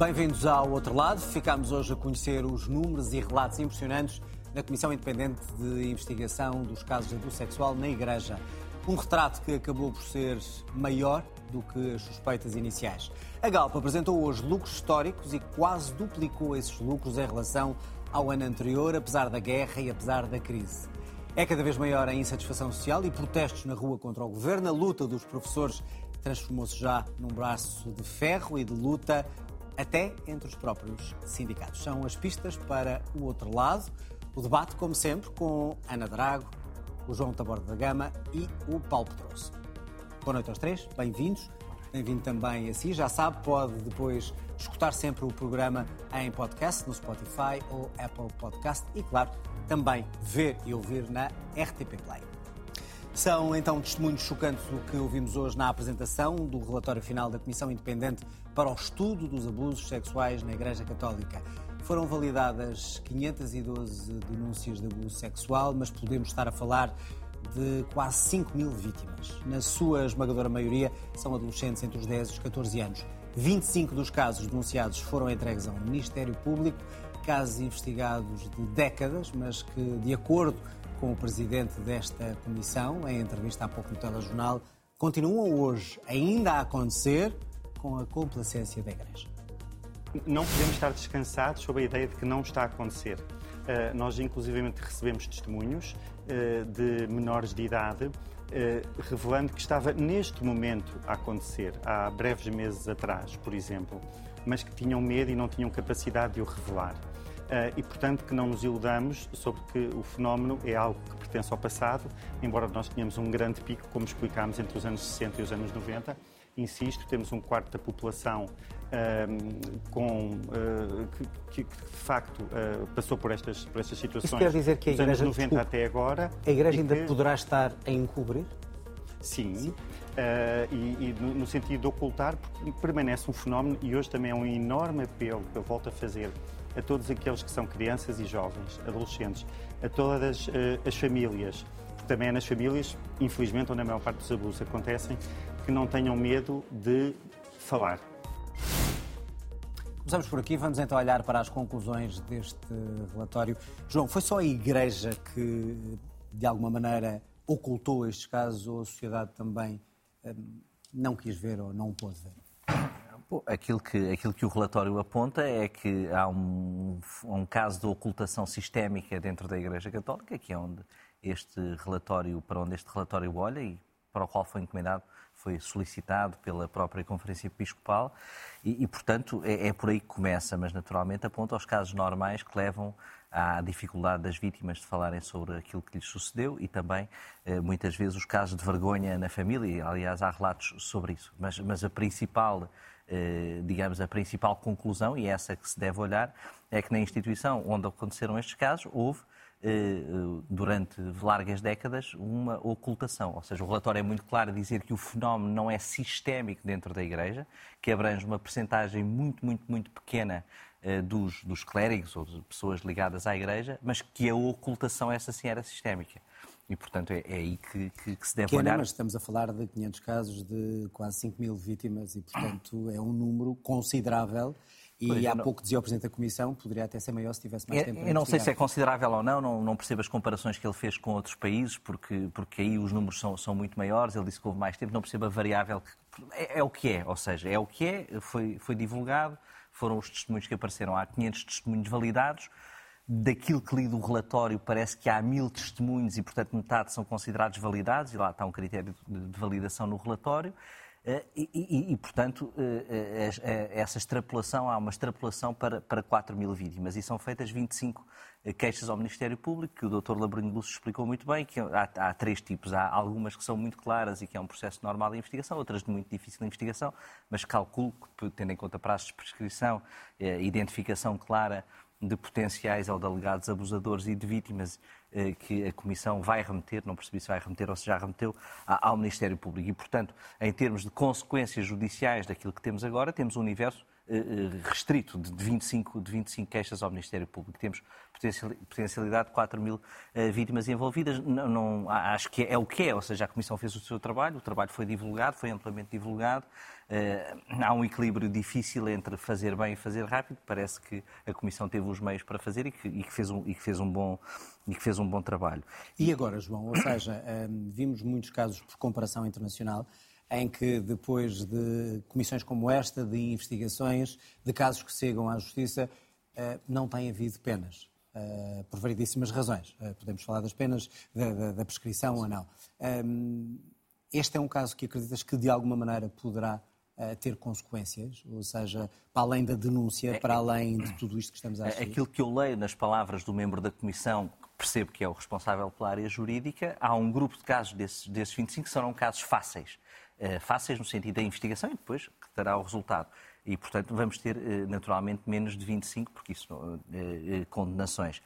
Bem-vindos 0.00 0.46
ao 0.46 0.70
outro 0.70 0.94
lado. 0.94 1.20
Ficamos 1.20 1.72
hoje 1.72 1.92
a 1.92 1.96
conhecer 1.96 2.42
os 2.42 2.66
números 2.66 3.12
e 3.12 3.20
relatos 3.20 3.58
impressionantes 3.58 4.22
da 4.54 4.62
Comissão 4.62 4.90
Independente 4.90 5.42
de 5.58 5.90
Investigação 5.90 6.62
dos 6.62 6.82
Casos 6.82 7.10
de 7.10 7.16
Abuso 7.16 7.36
Sexual 7.36 7.74
na 7.74 7.86
Igreja. 7.86 8.40
Um 8.88 8.94
retrato 8.94 9.42
que 9.42 9.52
acabou 9.52 9.92
por 9.92 10.02
ser 10.02 10.38
maior 10.74 11.22
do 11.52 11.60
que 11.60 11.96
as 11.96 12.00
suspeitas 12.00 12.56
iniciais. 12.56 13.12
A 13.42 13.50
Galp 13.50 13.76
apresentou 13.76 14.24
hoje 14.24 14.42
lucros 14.42 14.72
históricos 14.72 15.34
e 15.34 15.38
quase 15.54 15.92
duplicou 15.92 16.56
esses 16.56 16.80
lucros 16.80 17.18
em 17.18 17.26
relação 17.26 17.76
ao 18.10 18.30
ano 18.30 18.46
anterior, 18.46 18.96
apesar 18.96 19.28
da 19.28 19.38
guerra 19.38 19.82
e 19.82 19.90
apesar 19.90 20.24
da 20.26 20.40
crise. 20.40 20.88
É 21.36 21.44
cada 21.44 21.62
vez 21.62 21.76
maior 21.76 22.08
a 22.08 22.14
insatisfação 22.14 22.72
social 22.72 23.04
e 23.04 23.10
protestos 23.10 23.66
na 23.66 23.74
rua 23.74 23.98
contra 23.98 24.24
o 24.24 24.30
governo. 24.30 24.66
A 24.66 24.72
luta 24.72 25.06
dos 25.06 25.24
professores 25.24 25.82
transformou-se 26.22 26.78
já 26.78 27.04
num 27.18 27.28
braço 27.28 27.90
de 27.90 28.02
ferro 28.02 28.58
e 28.58 28.64
de 28.64 28.72
luta 28.72 29.26
até 29.80 30.14
entre 30.26 30.48
os 30.48 30.54
próprios 30.54 31.14
sindicatos. 31.24 31.82
São 31.82 32.04
as 32.04 32.16
pistas 32.16 32.56
para 32.56 33.02
o 33.14 33.24
outro 33.24 33.54
lado. 33.54 33.90
O 34.34 34.40
debate, 34.40 34.76
como 34.76 34.94
sempre, 34.94 35.30
com 35.30 35.76
Ana 35.88 36.06
Drago, 36.06 36.48
o 37.08 37.14
João 37.14 37.32
Taborda 37.32 37.66
da 37.66 37.74
Gama 37.74 38.12
e 38.32 38.48
o 38.68 38.78
Paulo 38.78 39.08
Pedroso. 39.08 39.52
Boa 40.22 40.34
noite 40.34 40.50
aos 40.50 40.58
três, 40.58 40.86
bem-vindos. 40.96 41.50
Bem-vindo 41.92 42.20
também 42.20 42.68
a 42.68 42.74
si. 42.74 42.92
Já 42.92 43.08
sabe, 43.08 43.42
pode 43.42 43.72
depois 43.82 44.32
escutar 44.56 44.92
sempre 44.92 45.24
o 45.24 45.28
programa 45.28 45.86
em 46.14 46.30
podcast, 46.30 46.86
no 46.86 46.94
Spotify 46.94 47.60
ou 47.70 47.90
Apple 47.98 48.28
Podcast 48.38 48.86
e, 48.94 49.02
claro, 49.02 49.30
também 49.66 50.06
ver 50.22 50.56
e 50.64 50.72
ouvir 50.72 51.10
na 51.10 51.26
RTP 51.56 52.00
Play. 52.04 52.20
São 53.12 53.56
então 53.56 53.80
testemunhos 53.80 54.22
chocantes 54.22 54.64
o 54.70 54.78
que 54.90 54.96
ouvimos 54.96 55.36
hoje 55.36 55.58
na 55.58 55.68
apresentação 55.68 56.36
do 56.36 56.58
relatório 56.64 57.02
final 57.02 57.28
da 57.28 57.38
Comissão 57.38 57.70
Independente 57.70 58.24
para 58.54 58.68
o 58.68 58.74
Estudo 58.74 59.28
dos 59.28 59.46
Abusos 59.46 59.88
Sexuais 59.88 60.42
na 60.42 60.52
Igreja 60.52 60.84
Católica. 60.84 61.42
Foram 61.82 62.06
validadas 62.06 63.00
512 63.04 64.12
denúncias 64.30 64.80
de 64.80 64.86
abuso 64.86 65.16
sexual, 65.16 65.74
mas 65.74 65.90
podemos 65.90 66.28
estar 66.28 66.46
a 66.46 66.52
falar 66.52 66.94
de 67.54 67.84
quase 67.92 68.28
5 68.28 68.56
mil 68.56 68.70
vítimas. 68.70 69.34
Na 69.46 69.60
sua 69.60 70.04
esmagadora 70.04 70.48
maioria, 70.48 70.92
são 71.16 71.34
adolescentes 71.34 71.82
entre 71.82 71.98
os 71.98 72.06
10 72.06 72.28
e 72.28 72.32
os 72.32 72.38
14 72.38 72.80
anos. 72.80 73.06
25 73.36 73.94
dos 73.94 74.10
casos 74.10 74.46
denunciados 74.46 75.00
foram 75.00 75.30
entregues 75.30 75.66
ao 75.66 75.74
Ministério 75.80 76.34
Público, 76.44 76.78
casos 77.24 77.60
investigados 77.60 78.48
de 78.50 78.62
décadas, 78.74 79.30
mas 79.32 79.62
que, 79.62 79.98
de 79.98 80.12
acordo 80.12 80.58
com 80.98 81.12
o 81.12 81.16
presidente 81.16 81.80
desta 81.80 82.36
comissão, 82.44 83.08
em 83.08 83.20
entrevista 83.20 83.64
há 83.64 83.68
pouco 83.68 83.90
no 83.90 83.96
telejornal, 83.96 84.60
continuam 84.98 85.58
hoje 85.58 85.98
ainda 86.06 86.52
a 86.52 86.60
acontecer 86.60 87.34
com 87.80 87.98
a 87.98 88.06
complacência 88.06 88.82
da 88.82 88.90
Igreja. 88.90 89.26
Não 90.26 90.44
podemos 90.44 90.72
estar 90.72 90.92
descansados 90.92 91.62
sobre 91.62 91.82
a 91.82 91.84
ideia 91.86 92.06
de 92.06 92.16
que 92.16 92.24
não 92.24 92.40
está 92.40 92.62
a 92.62 92.64
acontecer. 92.64 93.18
Uh, 93.18 93.96
nós, 93.96 94.18
inclusivamente, 94.18 94.80
recebemos 94.80 95.26
testemunhos 95.26 95.94
uh, 95.94 96.64
de 96.64 97.06
menores 97.06 97.54
de 97.54 97.62
idade 97.62 98.06
uh, 98.06 99.02
revelando 99.08 99.52
que 99.52 99.60
estava 99.60 99.92
neste 99.92 100.44
momento 100.44 100.92
a 101.06 101.12
acontecer, 101.12 101.72
há 101.84 102.10
breves 102.10 102.48
meses 102.48 102.88
atrás, 102.88 103.36
por 103.36 103.54
exemplo, 103.54 104.00
mas 104.44 104.62
que 104.62 104.74
tinham 104.74 105.00
medo 105.00 105.30
e 105.30 105.36
não 105.36 105.48
tinham 105.48 105.70
capacidade 105.70 106.34
de 106.34 106.40
o 106.40 106.44
revelar. 106.44 106.94
Eh, 107.50 107.72
e, 107.78 107.82
portanto, 107.82 108.24
que 108.24 108.32
não 108.32 108.46
nos 108.46 108.62
iludamos 108.62 109.28
sobre 109.32 109.60
que 109.72 109.90
o 109.96 110.04
fenómeno 110.04 110.58
é 110.64 110.76
algo 110.76 111.00
que 111.10 111.16
pertence 111.16 111.52
ao 111.52 111.58
passado, 111.58 112.04
embora 112.40 112.68
nós 112.68 112.88
tenhamos 112.88 113.18
um 113.18 113.28
grande 113.28 113.60
pico, 113.60 113.88
como 113.88 114.04
explicámos, 114.04 114.60
entre 114.60 114.78
os 114.78 114.86
anos 114.86 115.00
60 115.00 115.40
e 115.40 115.44
os 115.44 115.52
anos 115.52 115.72
90. 115.72 116.16
Insisto, 116.60 117.06
temos 117.06 117.32
um 117.32 117.40
quarto 117.40 117.72
da 117.72 117.78
população 117.78 118.46
um, 118.92 119.80
com, 119.90 120.32
uh, 120.32 121.06
que, 121.52 121.62
que, 121.62 121.64
de 121.64 121.96
facto 121.96 122.40
uh, 122.42 122.86
passou 122.94 123.16
por 123.16 123.30
estas, 123.30 123.64
por 123.64 123.80
estas 123.80 123.98
situações 123.98 124.24
Isso 124.24 124.36
quer 124.36 124.50
dizer 124.50 124.76
que 124.76 124.90
a 124.90 124.92
dos 124.92 125.00
igreja, 125.00 125.24
anos 125.24 125.36
90 125.38 125.56
desculpe, 125.56 125.62
até 125.62 125.84
agora. 125.84 126.30
A 126.46 126.50
Igreja 126.50 126.80
ainda 126.80 126.96
que... 126.96 127.02
poderá 127.04 127.34
estar 127.34 127.72
a 127.86 127.90
encobrir? 127.90 128.44
Sim, 129.20 129.54
Sim. 129.54 129.68
Uh, 129.70 129.74
e, 130.74 130.76
e 131.08 131.16
no, 131.20 131.46
sentido 131.46 131.80
de 131.80 131.86
ocultar, 131.86 132.36
porque 132.36 132.72
permanece 132.72 133.30
um 133.30 133.32
fenómeno 133.32 133.78
e 133.80 133.94
hoje 133.94 134.10
também 134.10 134.32
é 134.32 134.34
um 134.34 134.44
enorme 134.44 135.04
apelo 135.04 135.42
que 135.52 135.56
eu 135.56 135.62
volto 135.62 135.88
a 135.88 135.92
fazer 135.92 136.30
a 136.76 136.82
todos 136.82 137.10
aqueles 137.10 137.42
que 137.42 137.50
são 137.50 137.66
crianças 137.66 138.20
e 138.20 138.24
jovens, 138.24 138.80
adolescentes, 138.86 139.46
a 139.82 139.88
todas 139.88 140.48
uh, 140.48 140.52
as 140.86 140.96
famílias, 140.96 141.64
também 142.10 142.28
é 142.28 142.32
nas 142.32 142.44
famílias, 142.44 142.96
infelizmente, 143.20 143.70
onde 143.70 143.82
a 143.82 143.84
maior 143.84 144.00
parte 144.00 144.16
dos 144.16 144.32
abusos 144.32 144.60
acontecem, 144.60 145.16
que 145.64 145.70
não 145.72 145.86
tenham 145.86 146.16
medo 146.16 146.64
de 146.70 147.14
falar. 147.58 148.00
Começamos 149.98 150.28
por 150.28 150.40
aqui, 150.40 150.56
vamos 150.56 150.78
então 150.78 150.98
olhar 150.98 151.22
para 151.22 151.40
as 151.40 151.48
conclusões 151.48 152.20
deste 152.20 152.56
relatório. 153.12 153.56
João, 153.88 154.08
foi 154.08 154.22
só 154.22 154.38
a 154.38 154.44
Igreja 154.44 155.10
que, 155.32 155.98
de 156.32 156.46
alguma 156.46 156.70
maneira, 156.70 157.22
ocultou 157.46 158.08
estes 158.08 158.26
casos 158.26 158.66
ou 158.66 158.80
a 158.80 158.84
sociedade 158.84 159.32
também 159.34 159.80
um, 160.24 160.60
não 160.92 161.14
quis 161.14 161.36
ver 161.36 161.60
ou 161.60 161.72
não 161.72 161.90
o 161.90 161.94
pôde 161.94 162.18
ver? 162.20 162.32
Bom, 163.30 163.42
aquilo, 163.46 163.78
que, 163.78 164.10
aquilo 164.10 164.34
que 164.34 164.44
o 164.44 164.48
relatório 164.48 164.98
aponta 164.98 165.42
é 165.42 165.68
que 165.68 166.08
há 166.10 166.26
um, 166.26 167.00
um 167.24 167.46
caso 167.46 167.78
de 167.78 167.86
ocultação 167.86 168.44
sistémica 168.44 169.20
dentro 169.20 169.46
da 169.46 169.56
Igreja 169.56 169.88
Católica, 169.88 170.36
que 170.36 170.52
é 170.52 170.58
onde 170.58 170.82
este 171.22 171.60
relatório, 171.84 172.40
para 172.42 172.60
onde 172.60 172.74
este 172.74 172.88
relatório 172.92 173.36
olha 173.36 173.60
e 173.60 173.78
para 174.12 174.24
o 174.24 174.28
qual 174.28 174.44
foi 174.44 174.62
encomendado, 174.62 175.04
foi 175.42 175.58
solicitado 175.58 176.36
pela 176.38 176.68
própria 176.68 177.02
Conferência 177.02 177.46
Episcopal 177.46 178.14
e, 178.62 178.82
e 178.82 178.86
portanto, 178.86 179.42
é, 179.44 179.68
é, 179.68 179.72
por 179.72 179.90
aí 179.90 180.00
que 180.00 180.06
começa, 180.06 180.56
mas 180.56 180.72
naturalmente 180.72 181.26
aponta 181.26 181.54
aos 181.54 181.64
casos 181.64 181.94
normais 181.94 182.42
que 182.42 182.56
levam 182.56 182.94
à 183.30 183.60
dificuldade 183.60 184.22
das 184.22 184.36
vítimas 184.36 184.78
de 184.78 184.86
falarem 184.86 185.20
sobre 185.20 185.56
aquilo 185.56 185.80
que 185.82 185.96
lhes 185.96 186.06
sucedeu 186.06 186.58
e 186.60 186.66
também, 186.66 187.08
eh, 187.44 187.60
muitas 187.60 187.94
vezes, 187.94 188.16
os 188.16 188.24
casos 188.24 188.56
de 188.56 188.64
vergonha 188.64 189.16
na 189.16 189.28
família. 189.28 189.86
Aliás, 189.86 190.20
há 190.20 190.30
relatos 190.30 190.74
sobre 190.78 191.12
isso. 191.12 191.32
Mas, 191.38 191.56
mas 191.60 191.84
a 191.84 191.88
principal 191.88 192.68
eh, 193.10 193.60
digamos, 193.64 194.00
a 194.00 194.06
principal 194.06 194.54
conclusão, 194.54 195.18
e 195.18 195.26
essa 195.26 195.56
que 195.56 195.68
se 195.68 195.78
deve 195.78 195.98
olhar, 195.98 196.32
é 196.70 196.80
que 196.80 196.92
na 196.92 197.00
instituição 197.00 197.64
onde 197.66 197.88
aconteceram 197.88 198.38
estes 198.38 198.54
casos, 198.54 198.88
houve, 198.92 199.20
durante 200.48 201.00
largas 201.22 201.60
décadas, 201.60 202.14
uma 202.14 202.56
ocultação. 202.66 203.34
Ou 203.34 203.42
seja, 203.42 203.62
o 203.62 203.66
relatório 203.66 203.98
é 203.98 204.02
muito 204.02 204.24
claro 204.24 204.50
a 204.50 204.54
dizer 204.54 204.82
que 204.82 204.92
o 204.92 204.96
fenómeno 204.96 205.52
não 205.52 205.70
é 205.70 205.78
sistémico 205.78 206.62
dentro 206.64 206.94
da 206.94 207.02
Igreja, 207.02 207.46
que 207.80 207.90
abrange 207.90 208.24
uma 208.24 208.38
percentagem 208.38 209.04
muito, 209.04 209.44
muito, 209.44 209.62
muito 209.68 209.90
pequena 209.90 210.44
eh, 210.82 211.02
dos, 211.02 211.44
dos 211.44 211.62
clérigos 211.62 212.16
ou 212.16 212.24
de 212.24 212.40
pessoas 212.42 212.80
ligadas 212.80 213.26
à 213.26 213.36
Igreja, 213.36 213.78
mas 213.82 214.00
que 214.00 214.30
a 214.30 214.34
ocultação, 214.34 215.12
essa 215.12 215.30
sim, 215.30 215.46
era 215.46 215.62
sistémica. 215.62 216.22
E, 216.70 216.74
portanto, 216.74 217.10
é, 217.10 217.22
é 217.26 217.34
aí 217.34 217.58
que, 217.58 217.90
que, 217.90 218.16
que, 218.16 218.28
se 218.28 218.34
deve 218.34 218.48
Pequena, 218.48 218.70
olhar. 218.70 218.78
mas 218.78 218.88
estamos 218.88 219.14
a 219.14 219.20
falar 219.20 219.52
de 219.52 219.66
500 219.66 220.00
casos 220.00 220.42
de 220.42 220.88
quase 220.92 221.18
5 221.18 221.42
mil 221.42 221.54
vítimas 221.54 222.14
e, 222.14 222.22
portanto, 222.22 222.88
é 222.90 223.00
um 223.00 223.12
número 223.12 223.54
considerável. 223.56 224.56
E 225.00 225.06
pois, 225.08 225.24
há 225.24 225.34
não... 225.34 225.42
pouco 225.42 225.62
dizia 225.62 225.78
o 225.78 225.82
Presidente 225.82 226.02
da 226.02 226.10
Comissão, 226.10 226.54
poderia 226.54 226.84
até 226.84 227.00
ser 227.00 227.10
maior 227.10 227.32
se 227.32 227.40
tivesse 227.40 227.66
mais 227.66 227.80
é, 227.80 227.84
tempo. 227.84 228.00
Eu 228.00 228.12
não 228.12 228.26
sei 228.26 228.38
se 228.38 228.50
é 228.50 228.54
considerável 228.54 229.10
ou 229.10 229.22
não, 229.22 229.40
não, 229.40 229.62
não, 229.62 229.74
percebo 229.74 230.02
as 230.02 230.08
comparações 230.08 230.58
que 230.58 230.66
ele 230.66 230.74
fez 230.74 230.98
com 230.98 231.12
outros 231.12 231.34
países, 231.34 231.78
porque, 231.78 232.28
porque 232.34 232.60
aí 232.60 232.78
os 232.78 232.92
números 232.92 233.18
são, 233.18 233.34
são 233.34 233.54
muito 233.54 233.78
maiores, 233.78 234.14
ele 234.14 234.26
disse 234.26 234.38
que 234.38 234.46
houve 234.46 234.58
mais 234.58 234.76
tempo, 234.76 234.92
não 234.92 235.00
percebo 235.00 235.24
a 235.24 235.28
variável. 235.30 235.80
Que, 235.80 236.22
é, 236.32 236.58
é, 236.58 236.62
o 236.62 236.68
que 236.68 236.92
é, 236.92 237.04
ou 237.06 237.16
seja, 237.16 237.48
é 237.48 237.58
o 237.58 237.66
que 237.66 237.86
é, 237.86 238.20
foi, 238.20 238.58
foi 238.58 238.74
divulgado, 238.74 239.38
foram 239.72 239.96
os 239.96 240.10
testemunhos 240.10 240.46
que 240.46 240.52
apareceram, 240.52 240.94
há 240.94 241.06
500 241.06 241.44
testemunhos 241.44 241.88
validados, 241.88 242.50
daquilo 243.08 243.60
que 243.62 243.74
li 243.74 243.88
do 243.88 243.98
relatório, 243.98 244.58
parece 244.58 244.98
que 244.98 245.08
há 245.08 245.22
mil 245.22 245.48
testemunhos 245.48 246.18
e, 246.18 246.22
portanto, 246.22 246.54
metade 246.54 246.92
são 246.92 247.04
considerados 247.04 247.58
validados, 247.58 248.12
e 248.12 248.18
lá 248.18 248.30
está 248.30 248.44
um 248.44 248.52
critério 248.52 248.94
de 249.08 249.40
validação 249.40 249.86
no 249.86 249.96
relatório. 249.96 250.52
Eh, 251.10 251.24
e, 251.34 251.50
e, 251.52 251.92
e, 251.92 251.96
portanto, 251.96 252.52
eh, 252.56 253.30
eh, 253.42 253.70
essa 253.72 253.98
extrapolação, 253.98 254.70
há 254.70 254.76
uma 254.78 254.90
extrapolação 254.90 255.52
para, 255.52 255.80
para 255.80 256.04
4 256.04 256.36
mil 256.36 256.54
vítimas 256.54 256.94
e 256.94 257.02
são 257.02 257.18
feitas 257.18 257.50
25 257.50 258.06
queixas 258.56 258.88
ao 258.88 258.96
Ministério 258.96 259.36
Público, 259.36 259.74
que 259.74 259.84
o 259.84 260.00
Dr. 260.00 260.16
Labrinho 260.16 260.52
Lúcio 260.54 260.72
explicou 260.72 261.04
muito 261.04 261.26
bem, 261.26 261.44
que 261.44 261.58
há, 261.58 261.90
há, 261.96 262.14
três 262.14 262.40
tipos. 262.40 262.72
Há 262.72 262.88
algumas 262.88 263.34
que 263.34 263.42
são 263.42 263.56
muito 263.56 263.76
claras 263.76 264.22
e 264.22 264.26
que 264.26 264.36
é 264.36 264.40
um 264.40 264.46
processo 264.46 264.78
normal 264.82 265.10
de 265.10 265.18
investigação, 265.18 265.58
outras 265.58 265.82
de 265.82 265.90
muito 265.90 266.08
difícil 266.08 266.46
investigação, 266.46 266.94
mas 267.28 267.44
calculo 267.44 267.92
que, 268.16 268.30
tendo 268.30 268.52
em 268.52 268.56
conta 268.56 268.78
prazos 268.78 269.08
de 269.08 269.14
prescrição, 269.14 269.82
identificação 270.18 271.18
clara 271.18 271.64
de 272.00 272.16
potenciais 272.16 272.88
ou 272.88 272.98
de 272.98 273.04
alegados 273.04 273.48
abusadores 273.48 274.06
e 274.06 274.14
de 274.14 274.26
vítimas 274.26 274.80
que 275.38 275.66
a 275.66 275.72
Comissão 275.72 276.22
vai 276.22 276.42
remeter, 276.42 276.82
não 276.86 276.94
percebi 276.94 277.20
se 277.20 277.28
vai 277.28 277.38
remeter 277.38 277.68
ou 277.68 277.76
se 277.76 277.86
já 277.86 277.98
remeteu, 277.98 278.34
ao 278.66 278.96
Ministério 278.96 279.36
Público. 279.36 279.68
E, 279.68 279.72
portanto, 279.72 280.14
em 280.40 280.52
termos 280.52 280.82
de 280.82 280.90
consequências 280.90 281.66
judiciais 281.66 282.26
daquilo 282.26 282.52
que 282.52 282.62
temos 282.62 282.84
agora, 282.84 283.12
temos 283.12 283.36
um 283.36 283.40
universo 283.40 283.84
restrito 284.64 285.16
de 285.18 285.32
25, 285.44 286.00
de 286.00 286.10
25 286.10 286.50
queixas 286.50 286.82
ao 286.82 286.90
Ministério 286.90 287.28
Público. 287.28 287.58
Temos 287.60 287.80
potencialidade 288.68 289.28
de 289.28 289.34
4 289.34 289.60
mil 289.60 289.80
vítimas 290.32 290.68
envolvidas. 290.68 291.20
Não, 291.20 291.48
não, 291.48 291.88
acho 291.88 292.28
que 292.28 292.44
é 292.44 292.58
o 292.58 292.66
que 292.66 292.88
é, 292.88 292.94
ou 292.94 293.00
seja, 293.00 293.24
a 293.24 293.28
Comissão 293.28 293.56
fez 293.56 293.76
o 293.76 293.80
seu 293.80 294.00
trabalho, 294.00 294.38
o 294.38 294.40
trabalho 294.40 294.70
foi 294.70 294.84
divulgado, 294.84 295.36
foi 295.36 295.50
amplamente 295.50 295.90
divulgado. 295.92 296.44
Há 297.62 297.72
um 297.72 297.84
equilíbrio 297.84 298.28
difícil 298.28 298.88
entre 298.88 299.16
fazer 299.16 299.54
bem 299.56 299.74
e 299.74 299.76
fazer 299.76 300.04
rápido. 300.04 300.38
Parece 300.46 300.80
que 300.80 301.02
a 301.26 301.32
Comissão 301.32 301.68
teve 301.68 301.88
os 301.88 302.00
meios 302.00 302.22
para 302.22 302.38
fazer 302.38 302.66
e 302.66 302.72
que, 302.72 302.88
e 302.88 303.02
que 303.02 303.12
fez, 303.12 303.30
um, 303.30 303.42
e 303.46 303.54
que 303.54 303.62
fez 303.62 303.78
um 303.78 303.90
bom 303.90 304.18
e 304.66 304.74
que 304.74 304.82
fez 304.82 304.98
um 304.98 305.08
bom 305.08 305.22
trabalho. 305.22 305.62
E 305.98 306.12
agora, 306.12 306.38
João, 306.40 306.66
ou 306.66 306.76
seja, 306.76 307.24
vimos 307.72 308.02
muitos 308.02 308.30
casos 308.30 308.60
por 308.60 308.76
comparação 308.76 309.26
internacional 309.26 309.86
em 310.30 310.48
que 310.48 310.80
depois 310.80 311.44
de 311.44 312.02
comissões 312.08 312.42
como 312.42 312.70
esta, 312.70 313.04
de 313.04 313.18
investigações, 313.32 314.16
de 314.44 314.52
casos 314.52 314.82
que 314.82 314.92
chegam 314.92 315.28
à 315.28 315.38
justiça, 315.38 315.90
eh, 316.36 316.60
não 316.68 316.86
tem 316.86 317.10
havido 317.10 317.38
penas. 317.40 317.90
Eh, 318.14 318.64
por 318.70 318.80
variedíssimas 318.80 319.30
razões. 319.30 319.76
Eh, 319.80 319.94
podemos 319.94 320.22
falar 320.22 320.40
das 320.40 320.52
penas, 320.52 320.88
da, 321.14 321.32
da, 321.32 321.52
da 321.52 321.64
prescrição 321.64 322.16
ou 322.16 322.28
não. 322.28 322.46
Este 324.12 324.36
é 324.36 324.40
um 324.40 324.48
caso 324.48 324.76
que 324.76 324.86
acreditas 324.86 325.22
que 325.22 325.36
de 325.36 325.48
alguma 325.48 325.76
maneira 325.76 326.08
poderá 326.08 326.60
ter 327.20 327.36
consequências, 327.36 328.22
ou 328.30 328.42
seja, 328.42 328.90
para 329.12 329.22
além 329.22 329.44
da 329.44 329.54
denúncia, 329.54 330.18
para 330.20 330.34
além 330.34 330.78
de 330.78 330.92
tudo 330.94 331.18
isto 331.18 331.32
que 331.32 331.38
estamos 331.38 331.60
a 331.60 331.66
assistir? 331.66 331.90
Aquilo 331.90 332.06
que 332.06 332.20
eu 332.20 332.32
leio 332.32 332.56
nas 332.56 332.74
palavras 332.74 333.24
do 333.24 333.32
membro 333.32 333.60
da 333.60 333.70
Comissão, 333.70 334.28
que 334.28 334.48
percebo 334.56 334.92
que 334.92 335.02
é 335.02 335.08
o 335.08 335.12
responsável 335.12 335.70
pela 335.70 335.90
área 335.90 336.08
jurídica, 336.08 336.76
há 336.80 336.94
um 336.94 337.10
grupo 337.10 337.36
de 337.36 337.44
casos 337.44 337.72
desses, 337.72 338.06
desses 338.06 338.34
25 338.34 338.64
que 338.64 338.70
serão 338.70 338.92
casos 338.92 339.22
fáceis. 339.22 339.78
Eh, 340.20 340.38
fáceis 340.38 340.78
no 340.78 340.84
sentido 340.84 341.14
da 341.14 341.22
investigação 341.22 341.70
e 341.70 341.72
depois 341.72 342.08
que 342.08 342.28
dará 342.36 342.54
o 342.58 342.62
resultado. 342.62 343.08
E, 343.46 343.56
portanto, 343.56 343.94
vamos 343.94 344.18
ter 344.18 344.36
eh, 344.36 344.66
naturalmente 344.66 345.22
menos 345.26 345.56
de 345.56 345.64
25, 345.64 346.12
porque 346.12 346.32
isso, 346.32 346.78
eh, 346.92 347.46
condenações. 347.48 348.20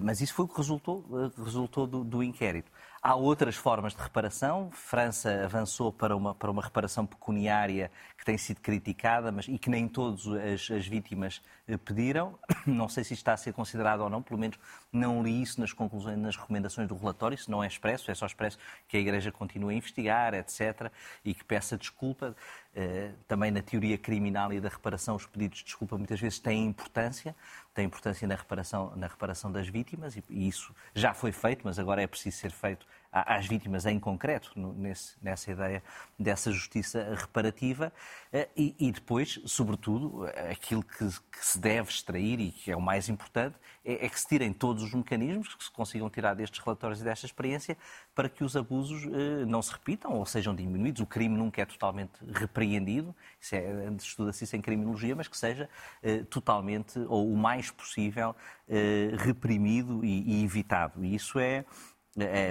Mas 0.00 0.20
isso 0.20 0.32
foi 0.32 0.44
o 0.44 0.48
que 0.48 0.56
resultou, 0.56 1.04
resultou 1.44 1.88
do, 1.88 2.04
do 2.04 2.22
inquérito. 2.22 2.70
Há 3.02 3.14
outras 3.14 3.56
formas 3.56 3.94
de 3.94 4.02
reparação. 4.02 4.70
França 4.72 5.42
avançou 5.42 5.90
para 5.90 6.14
uma, 6.14 6.34
para 6.34 6.50
uma 6.50 6.60
reparação 6.60 7.06
pecuniária 7.06 7.90
que 8.18 8.26
tem 8.26 8.36
sido 8.36 8.60
criticada 8.60 9.32
mas, 9.32 9.48
e 9.48 9.58
que 9.58 9.70
nem 9.70 9.88
todas 9.88 10.26
as, 10.26 10.70
as, 10.70 10.86
vítimas 10.86 11.40
eh, 11.66 11.78
pediram. 11.78 12.38
Não 12.66 12.90
sei 12.90 13.02
se 13.02 13.14
está 13.14 13.32
a 13.32 13.38
ser 13.38 13.54
considerado 13.54 14.02
ou 14.02 14.10
não, 14.10 14.20
pelo 14.20 14.38
menos 14.38 14.58
não 14.92 15.22
li 15.22 15.40
isso 15.40 15.58
nas 15.60 15.72
conclusões, 15.72 16.18
nas 16.18 16.36
recomendações 16.36 16.86
do 16.88 16.94
relatório. 16.94 17.34
Isso 17.34 17.50
não 17.50 17.64
é 17.64 17.66
expresso, 17.66 18.10
é 18.10 18.14
só 18.14 18.26
expresso 18.26 18.58
que 18.86 18.98
a 18.98 19.00
Igreja 19.00 19.32
continue 19.32 19.74
a 19.74 19.78
investigar, 19.78 20.34
etc. 20.34 20.92
E 21.24 21.32
que 21.32 21.42
peça 21.42 21.78
desculpa. 21.78 22.36
Eh, 22.72 23.10
também 23.26 23.50
na 23.50 23.60
teoria 23.60 23.98
criminal 23.98 24.52
e 24.52 24.60
da 24.60 24.68
reparação, 24.68 25.16
os 25.16 25.26
pedidos 25.26 25.58
de 25.58 25.64
desculpa 25.64 25.98
muitas 25.98 26.20
vezes 26.20 26.38
têm 26.38 26.66
importância, 26.66 27.34
têm 27.74 27.86
importância 27.86 28.28
na 28.28 28.36
reparação, 28.36 28.92
na 28.94 29.08
reparação 29.08 29.50
das 29.50 29.66
vítimas, 29.66 30.16
e, 30.16 30.22
e 30.30 30.46
isso 30.46 30.72
já 30.94 31.12
foi 31.12 31.32
feito, 31.32 31.62
mas 31.64 31.80
agora 31.80 32.00
é 32.00 32.06
preciso 32.06 32.36
ser 32.36 32.52
feito 32.52 32.86
às 33.12 33.46
vítimas 33.46 33.86
em 33.86 33.98
concreto, 33.98 34.52
nesse, 34.56 35.16
nessa 35.20 35.50
ideia 35.50 35.82
dessa 36.18 36.52
justiça 36.52 37.14
reparativa, 37.16 37.92
eh, 38.32 38.48
e, 38.56 38.74
e 38.78 38.92
depois, 38.92 39.40
sobretudo, 39.46 40.26
aquilo 40.50 40.82
que, 40.82 40.98
que, 40.98 41.44
se 41.44 41.58
deve 41.58 41.90
extrair 41.90 42.38
e 42.38 42.52
que 42.52 42.70
é 42.70 42.76
o 42.76 42.80
mais 42.80 43.08
importante, 43.08 43.56
é, 43.84 44.06
é, 44.06 44.08
que 44.08 44.20
se 44.20 44.28
tirem 44.28 44.52
todos 44.52 44.82
os 44.84 44.94
mecanismos 44.94 45.54
que 45.54 45.64
se 45.64 45.70
consigam 45.70 46.08
tirar 46.08 46.34
destes 46.34 46.60
relatórios 46.60 47.00
e 47.00 47.04
desta 47.04 47.26
experiência 47.26 47.76
para 48.14 48.28
que 48.28 48.44
os 48.44 48.56
abusos 48.56 49.02
eh, 49.04 49.44
não 49.44 49.60
se 49.60 49.72
repitam 49.72 50.12
ou 50.12 50.24
sejam 50.24 50.54
diminuídos. 50.54 51.02
O 51.02 51.06
crime 51.06 51.36
nunca 51.36 51.62
é 51.62 51.66
totalmente 51.66 52.12
repreendido, 52.32 53.14
isso 53.40 53.56
é, 53.56 53.88
estuda-se 53.98 54.44
isso 54.44 54.54
em 54.54 54.60
criminologia, 54.60 55.16
mas 55.16 55.26
que 55.26 55.36
seja 55.36 55.68
eh, 56.02 56.22
totalmente 56.30 56.98
ou 57.08 57.32
o 57.32 57.36
mais 57.36 57.70
possível 57.70 58.36
reprimido 59.18 60.04
e, 60.04 60.42
e 60.42 60.44
evitado. 60.44 61.04
E 61.04 61.12
isso 61.16 61.40
é, 61.40 61.64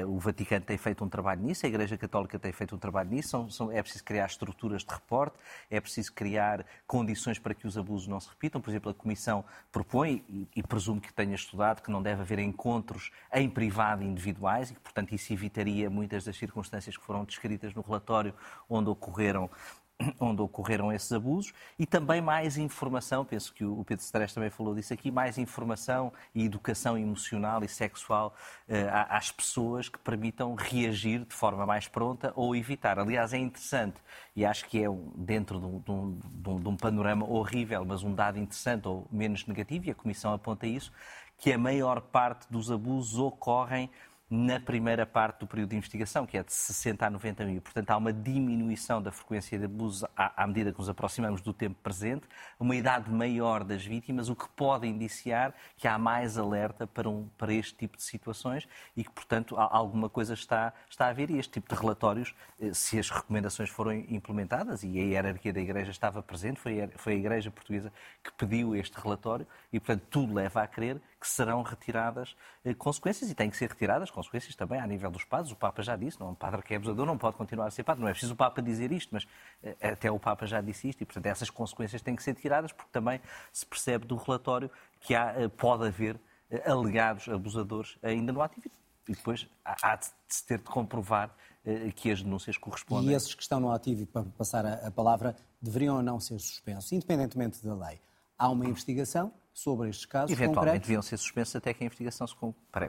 o 0.08 0.20
Vaticano 0.20 0.64
tem 0.64 0.78
feito 0.78 1.04
um 1.04 1.10
trabalho 1.10 1.42
nisso, 1.42 1.66
a 1.66 1.70
Igreja 1.70 1.98
Católica 1.98 2.40
tem 2.40 2.52
feito 2.52 2.76
um 2.76 2.80
trabalho 2.80 3.10
nisso. 3.10 3.30
São, 3.30 3.50
são, 3.50 3.72
é 3.72 3.82
preciso 3.82 4.04
criar 4.04 4.26
estruturas 4.26 4.84
de 4.84 4.94
reporte, 4.94 5.38
é 5.70 5.82
preciso 5.82 6.14
criar 6.14 6.66
condições 6.88 7.38
para 7.38 7.54
que 7.54 7.68
os 7.68 7.78
abusos 7.78 8.08
não 8.08 8.20
se 8.20 8.30
repitam. 8.30 8.62
Por 8.62 8.70
exemplo, 8.70 8.92
a 8.92 8.94
Comissão 8.94 9.44
propõe, 9.72 10.24
e, 10.30 10.48
e 10.56 10.64
presumo 10.64 11.02
que 11.02 11.14
tenha 11.14 11.36
estudado, 11.36 11.82
que 11.82 11.92
não 11.92 12.02
deve 12.02 12.22
haver 12.22 12.40
encontros 12.40 13.12
em 13.34 13.50
privado 13.50 14.04
individuais 14.04 14.72
e 14.72 14.74
que, 14.74 14.80
portanto, 14.80 15.14
isso 15.14 15.34
evitaria 15.34 15.90
muitas 15.90 16.24
das 16.24 16.38
circunstâncias 16.38 16.96
que 16.96 17.04
foram 17.04 17.26
descritas 17.26 17.74
no 17.74 17.82
relatório 17.82 18.34
onde 18.70 18.90
ocorreram 18.90 19.50
onde 20.20 20.42
ocorreram 20.42 20.92
esses 20.92 21.12
abusos 21.12 21.54
e 21.78 21.86
também 21.86 22.22
mais 22.22 22.58
informação, 22.58 23.26
penso 23.26 23.54
que 23.54 23.66
o 23.66 23.84
Pedro 23.84 24.04
Stress 24.04 24.34
também 24.34 24.50
falou 24.50 24.74
disso 24.74 24.94
aqui, 24.94 25.12
mais 25.12 25.38
informação 25.38 26.12
e 26.34 26.46
educação 26.46 26.98
emocional 26.98 27.64
e 27.64 27.68
sexual 27.68 28.34
uh, 28.68 28.74
às 29.10 29.32
pessoas 29.32 29.90
que 29.90 30.00
permitam 30.00 30.56
reagir 30.56 31.26
de 31.26 31.34
forma 31.34 31.66
mais 31.66 31.88
pronta 31.88 32.32
ou 32.36 32.56
evitar. 32.56 33.00
Aliás, 33.00 33.34
é 33.34 33.38
interessante 33.38 33.98
e 34.36 34.46
acho 34.46 34.66
que 34.66 34.84
é 34.84 34.88
dentro 35.16 35.60
de 35.60 35.66
um, 35.66 35.80
de 35.80 36.50
um, 36.50 36.60
de 36.60 36.68
um 36.68 36.78
panorama 36.78 37.26
horrível, 37.30 37.84
mas 37.86 38.04
um 38.04 38.14
dado 38.14 38.40
interessante 38.40 38.88
ou 38.88 39.08
menos 39.12 39.46
negativo, 39.46 39.88
e 39.88 39.92
a 39.92 39.96
Comissão 39.96 40.34
aponta 40.34 40.66
isso, 40.66 40.92
que 41.38 41.54
a 41.54 41.58
maior 41.58 42.02
parte 42.02 42.46
dos 42.50 42.70
abusos 42.70 43.18
ocorrem 43.18 43.90
na 44.30 44.60
primeira 44.60 45.08
parte 45.08 45.40
do 45.40 45.48
período 45.48 45.72
de 45.72 45.78
investigação, 45.78 46.26
que 46.26 46.38
é 46.38 46.44
de 46.44 46.54
60 46.54 47.04
a 47.04 47.10
90 47.10 47.46
mil. 47.46 47.62
Portanto, 47.62 47.90
há 47.90 47.98
uma 47.98 48.14
diminuição 48.14 49.02
da 49.02 49.12
frequência 49.12 49.58
de 49.58 49.66
abusos 49.66 50.08
à, 50.16 50.46
medida 50.46 50.72
que 50.72 50.78
nos 50.78 50.88
aproximamos 50.88 51.42
do 51.42 51.52
tempo 51.52 51.76
presente, 51.82 52.28
uma 52.60 52.76
idade 52.76 53.10
maior 53.10 53.64
das 53.64 53.84
vítimas, 53.84 54.30
o 54.30 54.36
que 54.36 54.48
pode 54.50 54.86
indiciar 54.86 55.54
que 55.76 55.88
há 55.88 55.98
mais 55.98 56.38
alerta 56.38 56.86
para, 56.86 57.10
um, 57.10 57.28
para 57.38 57.52
este 57.52 57.74
tipo 57.74 57.98
de 57.98 58.04
situações 58.04 58.68
e 58.96 59.04
que, 59.04 59.12
portanto, 59.12 59.56
alguma 59.58 60.08
coisa 60.10 60.36
está, 60.36 60.74
está 60.88 61.08
a 61.08 61.10
haver. 61.10 61.32
E 61.32 61.40
este 61.40 61.54
tipo 61.54 61.74
de 61.74 61.80
relatórios, 61.80 62.36
eh, 62.62 62.72
se 62.72 63.00
as 63.00 63.10
recomendações 63.10 63.70
forem 63.70 64.06
implementadas, 64.14 64.84
e 64.84 65.00
a 65.00 65.04
hierarquia 65.04 65.52
da 65.52 65.60
Igreja 65.60 65.90
estava 65.90 66.22
presente, 66.22 66.60
foi 66.60 66.82
a 66.82 67.18
Igreja 67.18 67.50
Portuguesa 67.50 67.92
que 68.24 68.32
pediu 68.34 68.76
este 68.76 69.00
relatório, 69.00 69.48
e, 69.74 69.80
portanto, 69.80 70.04
tudo 70.10 70.34
leva 70.36 70.62
a 70.62 70.68
crer 70.68 71.02
que 71.20 71.28
serão 71.28 71.62
retiradas 71.62 72.36
eh, 72.64 72.74
consequências 72.74 73.30
e 73.30 73.36
têm 73.36 73.50
que 73.50 73.58
ser 73.58 73.70
retiradas 73.70 74.10
consequências 74.10 74.56
também 74.56 74.80
a 74.80 74.88
nível 74.88 75.12
dos 75.12 75.26
padres. 75.26 75.52
O 75.52 75.56
Papa 75.56 75.82
já 75.82 75.96
disse, 75.98 76.20
não, 76.20 76.30
um 76.30 76.36
padre 76.36 76.62
que 76.62 76.74
é 76.74 76.78
abusador 76.78 77.06
não 77.06 77.18
pode 77.18 77.36
continuar 77.36 77.68
a 77.68 77.72
ser 77.72 77.84
padre. 77.84 78.02
Não 78.02 78.08
é 78.08 78.12
preciso 78.12 78.34
o 78.34 78.38
Papa 78.38 78.62
dizer 78.62 78.92
isto, 78.92 79.10
mas 79.12 79.28
eh, 79.62 79.76
até 79.92 80.10
o 80.10 80.18
Papa 80.18 80.46
já 80.46 80.62
disse 80.62 80.88
isto 80.88 81.02
e, 81.02 81.06
portanto, 81.06 81.26
essas 81.26 81.50
consequências 81.50 82.02
têm 82.02 82.16
que 82.16 82.24
ser 82.24 82.36
tiradas 82.36 82.72
porque 82.72 82.92
também 82.92 83.20
se 83.52 83.66
percebe 83.66 84.08
do 84.08 84.16
relatório 84.16 84.72
que 85.02 85.14
há, 85.14 85.34
eh, 85.38 85.50
pode 85.50 85.86
haver 85.86 86.20
alegados 86.66 87.28
abusadores 87.28 87.98
ainda 88.02 88.32
no 88.32 88.42
ativo. 88.42 88.72
E 89.08 89.14
depois 89.14 89.48
há 89.66 89.96
de 89.96 90.06
se 90.28 90.46
ter 90.46 90.60
de 90.60 90.64
comprovar 90.66 91.36
que 91.96 92.12
as 92.12 92.22
denúncias 92.22 92.58
correspondem. 92.58 93.12
E 93.12 93.14
esses 93.14 93.34
que 93.34 93.42
estão 93.42 93.60
no 93.60 93.72
ativo, 93.72 94.06
para 94.06 94.24
passar 94.24 94.66
a 94.66 94.92
palavra, 94.92 95.36
deveriam 95.62 95.98
ou 95.98 96.04
não 96.04 96.20
ser 96.20 96.40
suspensos, 96.40 96.92
independentemente 96.92 97.64
da 97.64 97.76
lei. 97.76 98.00
Há 98.38 98.50
uma 98.50 98.66
investigação, 98.66 99.34
sobre 99.60 99.90
estes 99.90 100.06
casos 100.06 100.32
Eventualmente 100.32 100.60
concretos. 100.60 100.88
deviam 100.88 101.02
ser 101.02 101.18
suspensos 101.18 101.56
até 101.56 101.74
que 101.74 101.84
a 101.84 101.86
investigação 101.86 102.26
se 102.26 102.36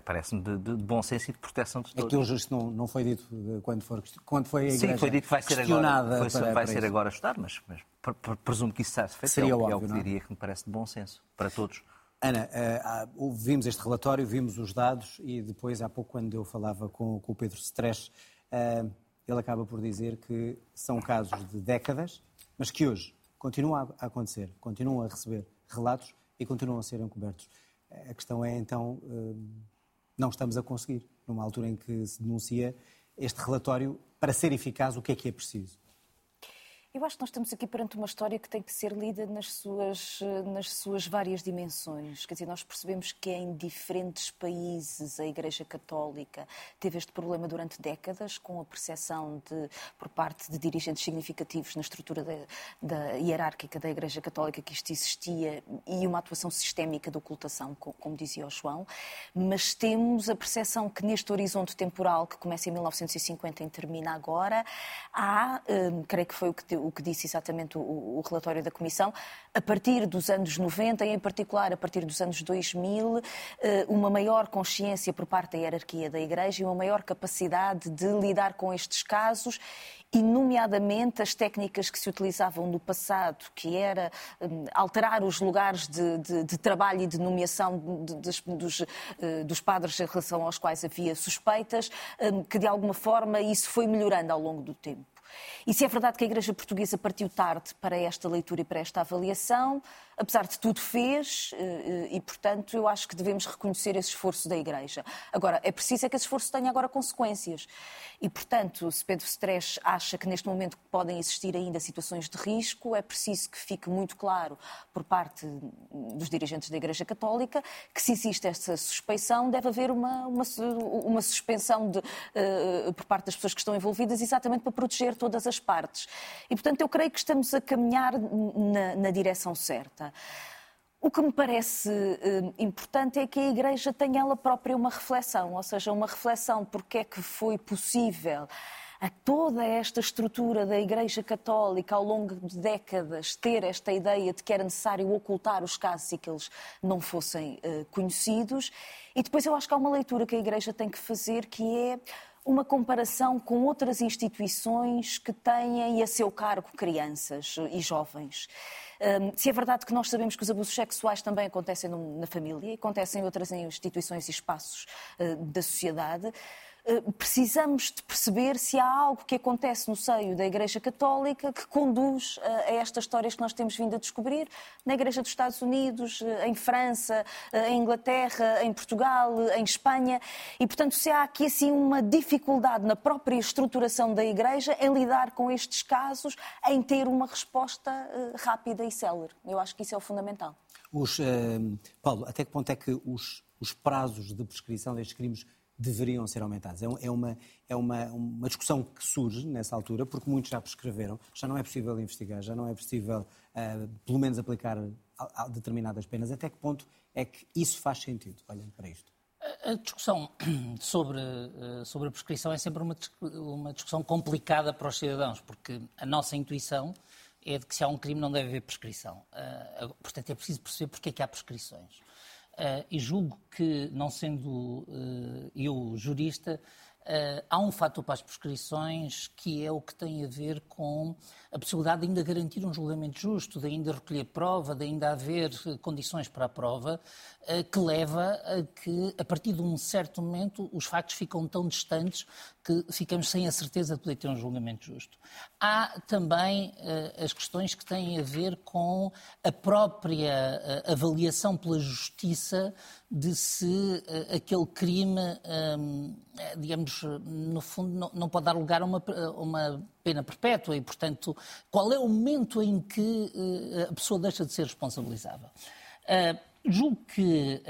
parece-me 0.04 0.40
de, 0.40 0.58
de, 0.58 0.76
bom 0.76 1.02
senso 1.02 1.30
e 1.30 1.32
de 1.32 1.38
proteção 1.38 1.82
de 1.82 1.92
todos. 1.92 2.06
Aquilo 2.06 2.24
justo 2.24 2.56
não, 2.56 2.70
não 2.70 2.86
foi 2.86 3.02
dito 3.02 3.26
quando, 3.62 3.82
for, 3.82 4.02
quando 4.24 4.46
foi 4.46 4.62
a 4.62 4.64
igreja 4.66 4.92
Sim, 4.92 4.98
foi 4.98 5.10
dito 5.10 5.24
que 5.24 5.30
vai 5.30 5.42
ser 5.42 5.60
agora, 5.60 6.18
foi, 6.18 6.30
para, 6.30 6.40
vai 6.40 6.52
para 6.52 6.66
ser 6.68 6.78
isso. 6.78 6.86
agora 6.86 7.08
estudado, 7.08 7.40
mas, 7.40 7.60
mas 7.66 7.80
presumo 8.44 8.72
que 8.72 8.82
isso 8.82 8.90
está 8.90 9.08
feito. 9.08 9.32
Seria 9.32 9.50
é, 9.50 9.54
óbvio, 9.54 9.72
é 9.72 9.76
o 9.76 9.80
que 9.80 9.92
diria 9.92 10.18
é? 10.18 10.20
que 10.20 10.30
me 10.30 10.36
parece 10.36 10.64
de 10.64 10.70
bom 10.70 10.86
senso 10.86 11.22
para 11.36 11.50
todos. 11.50 11.82
Ana, 12.22 12.48
uh, 13.16 13.32
vimos 13.32 13.66
este 13.66 13.82
relatório, 13.82 14.26
vimos 14.26 14.58
os 14.58 14.72
dados 14.72 15.20
e 15.24 15.42
depois, 15.42 15.82
há 15.82 15.88
pouco, 15.88 16.12
quando 16.12 16.34
eu 16.34 16.44
falava 16.44 16.88
com, 16.88 17.18
com 17.18 17.32
o 17.32 17.34
Pedro 17.34 17.58
Stress, 17.58 18.10
uh, 18.52 18.90
ele 19.26 19.40
acaba 19.40 19.64
por 19.66 19.80
dizer 19.80 20.18
que 20.18 20.56
são 20.74 21.00
casos 21.00 21.48
de 21.48 21.60
décadas, 21.60 22.22
mas 22.58 22.70
que 22.70 22.86
hoje 22.86 23.14
continuam 23.38 23.94
a 23.98 24.06
acontecer, 24.06 24.54
continuam 24.60 25.00
a 25.00 25.08
receber 25.08 25.48
relatos 25.66 26.14
e 26.40 26.47
continuam 26.47 26.78
a 26.78 26.82
ser 26.82 26.99
encobertos. 27.00 27.49
A 28.09 28.14
questão 28.14 28.44
é, 28.44 28.56
então, 28.56 28.99
hum, 29.02 29.62
não 30.16 30.30
estamos 30.30 30.56
a 30.56 30.62
conseguir, 30.62 31.09
numa 31.26 31.42
altura 31.44 31.68
em 31.68 31.76
que 31.76 32.06
se 32.06 32.23
denuncia 32.23 32.75
este 33.16 33.40
relatório, 33.40 34.00
para 34.18 34.32
ser 34.32 34.52
eficaz, 34.52 34.97
o 34.97 35.02
que 35.02 35.12
é 35.12 35.16
que 35.16 35.28
é 35.28 35.32
preciso? 35.32 35.78
Eu 36.92 37.04
acho 37.04 37.16
que 37.16 37.23
nós 37.23 37.28
estamos 37.28 37.52
aqui 37.52 37.68
perante 37.68 37.97
uma 37.97 38.04
história 38.04 38.37
que 38.37 38.49
tem 38.49 38.61
que 38.61 38.73
ser 38.73 38.90
lida 38.92 39.25
nas 39.25 39.52
suas, 39.52 40.18
nas 40.52 40.73
suas 40.73 41.06
várias 41.06 41.40
dimensões. 41.40 42.26
Quer 42.26 42.35
dizer, 42.35 42.47
nós 42.47 42.64
percebemos 42.64 43.12
que 43.12 43.30
em 43.30 43.54
diferentes 43.54 44.32
países 44.32 45.20
a 45.20 45.25
Igreja 45.25 45.64
Católica 45.64 46.49
teve 46.80 46.99
este 46.99 47.12
problema 47.12 47.47
durante 47.47 47.80
décadas, 47.80 48.38
com 48.38 48.61
a 48.61 48.64
percepção 48.64 49.40
de, 49.49 49.70
por 49.97 50.09
parte 50.09 50.50
de 50.50 50.59
dirigentes 50.59 51.04
significativos 51.04 51.76
na 51.76 51.80
estrutura 51.80 52.26
da 52.82 53.12
hierárquica 53.12 53.78
da 53.78 53.88
Igreja 53.88 54.20
Católica 54.20 54.61
que 54.61 54.73
isto 54.73 54.90
existia 54.90 55.62
e 55.87 56.04
uma 56.09 56.18
atuação 56.18 56.50
sistémica 56.50 57.09
de 57.09 57.16
ocultação, 57.16 57.73
como 57.76 58.16
dizia 58.16 58.44
o 58.44 58.50
João. 58.50 58.85
Mas 59.32 59.75
temos 59.75 60.28
a 60.28 60.35
percepção 60.35 60.90
que 60.90 61.06
neste 61.06 61.30
horizonte 61.30 61.76
temporal 61.76 62.26
que 62.26 62.37
começa 62.37 62.68
em 62.68 62.73
1950 62.73 63.62
e 63.62 63.70
termina 63.70 64.12
agora, 64.12 64.64
há, 65.12 65.62
hum, 65.68 66.02
creio 66.02 66.26
que 66.26 66.35
foi 66.35 66.49
o 66.49 66.54
que 66.54 66.64
deu 66.64 66.79
o 66.87 66.92
que 66.92 67.02
disse 67.02 67.26
exatamente 67.26 67.78
o, 67.78 67.80
o, 67.80 68.22
relatório 68.26 68.62
da 68.62 68.70
Comissão. 68.70 69.12
A 69.54 69.60
partir 69.60 70.06
dos 70.06 70.30
anos 70.30 70.56
90, 70.58 71.04
e 71.04 71.10
em 71.10 71.18
particular 71.18 71.72
a 71.72 71.76
partir 71.76 72.04
dos 72.04 72.20
anos 72.20 72.42
2000, 72.42 73.20
uma 73.88 74.10
maior 74.10 74.49
consciência 74.49 75.12
por 75.12 75.26
parte 75.26 75.52
da 75.52 75.58
hierarquia 75.58 76.10
da 76.10 76.20
Igreja 76.20 76.62
e 76.62 76.64
uma 76.64 76.75
maior 76.75 77.02
capacidade 77.02 77.90
de 77.90 78.06
lidar 78.06 78.54
com 78.54 78.72
estes 78.72 79.02
casos 79.02 79.58
e, 80.12 80.22
nomeadamente, 80.22 81.22
as 81.22 81.34
técnicas 81.34 81.88
que 81.88 81.99
se 81.99 82.08
utilizavam 82.08 82.66
no 82.66 82.80
passado, 82.80 83.44
que 83.54 83.76
era 83.76 84.10
um, 84.40 84.64
alterar 84.75 85.22
os 85.22 85.40
lugares 85.40 85.87
de, 85.87 86.18
de, 86.18 86.44
de, 86.44 86.58
trabalho 86.58 87.02
e 87.02 87.06
de 87.06 87.18
nomeação 87.18 88.04
de, 88.04 88.14
dos, 88.16 88.80
uh, 88.80 88.87
dos, 89.44 89.60
padres 89.60 89.99
em 90.00 90.06
relação 90.06 90.42
aos 90.42 90.58
quais 90.58 90.84
havia 90.84 91.14
suspeitas, 91.14 91.90
um, 92.20 92.42
que 92.42 92.58
de 92.58 92.66
alguma 92.66 92.94
forma 92.94 93.40
isso 93.40 93.68
foi 93.68 93.87
melhorando 93.87 94.32
ao 94.32 94.40
longo 94.40 94.62
do 94.62 94.75
tempo. 94.75 95.04
E 95.66 95.75
se 95.75 95.84
é 95.84 95.88
verdade 95.88 96.16
que 96.16 96.25
a 96.25 96.26
Igreja 96.26 96.52
Portuguesa 96.52 96.96
partiu 96.96 97.28
tarde 97.28 97.75
para 97.80 97.96
esta 97.96 98.28
leitura 98.28 98.62
e 98.62 98.64
para 98.64 98.80
esta 98.80 99.00
avaliação, 99.00 99.82
apesar 100.17 100.47
de 100.47 100.59
tudo 100.59 100.81
fez 100.81 101.52
eh, 101.55 101.62
eh, 101.62 102.09
e, 102.12 102.21
portanto, 102.21 102.76
eu 102.76 102.87
acho 102.87 103.09
que 103.09 103.17
devemos 103.17 103.47
reconhecer 103.47 103.97
esse 103.97 104.11
esforço 104.11 104.49
da 104.49 104.57
Igreja. 104.57 105.05
Agora, 105.33 105.61
é 105.62 105.73
preciso 105.73 106.07
é 106.07 106.09
que 106.09 106.17
esse 106.17 106.25
esforço 106.25 106.52
tenha 106.52 106.69
agora 106.69 106.88
consequências. 106.88 107.67
E, 108.21 108.29
portanto, 108.29 108.90
se 108.93 109.05
Pedro 109.05 109.25
Stress 109.25 109.81
acha 109.83 110.19
que 110.19 110.29
neste 110.29 110.47
momento 110.47 110.76
podem 110.90 111.19
existir 111.19 111.57
ainda 111.57 111.81
situações 111.81 112.29
de 112.29 112.37
risco, 112.37 112.95
é 112.95 113.00
preciso 113.00 113.49
que 113.49 113.59
fique 113.59 113.88
muito 113.88 114.17
claro 114.17 114.59
por 114.93 115.02
parte 115.02 115.47
dos 115.90 116.29
dirigentes 116.29 116.69
da 116.69 116.76
Igreja 116.76 117.05
Católica 117.05 117.62
que 117.95 118.02
se 118.02 118.12
existe 118.12 118.47
essa 118.47 118.76
suspeição, 118.76 119.50
deve 119.50 119.69
haver 119.69 119.90
uma, 119.90 120.26
uma, 120.26 120.45
uma 121.05 121.23
suspensão 121.23 121.90
de, 121.90 121.99
uh, 121.99 122.93
por 122.93 123.07
parte 123.07 123.26
das 123.26 123.37
pessoas 123.37 123.55
que 123.55 123.61
estão 123.61 123.75
envolvidas, 123.75 124.21
exatamente 124.21 124.62
para 124.62 124.73
proteger 124.73 125.17
todas 125.17 125.47
as 125.47 125.59
partes. 125.59 126.07
E, 126.50 126.55
portanto, 126.55 126.81
eu 126.83 126.88
creio 126.88 127.11
que 127.11 127.19
estamos 127.19 127.55
a 127.55 127.61
caminhar 127.61 128.12
na, 128.19 128.97
na 128.97 129.11
direção 129.11 129.55
certa. 129.55 130.10
O 131.00 131.11
que 131.11 131.23
me 131.23 131.33
parece 131.33 131.88
uh, 131.88 132.55
importante 132.59 133.19
é 133.19 133.26
que 133.26 133.40
a 133.40 133.49
Igreja 133.49 133.93
tenha 133.93 134.21
ela 134.21 134.37
própria 134.37 134.76
uma 134.76 134.90
reflexão, 134.90 135.55
ou 135.55 135.62
seja, 135.62 135.90
uma 135.93 136.07
reflexão 136.07 136.62
porque 136.62 136.99
é 136.99 137.05
que 137.05 137.23
foi 137.23 137.57
possível 137.57 138.47
a 139.00 139.09
toda 139.09 139.64
esta 139.64 139.99
estrutura 139.99 140.67
da 140.67 140.79
Igreja 140.79 141.23
Católica 141.23 141.95
ao 141.95 142.05
longo 142.05 142.35
de 142.47 142.59
décadas 142.59 143.35
ter 143.35 143.64
esta 143.64 143.90
ideia 143.90 144.31
de 144.35 144.43
que 144.43 144.52
era 144.52 144.62
necessário 144.62 145.11
ocultar 145.11 145.64
os 145.64 145.79
casos 145.79 146.12
e 146.12 146.19
que 146.19 146.29
eles 146.29 146.50
não 146.83 147.00
fossem 147.00 147.59
uh, 147.64 147.87
conhecidos. 147.87 148.71
E 149.17 149.23
depois 149.23 149.47
eu 149.47 149.55
acho 149.55 149.67
que 149.67 149.73
há 149.73 149.79
uma 149.79 149.88
leitura 149.88 150.26
que 150.26 150.37
a 150.37 150.38
Igreja 150.38 150.71
tem 150.71 150.90
que 150.90 150.99
fazer 150.99 151.47
que 151.47 151.62
é 151.79 151.99
uma 152.45 152.64
comparação 152.64 153.40
com 153.40 153.64
outras 153.64 154.02
instituições 154.02 155.17
que 155.17 155.33
têm 155.33 156.02
a 156.02 156.07
seu 156.07 156.31
cargo 156.31 156.69
crianças 156.76 157.57
e 157.71 157.81
jovens. 157.81 158.49
Se 159.35 159.49
é 159.49 159.52
verdade 159.52 159.87
que 159.87 159.95
nós 159.95 160.11
sabemos 160.11 160.37
que 160.37 160.42
os 160.42 160.50
abusos 160.50 160.75
sexuais 160.75 161.23
também 161.23 161.47
acontecem 161.47 161.88
na 161.88 162.26
família, 162.26 162.75
acontecem 162.75 163.23
em 163.23 163.25
outras 163.25 163.50
instituições 163.50 164.28
e 164.28 164.30
espaços 164.30 164.87
eh, 165.19 165.37
da 165.37 165.62
sociedade, 165.62 166.30
precisamos 167.18 167.92
de 167.92 168.02
perceber 168.02 168.58
se 168.58 168.78
há 168.78 168.88
algo 168.88 169.25
que 169.25 169.34
acontece 169.34 169.88
no 169.88 169.96
seio 169.96 170.37
da 170.37 170.44
Igreja 170.44 170.80
Católica 170.80 171.52
que 171.52 171.66
conduz 171.66 172.38
eh, 172.42 172.49
a 172.49 172.72
estas 172.75 173.04
histórias 173.04 173.34
que 173.34 173.40
nós 173.40 173.52
temos 173.52 173.76
vindo 173.76 173.94
a 173.94 173.99
descobrir 173.99 174.49
na 174.84 174.94
Igreja 174.94 175.22
dos 175.22 175.30
Estados 175.30 175.60
Unidos, 175.62 176.22
eh, 176.22 176.49
em 176.49 176.54
França, 176.54 177.25
em 177.52 177.80
Inglaterra, 177.80 178.62
em 178.62 178.72
Portugal, 178.72 179.40
em 179.50 179.64
Espanha. 179.64 180.20
E, 180.58 180.66
portanto, 180.66 180.94
se 180.94 181.10
há 181.10 181.22
aqui 181.22 181.46
assim 181.46 181.70
uma 181.70 182.02
dificuldade 182.02 182.84
na 182.84 182.96
própria 182.96 183.37
estruturação 183.37 184.14
da 184.14 184.25
Igreja 184.25 184.76
em 184.80 184.92
lidar 184.92 185.32
com 185.32 185.50
estes 185.50 185.82
casos, 185.82 186.37
em 186.68 186.82
ter 186.82 187.06
uma 187.06 187.26
resposta 187.26 187.90
rápida 188.37 188.84
e 188.84 188.90
célere. 188.90 189.32
Eu 189.44 189.58
acho 189.58 189.75
que 189.75 189.82
isso 189.82 189.94
é 189.94 189.99
o 189.99 190.00
fundamental. 190.00 190.56
Os, 190.92 191.18
Paulo, 192.02 192.25
até 192.26 192.44
que 192.44 192.50
ponto 192.50 192.70
é 192.70 192.76
que 192.76 193.00
os, 193.04 193.44
os 193.60 193.72
prazos 193.72 194.34
de 194.34 194.44
prescrição 194.44 194.94
destes 194.94 195.16
crimes 195.16 195.46
deveriam 195.80 196.26
ser 196.26 196.42
aumentados. 196.42 196.82
É, 196.82 196.87
é, 197.00 197.10
uma, 197.10 197.38
é 197.68 197.75
uma, 197.75 198.04
uma 198.06 198.49
discussão 198.49 198.82
que 198.82 199.04
surge 199.04 199.46
nessa 199.46 199.75
altura, 199.75 200.04
porque 200.04 200.28
muitos 200.28 200.50
já 200.50 200.60
prescreveram, 200.60 201.18
já 201.34 201.49
não 201.49 201.56
é 201.56 201.62
possível 201.62 201.99
investigar, 201.99 202.42
já 202.42 202.54
não 202.54 202.68
é 202.68 202.75
possível, 202.75 203.26
uh, 203.54 203.88
pelo 204.04 204.18
menos, 204.18 204.38
aplicar 204.38 204.76
a, 205.18 205.44
a 205.44 205.49
determinadas 205.49 206.04
penas. 206.06 206.30
Até 206.30 206.50
que 206.50 206.58
ponto 206.58 206.87
é 207.14 207.25
que 207.25 207.46
isso 207.56 207.78
faz 207.78 207.99
sentido, 207.99 208.42
olhando 208.46 208.72
para 208.72 208.88
isto? 208.88 209.10
A 209.64 209.75
discussão 209.75 210.30
sobre, 210.78 211.18
eh, 211.18 211.84
sobre 211.87 212.08
a 212.08 212.10
prescrição 212.10 212.52
é 212.52 212.58
sempre 212.58 212.82
uma, 212.82 212.94
uma 213.22 213.72
discussão 213.72 214.02
complicada 214.02 214.70
para 214.70 214.87
os 214.87 214.99
cidadãos, 214.99 215.40
porque 215.40 215.80
a 215.96 216.04
nossa 216.04 216.37
intuição 216.37 216.92
é 217.44 217.56
de 217.56 217.64
que 217.64 217.75
se 217.75 217.82
há 217.82 217.88
um 217.88 217.96
crime 217.96 218.20
não 218.20 218.30
deve 218.30 218.49
haver 218.49 218.60
prescrição. 218.60 219.22
Uh, 219.32 219.94
portanto, 220.02 220.28
é 220.28 220.34
preciso 220.34 220.60
perceber 220.60 220.90
porque 220.90 221.08
é 221.08 221.12
que 221.12 221.22
há 221.22 221.28
prescrições. 221.28 222.00
Uh, 222.59 222.85
e 222.90 222.99
julgo 222.99 223.40
que, 223.50 223.88
não 223.90 224.11
sendo 224.11 224.85
uh, 224.87 225.50
eu 225.54 225.95
jurista, 225.97 226.61
uh, 227.02 227.45
há 227.49 227.59
um 227.59 227.73
fator 227.73 228.04
para 228.04 228.14
as 228.14 228.23
prescrições 228.23 229.28
que 229.28 229.64
é 229.64 229.73
o 229.73 229.80
que 229.80 229.95
tem 229.95 230.25
a 230.25 230.28
ver 230.28 230.61
com 230.69 231.16
a 231.50 231.59
possibilidade 231.59 232.02
de 232.02 232.09
ainda 232.09 232.23
garantir 232.23 232.66
um 232.66 232.75
julgamento 232.75 233.19
justo, 233.19 233.59
de 233.59 233.66
ainda 233.66 233.92
recolher 233.92 234.25
prova, 234.25 234.75
de 234.75 234.85
ainda 234.85 235.12
haver 235.12 235.50
condições 235.78 236.28
para 236.28 236.45
a 236.45 236.49
prova, 236.49 237.00
que 237.73 237.78
leva 237.78 238.33
a 238.45 238.62
que, 238.62 239.14
a 239.19 239.25
partir 239.25 239.52
de 239.54 239.62
um 239.62 239.76
certo 239.78 240.21
momento, 240.21 240.69
os 240.73 240.85
factos 240.85 241.16
ficam 241.16 241.49
tão 241.49 241.66
distantes 241.66 242.26
que 242.62 242.85
ficamos 242.93 243.29
sem 243.29 243.49
a 243.49 243.52
certeza 243.52 243.97
de 243.97 244.02
poder 244.02 244.17
ter 244.17 244.29
um 244.29 244.37
julgamento 244.37 244.85
justo. 244.85 245.19
Há 245.59 246.00
também 246.07 246.75
uh, 246.79 247.25
as 247.25 247.33
questões 247.33 247.75
que 247.75 247.85
têm 247.85 248.19
a 248.19 248.23
ver 248.23 248.57
com 248.64 249.11
a 249.43 249.50
própria 249.50 250.85
uh, 250.87 250.93
avaliação 250.93 251.57
pela 251.57 251.79
justiça 251.79 252.75
de 253.11 253.35
se 253.35 253.64
uh, 253.67 254.37
aquele 254.37 254.67
crime, 254.67 255.21
um, 255.79 256.14
digamos, 256.59 257.02
no 257.25 257.61
fundo, 257.62 257.99
não, 257.99 258.11
não, 258.12 258.29
pode 258.29 258.45
dar 258.45 258.52
lugar 258.52 258.83
a 258.83 258.85
uma, 258.85 259.02
uma 259.37 259.88
pena 260.05 260.23
perpétua 260.23 260.76
e, 260.76 260.81
portanto, 260.83 261.35
qual 261.71 261.90
é 261.93 261.99
o 261.99 262.09
momento 262.09 262.62
em 262.62 262.81
que 262.81 263.33
a 263.88 263.93
pessoa 263.93 264.21
deixa 264.21 264.45
de 264.45 264.52
ser 264.52 264.64
responsabilizável. 264.64 265.49
Julgo 266.64 266.97
que 267.07 267.62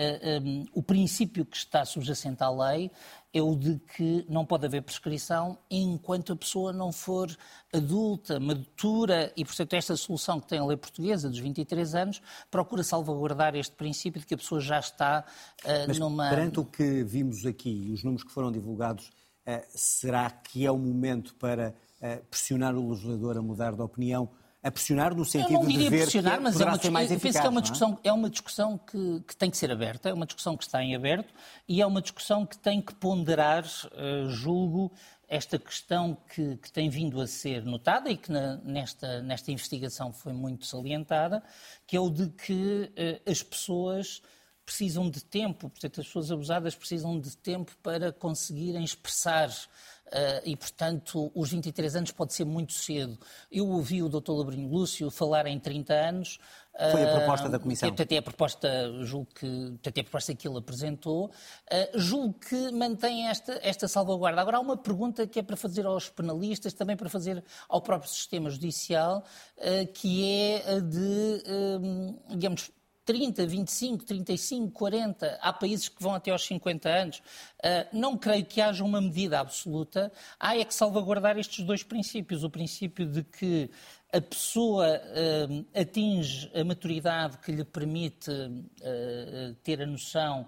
um, 0.45 0.65
o 0.75 0.83
princípio 0.83 1.45
que 1.45 1.57
está 1.57 1.85
subjacente 1.85 2.43
à 2.43 2.51
lei 2.51 2.91
é 3.33 3.41
o 3.41 3.55
de 3.55 3.79
que 3.97 4.27
não 4.29 4.45
pode 4.45 4.67
haver 4.67 4.83
prescrição 4.83 5.57
enquanto 5.71 6.33
a 6.33 6.37
pessoa 6.37 6.73
não 6.73 6.93
for 6.93 7.35
adulta, 7.73 8.41
madura, 8.41 9.33
e, 9.37 9.45
portanto, 9.45 9.75
esta 9.75 9.97
solução 9.97 10.41
que 10.41 10.49
tem 10.49 10.59
a 10.59 10.65
lei 10.65 10.77
portuguesa 10.77 11.29
dos 11.29 11.39
23 11.39 11.95
anos 11.95 12.21
procura 12.51 12.83
salvaguardar 12.83 13.55
este 13.55 13.75
princípio 13.77 14.21
de 14.21 14.27
que 14.27 14.35
a 14.35 14.39
pessoa 14.39 14.61
já 14.61 14.81
está 14.81 15.25
uh, 15.65 15.69
Mas, 15.87 15.99
numa. 15.99 16.29
Perante 16.29 16.59
o 16.59 16.65
que 16.65 17.05
vimos 17.05 17.47
aqui, 17.47 17.91
os 17.93 18.03
números 18.03 18.25
que 18.25 18.33
foram 18.33 18.51
divulgados, 18.51 19.09
uh, 19.47 19.65
será 19.71 20.29
que 20.29 20.67
é 20.67 20.71
o 20.71 20.79
momento 20.79 21.35
para 21.37 21.75
uh, 22.03 22.25
pressionar 22.27 22.75
o 22.75 22.91
legislador 22.91 23.39
a 23.39 23.43
mudar 23.43 23.75
de 23.75 23.83
opinião? 23.83 24.29
A 24.63 24.71
pressionar 24.71 25.15
no 25.15 25.25
sentido 25.25 25.55
eu 25.55 25.61
não 25.61 25.69
diria 25.69 25.85
de 25.85 25.91
ver 25.91 26.03
pressionar, 26.03 26.37
que 26.37 26.43
mas 26.43 26.61
é 26.61 26.65
uma, 26.65 26.79
ser 26.79 26.91
mais 26.91 27.11
eu 27.11 27.17
eficaz, 27.17 27.33
penso 27.35 27.41
que 27.41 27.47
é 27.47 27.51
uma 27.51 27.61
é? 27.61 27.63
discussão, 27.63 27.99
é? 28.05 28.09
é 28.09 28.13
uma 28.13 28.31
discussão 28.31 28.79
que, 28.79 29.21
que, 29.27 29.37
tem 29.37 29.51
que 29.51 29.57
ser 29.57 29.71
aberta, 29.71 30.09
é 30.11 30.13
uma 30.13 30.27
discussão 30.27 30.57
que 30.57 30.65
está 30.65 30.83
em 30.83 30.95
aberto 30.95 31.33
e 31.67 31.81
é 31.81 31.87
uma 31.87 32.03
discussão 32.03 32.45
que 32.45 32.59
tem 32.59 32.81
que 32.81 32.95
ponderar, 32.95 33.65
uh, 33.65 34.29
julgo, 34.29 34.93
esta 35.27 35.59
questão 35.59 36.17
que, 36.35 36.57
que, 36.57 36.71
tem 36.73 36.91
vindo 36.91 37.21
a 37.21 37.27
ser 37.27 37.65
notada 37.65 38.11
e 38.11 38.17
que 38.17 38.31
na, 38.31 38.57
nesta, 38.57 39.23
nesta 39.23 39.51
investigação 39.51 40.13
foi 40.13 40.33
muito 40.33 40.67
salientada, 40.67 41.43
que 41.87 41.97
é 41.97 42.01
o 42.01 42.11
de 42.11 42.29
que 42.29 42.93
uh, 42.93 43.31
as 43.31 43.43
pessoas 43.43 44.21
precisam 44.67 45.11
de 45.11 45.25
tempo, 45.25 45.69
portanto, 45.69 46.01
as 46.01 46.07
pessoas 46.07 46.31
abusadas 46.31 46.77
precisam 46.77 47.19
de 47.19 47.37
tempo 47.37 47.73
para 47.83 48.13
conseguirem 48.13 48.85
expressar 48.85 49.51
e, 50.45 50.57
portanto, 50.57 51.31
os 51.35 51.51
23 51.51 51.97
anos 51.97 52.11
pode 52.11 52.33
ser 52.35 52.45
muito 52.45 52.73
cedo. 52.73 53.19
Eu 53.51 53.69
ouvi 53.69 54.03
o 54.03 54.09
Dr. 54.09 54.33
Labrinho 54.33 54.69
Lúcio 54.69 55.11
falar 55.11 55.47
em 55.47 55.59
30 55.59 55.93
anos. 55.95 56.39
Foi 56.91 57.05
a 57.05 57.17
proposta 57.17 57.49
da 57.49 57.59
Comissão. 57.59 57.89
Até 57.89 58.17
a 58.17 58.23
proposta, 58.23 58.69
julgo 59.03 59.29
que, 59.35 59.79
até 59.87 60.01
a 60.01 60.05
proposta 60.05 60.35
que 60.35 60.49
ele 60.49 60.59
apresentou. 60.59 61.27
Uh, 61.27 61.99
julgo 61.99 62.35
que 62.35 62.71
mantém 62.73 63.29
esta, 63.29 63.61
esta 63.63 63.87
salvaguarda. 63.87 64.41
Agora, 64.41 64.57
há 64.57 64.61
uma 64.61 64.77
pergunta 64.77 65.27
que 65.27 65.39
é 65.39 65.43
para 65.43 65.57
fazer 65.57 65.85
aos 65.85 66.09
penalistas, 66.09 66.73
também 66.73 66.97
para 66.97 67.09
fazer 67.09 67.45
ao 67.69 67.83
próprio 67.83 68.11
sistema 68.11 68.49
judicial, 68.51 69.25
que 69.95 70.25
é 70.27 70.77
a 70.77 70.81
de, 70.81 71.43
digamos, 72.29 72.71
30, 73.11 73.45
25, 73.45 74.05
35, 74.05 74.71
40, 74.71 75.39
há 75.43 75.53
países 75.53 75.89
que 75.89 76.01
vão 76.01 76.15
até 76.15 76.31
aos 76.31 76.47
50 76.47 76.89
anos. 76.89 77.19
Uh, 77.59 77.89
não 77.93 78.17
creio 78.17 78.45
que 78.45 78.61
haja 78.61 78.85
uma 78.85 79.01
medida 79.01 79.41
absoluta. 79.41 80.13
Há 80.39 80.57
é 80.57 80.65
que 80.65 80.73
salvaguardar 80.73 81.37
estes 81.37 81.65
dois 81.65 81.83
princípios. 81.83 82.45
O 82.45 82.51
princípio 82.51 83.05
de 83.05 83.25
que 83.25 83.69
a 84.13 84.21
pessoa 84.21 84.87
uh, 84.87 85.67
atinge 85.75 86.49
a 86.55 86.63
maturidade 86.63 87.39
que 87.39 87.51
lhe 87.51 87.65
permite 87.65 88.31
uh, 88.31 89.55
ter 89.65 89.83
a 89.83 89.87
noção 89.87 90.47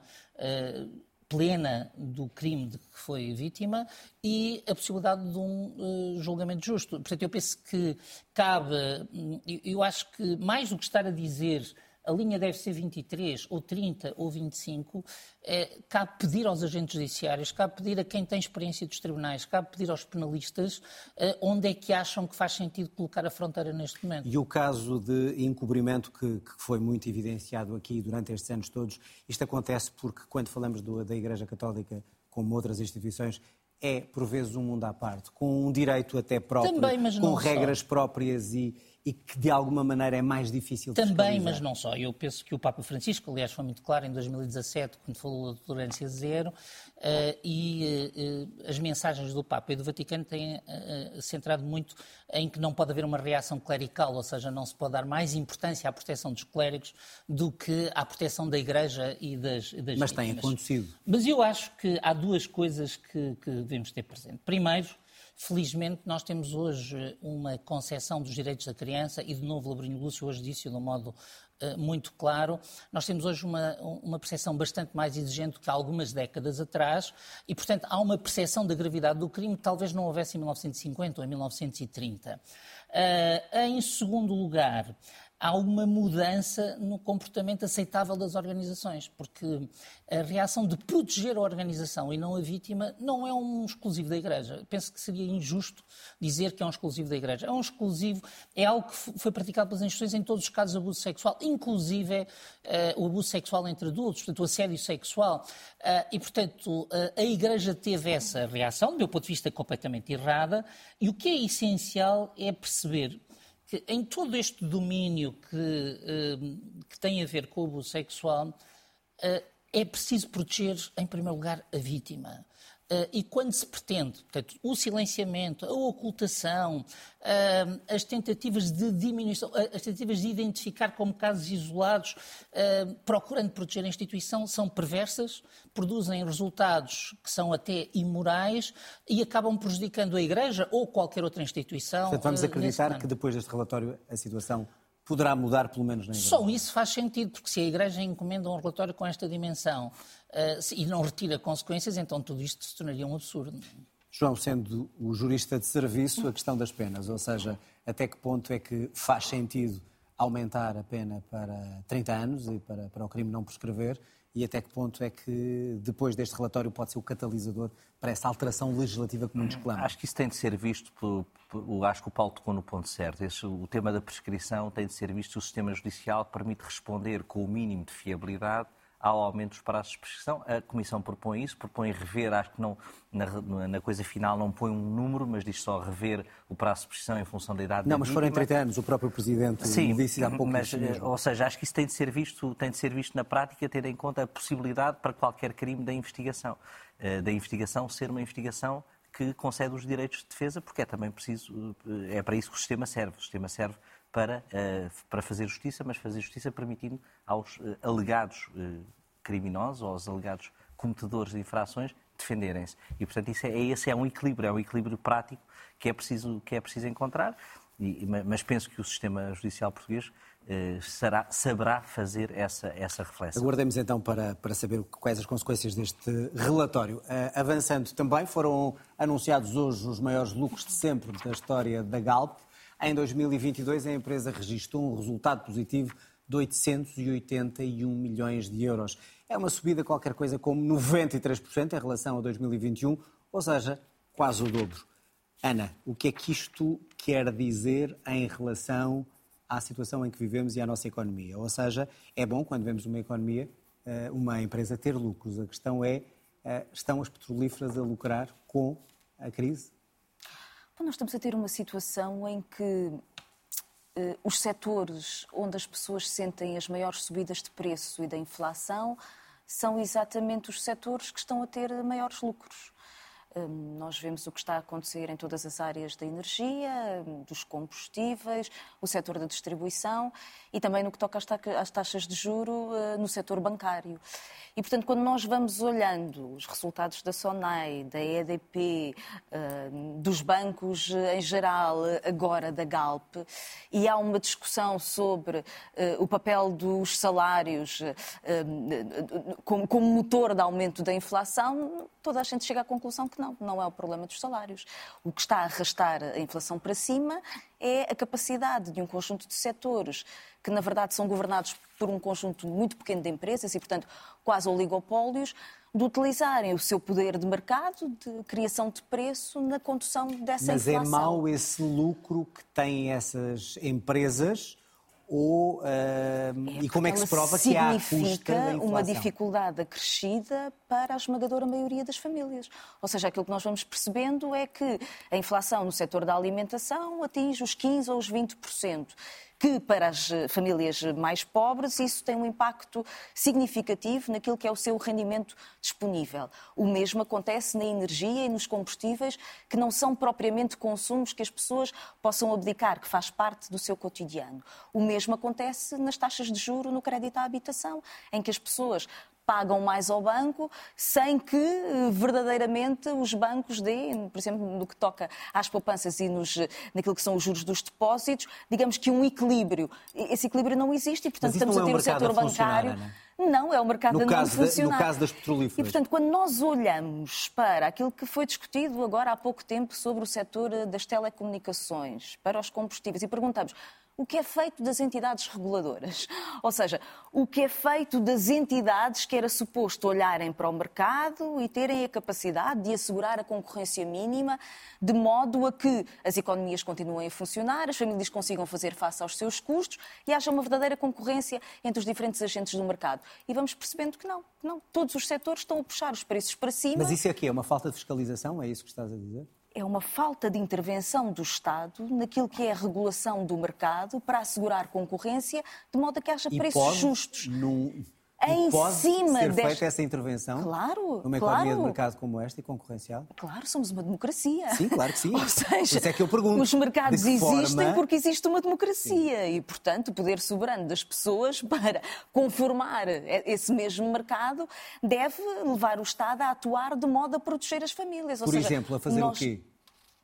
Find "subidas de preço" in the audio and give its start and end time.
267.04-268.02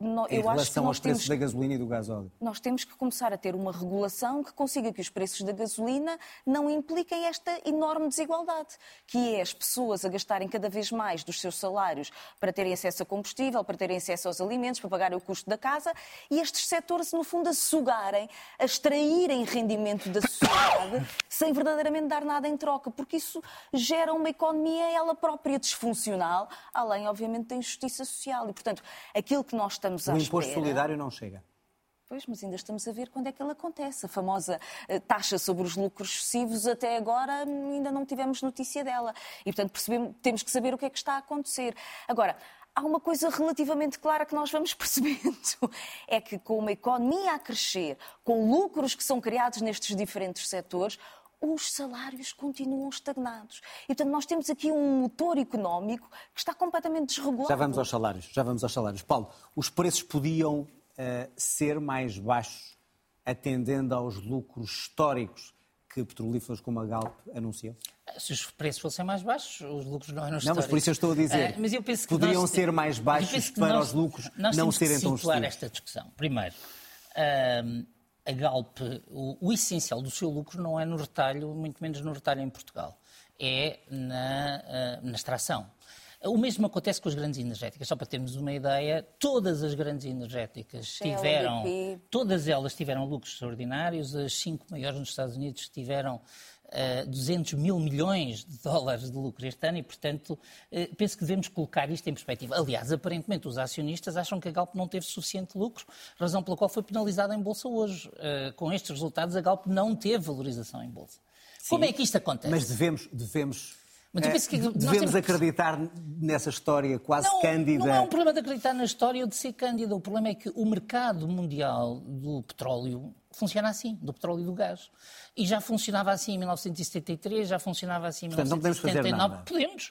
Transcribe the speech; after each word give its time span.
No, 0.01 0.25
em 0.29 0.39
relação 0.39 0.87
aos 0.87 0.97
preços 0.97 1.27
da 1.27 1.35
gasolina 1.35 1.73
e 1.73 1.77
do 1.77 1.85
gasóleo? 1.85 2.31
Nós 2.39 2.61
temos 2.61 2.85
que 2.85 2.95
começar 2.95 3.33
a 3.33 3.37
ter 3.37 3.53
uma 3.53 3.69
regulação 3.69 4.41
que 4.41 4.53
consiga 4.53 4.93
que 4.93 5.01
os 5.01 5.09
preços 5.09 5.41
da 5.41 5.51
gasolina 5.51 6.17
não 6.45 6.69
impliquem 6.69 7.25
esta 7.25 7.59
enorme 7.65 8.07
desigualdade, 8.07 8.77
que 9.05 9.35
é 9.35 9.41
as 9.41 9.53
pessoas 9.53 10.05
a 10.05 10.07
gastarem 10.07 10.47
cada 10.47 10.69
vez 10.69 10.89
mais 10.89 11.21
dos 11.25 11.41
seus 11.41 11.57
salários 11.57 12.11
para 12.39 12.53
terem 12.53 12.71
acesso 12.71 13.03
a 13.03 13.05
combustível, 13.05 13.61
para 13.61 13.75
terem 13.75 13.97
acesso 13.97 14.29
aos 14.29 14.39
alimentos, 14.39 14.79
para 14.79 14.89
pagarem 14.89 15.17
o 15.17 15.21
custo 15.21 15.49
da 15.49 15.57
casa, 15.57 15.91
e 16.31 16.39
estes 16.39 16.65
setores, 16.67 17.11
no 17.11 17.25
fundo, 17.25 17.49
a 17.49 17.53
sugarem, 17.53 18.29
a 18.57 18.63
extraírem 18.63 19.43
rendimento 19.43 20.07
da 20.07 20.21
sociedade 20.21 21.05
sem 21.27 21.51
verdadeiramente 21.51 22.07
dar 22.07 22.23
nada 22.23 22.47
em 22.47 22.55
troca, 22.55 22.89
porque 22.89 23.17
isso 23.17 23.43
gera 23.73 24.13
uma 24.13 24.29
economia 24.29 24.91
ela 24.91 25.13
própria 25.13 25.59
disfuncional, 25.59 26.47
além, 26.73 27.05
obviamente, 27.05 27.47
da 27.47 27.55
injustiça 27.55 28.05
social. 28.05 28.49
E, 28.49 28.53
portanto, 28.53 28.81
aquilo 29.13 29.43
que 29.43 29.57
nós 29.57 29.73
estamos 29.73 29.88
o 29.89 30.11
à 30.11 30.17
imposto 30.17 30.49
espera... 30.49 30.53
solidário 30.53 30.97
não 30.97 31.09
chega. 31.09 31.43
Pois, 32.09 32.25
mas 32.25 32.43
ainda 32.43 32.55
estamos 32.55 32.87
a 32.87 32.91
ver 32.91 33.09
quando 33.09 33.27
é 33.27 33.31
que 33.31 33.39
ele 33.39 33.51
acontece. 33.51 34.07
A 34.07 34.09
famosa 34.09 34.59
uh, 34.89 34.99
taxa 35.01 35.37
sobre 35.37 35.61
os 35.61 35.75
lucros 35.75 36.09
excessivos, 36.09 36.65
até 36.65 36.97
agora 36.97 37.43
ainda 37.43 37.91
não 37.91 38.03
tivemos 38.03 38.41
notícia 38.41 38.83
dela. 38.83 39.13
E, 39.45 39.53
portanto, 39.53 39.79
temos 40.19 40.41
que 40.41 40.49
saber 40.49 40.73
o 40.73 40.77
que 40.77 40.85
é 40.85 40.89
que 40.89 40.97
está 40.97 41.13
a 41.13 41.17
acontecer. 41.17 41.75
Agora, 42.07 42.35
há 42.73 42.81
uma 42.81 42.99
coisa 42.99 43.29
relativamente 43.29 43.99
clara 43.99 44.25
que 44.25 44.33
nós 44.33 44.49
vamos 44.51 44.73
percebendo: 44.75 45.37
é 46.07 46.19
que 46.19 46.39
com 46.39 46.57
uma 46.57 46.71
economia 46.71 47.33
a 47.33 47.39
crescer, 47.39 47.95
com 48.23 48.49
lucros 48.49 48.95
que 48.95 49.03
são 49.03 49.21
criados 49.21 49.61
nestes 49.61 49.95
diferentes 49.95 50.47
setores, 50.47 50.97
os 51.41 51.71
salários 51.71 52.33
continuam 52.33 52.89
estagnados. 52.89 53.61
E, 53.83 53.87
portanto, 53.87 54.09
nós 54.09 54.25
temos 54.25 54.49
aqui 54.49 54.71
um 54.71 55.01
motor 55.01 55.37
económico 55.37 56.09
que 56.33 56.39
está 56.39 56.53
completamente 56.53 57.15
desregulado. 57.15 57.49
Já 57.49 57.55
vamos 57.55 57.77
aos 57.77 57.89
salários, 57.89 58.25
já 58.31 58.43
vamos 58.43 58.63
aos 58.63 58.73
salários. 58.73 59.01
Paulo, 59.01 59.29
os 59.55 59.69
preços 59.69 60.03
podiam 60.03 60.61
uh, 60.61 60.67
ser 61.35 61.79
mais 61.79 62.17
baixos 62.17 62.77
atendendo 63.25 63.93
aos 63.93 64.17
lucros 64.17 64.69
históricos 64.71 65.53
que 65.93 66.03
petrolíferos 66.03 66.61
como 66.61 66.79
a 66.79 66.85
Galp 66.85 67.15
anunciam? 67.35 67.75
Se 68.17 68.31
os 68.31 68.45
preços 68.45 68.81
fossem 68.81 69.03
mais 69.03 69.23
baixos, 69.23 69.61
os 69.61 69.85
lucros 69.85 70.13
não 70.13 70.25
eram 70.25 70.37
históricos. 70.37 70.45
Não, 70.45 70.55
mas 70.55 70.67
por 70.67 70.77
isso 70.77 70.89
eu 70.89 70.93
estou 70.93 71.11
a 71.11 71.15
dizer. 71.15 71.51
Uh, 71.51 71.61
mas 71.61 71.73
eu 71.73 71.83
penso 71.83 72.03
que 72.03 72.09
poderiam 72.09 72.41
nós, 72.41 72.51
ser 72.51 72.71
mais 72.71 72.99
baixos 72.99 73.49
para 73.51 73.73
nós, 73.73 73.87
os 73.87 73.93
lucros 73.93 74.29
nós 74.37 74.55
não 74.55 74.71
serem 74.71 74.99
tão 74.99 75.17
justos. 75.17 75.43
esta 75.43 75.69
discussão. 75.69 76.11
Primeiro, 76.15 76.53
uh, 77.15 77.85
a 78.29 78.31
Galp, 78.31 78.79
o, 79.07 79.37
o, 79.41 79.51
essencial 79.51 80.01
do 80.01 80.11
seu 80.11 80.29
lucro 80.29 80.61
não 80.61 80.79
é 80.79 80.85
no 80.85 80.95
retalho, 80.95 81.49
muito 81.55 81.81
menos 81.81 81.99
no 82.01 82.13
retalho 82.13 82.41
em 82.41 82.49
Portugal, 82.49 82.95
é 83.39 83.79
na, 83.89 84.99
uh, 85.01 85.07
na 85.07 85.15
extração. 85.15 85.65
O 86.21 86.37
mesmo 86.37 86.67
acontece 86.67 87.01
com 87.01 87.07
as 87.07 87.15
grandes 87.15 87.39
energéticas. 87.39 87.87
Só 87.87 87.95
para 87.95 88.05
termos 88.05 88.35
uma 88.35 88.51
ideia, 88.51 89.01
todas 89.17 89.63
as 89.63 89.73
grandes 89.73 90.05
energéticas 90.05 90.95
tiveram, 90.95 91.63
todas 92.11 92.47
elas 92.49 92.75
tiveram 92.75 93.05
lucros 93.05 93.33
extraordinários. 93.33 94.13
As 94.13 94.33
cinco 94.33 94.65
maiores 94.69 94.99
nos 94.99 95.09
Estados 95.09 95.37
Unidos 95.37 95.69
tiveram 95.69 96.19
200 97.07 97.53
mil 97.53 97.79
milhões 97.79 98.45
de 98.45 98.57
dólares 98.59 99.09
de 99.09 99.17
lucro 99.17 99.45
este 99.45 99.67
ano 99.67 99.79
e, 99.79 99.83
portanto, 99.83 100.37
penso 100.97 101.17
que 101.17 101.23
devemos 101.23 101.47
colocar 101.47 101.89
isto 101.89 102.07
em 102.07 102.13
perspectiva. 102.13 102.55
Aliás, 102.55 102.91
aparentemente 102.91 103.47
os 103.47 103.57
acionistas 103.57 104.15
acham 104.15 104.39
que 104.39 104.47
a 104.47 104.51
Galp 104.51 104.75
não 104.75 104.87
teve 104.87 105.05
suficiente 105.05 105.57
lucro, 105.57 105.85
razão 106.19 106.43
pela 106.43 106.55
qual 106.55 106.69
foi 106.69 106.83
penalizada 106.83 107.33
em 107.33 107.41
Bolsa 107.41 107.67
hoje. 107.67 108.11
Com 108.55 108.71
estes 108.71 108.91
resultados, 108.91 109.35
a 109.35 109.41
Galp 109.41 109.65
não 109.65 109.95
teve 109.95 110.25
valorização 110.25 110.83
em 110.83 110.89
Bolsa. 110.89 111.19
Sim, 111.57 111.69
Como 111.69 111.85
é 111.85 111.91
que 111.91 112.03
isto 112.03 112.17
acontece? 112.17 112.49
Mas 112.49 112.67
devemos, 112.67 113.09
devemos 113.11 113.79
mas 114.11 114.25
eu 114.25 114.31
penso 114.31 114.49
que 114.49 114.57
devemos 114.57 114.91
temos... 114.91 115.15
acreditar 115.15 115.79
nessa 116.19 116.49
história 116.49 116.97
quase 116.97 117.27
não, 117.27 117.41
cândida. 117.41 117.85
Não 117.85 117.93
é 117.93 117.99
um 117.99 118.07
problema 118.07 118.33
de 118.33 118.39
acreditar 118.39 118.73
na 118.73 118.83
história 118.83 119.21
ou 119.21 119.27
de 119.27 119.35
ser 119.35 119.53
cândida. 119.53 119.95
O 119.95 120.01
problema 120.01 120.29
é 120.29 120.33
que 120.33 120.49
o 120.55 120.65
mercado 120.65 121.27
mundial 121.27 121.99
do 121.99 122.41
petróleo 122.41 123.13
funciona 123.39 123.69
assim, 123.69 123.97
do 124.01 124.13
petróleo 124.13 124.41
e 124.41 124.45
do 124.45 124.53
gás. 124.53 124.91
E 125.35 125.45
já 125.45 125.61
funcionava 125.61 126.11
assim 126.11 126.33
em 126.33 126.37
1973, 126.37 127.47
já 127.47 127.59
funcionava 127.59 128.07
assim 128.07 128.27
em 128.27 128.29
Portanto, 128.29 128.51
1979. 128.51 129.11
Não 129.11 129.43
podemos 129.43 129.43
fazer 129.45 129.67
nada. 129.67 129.89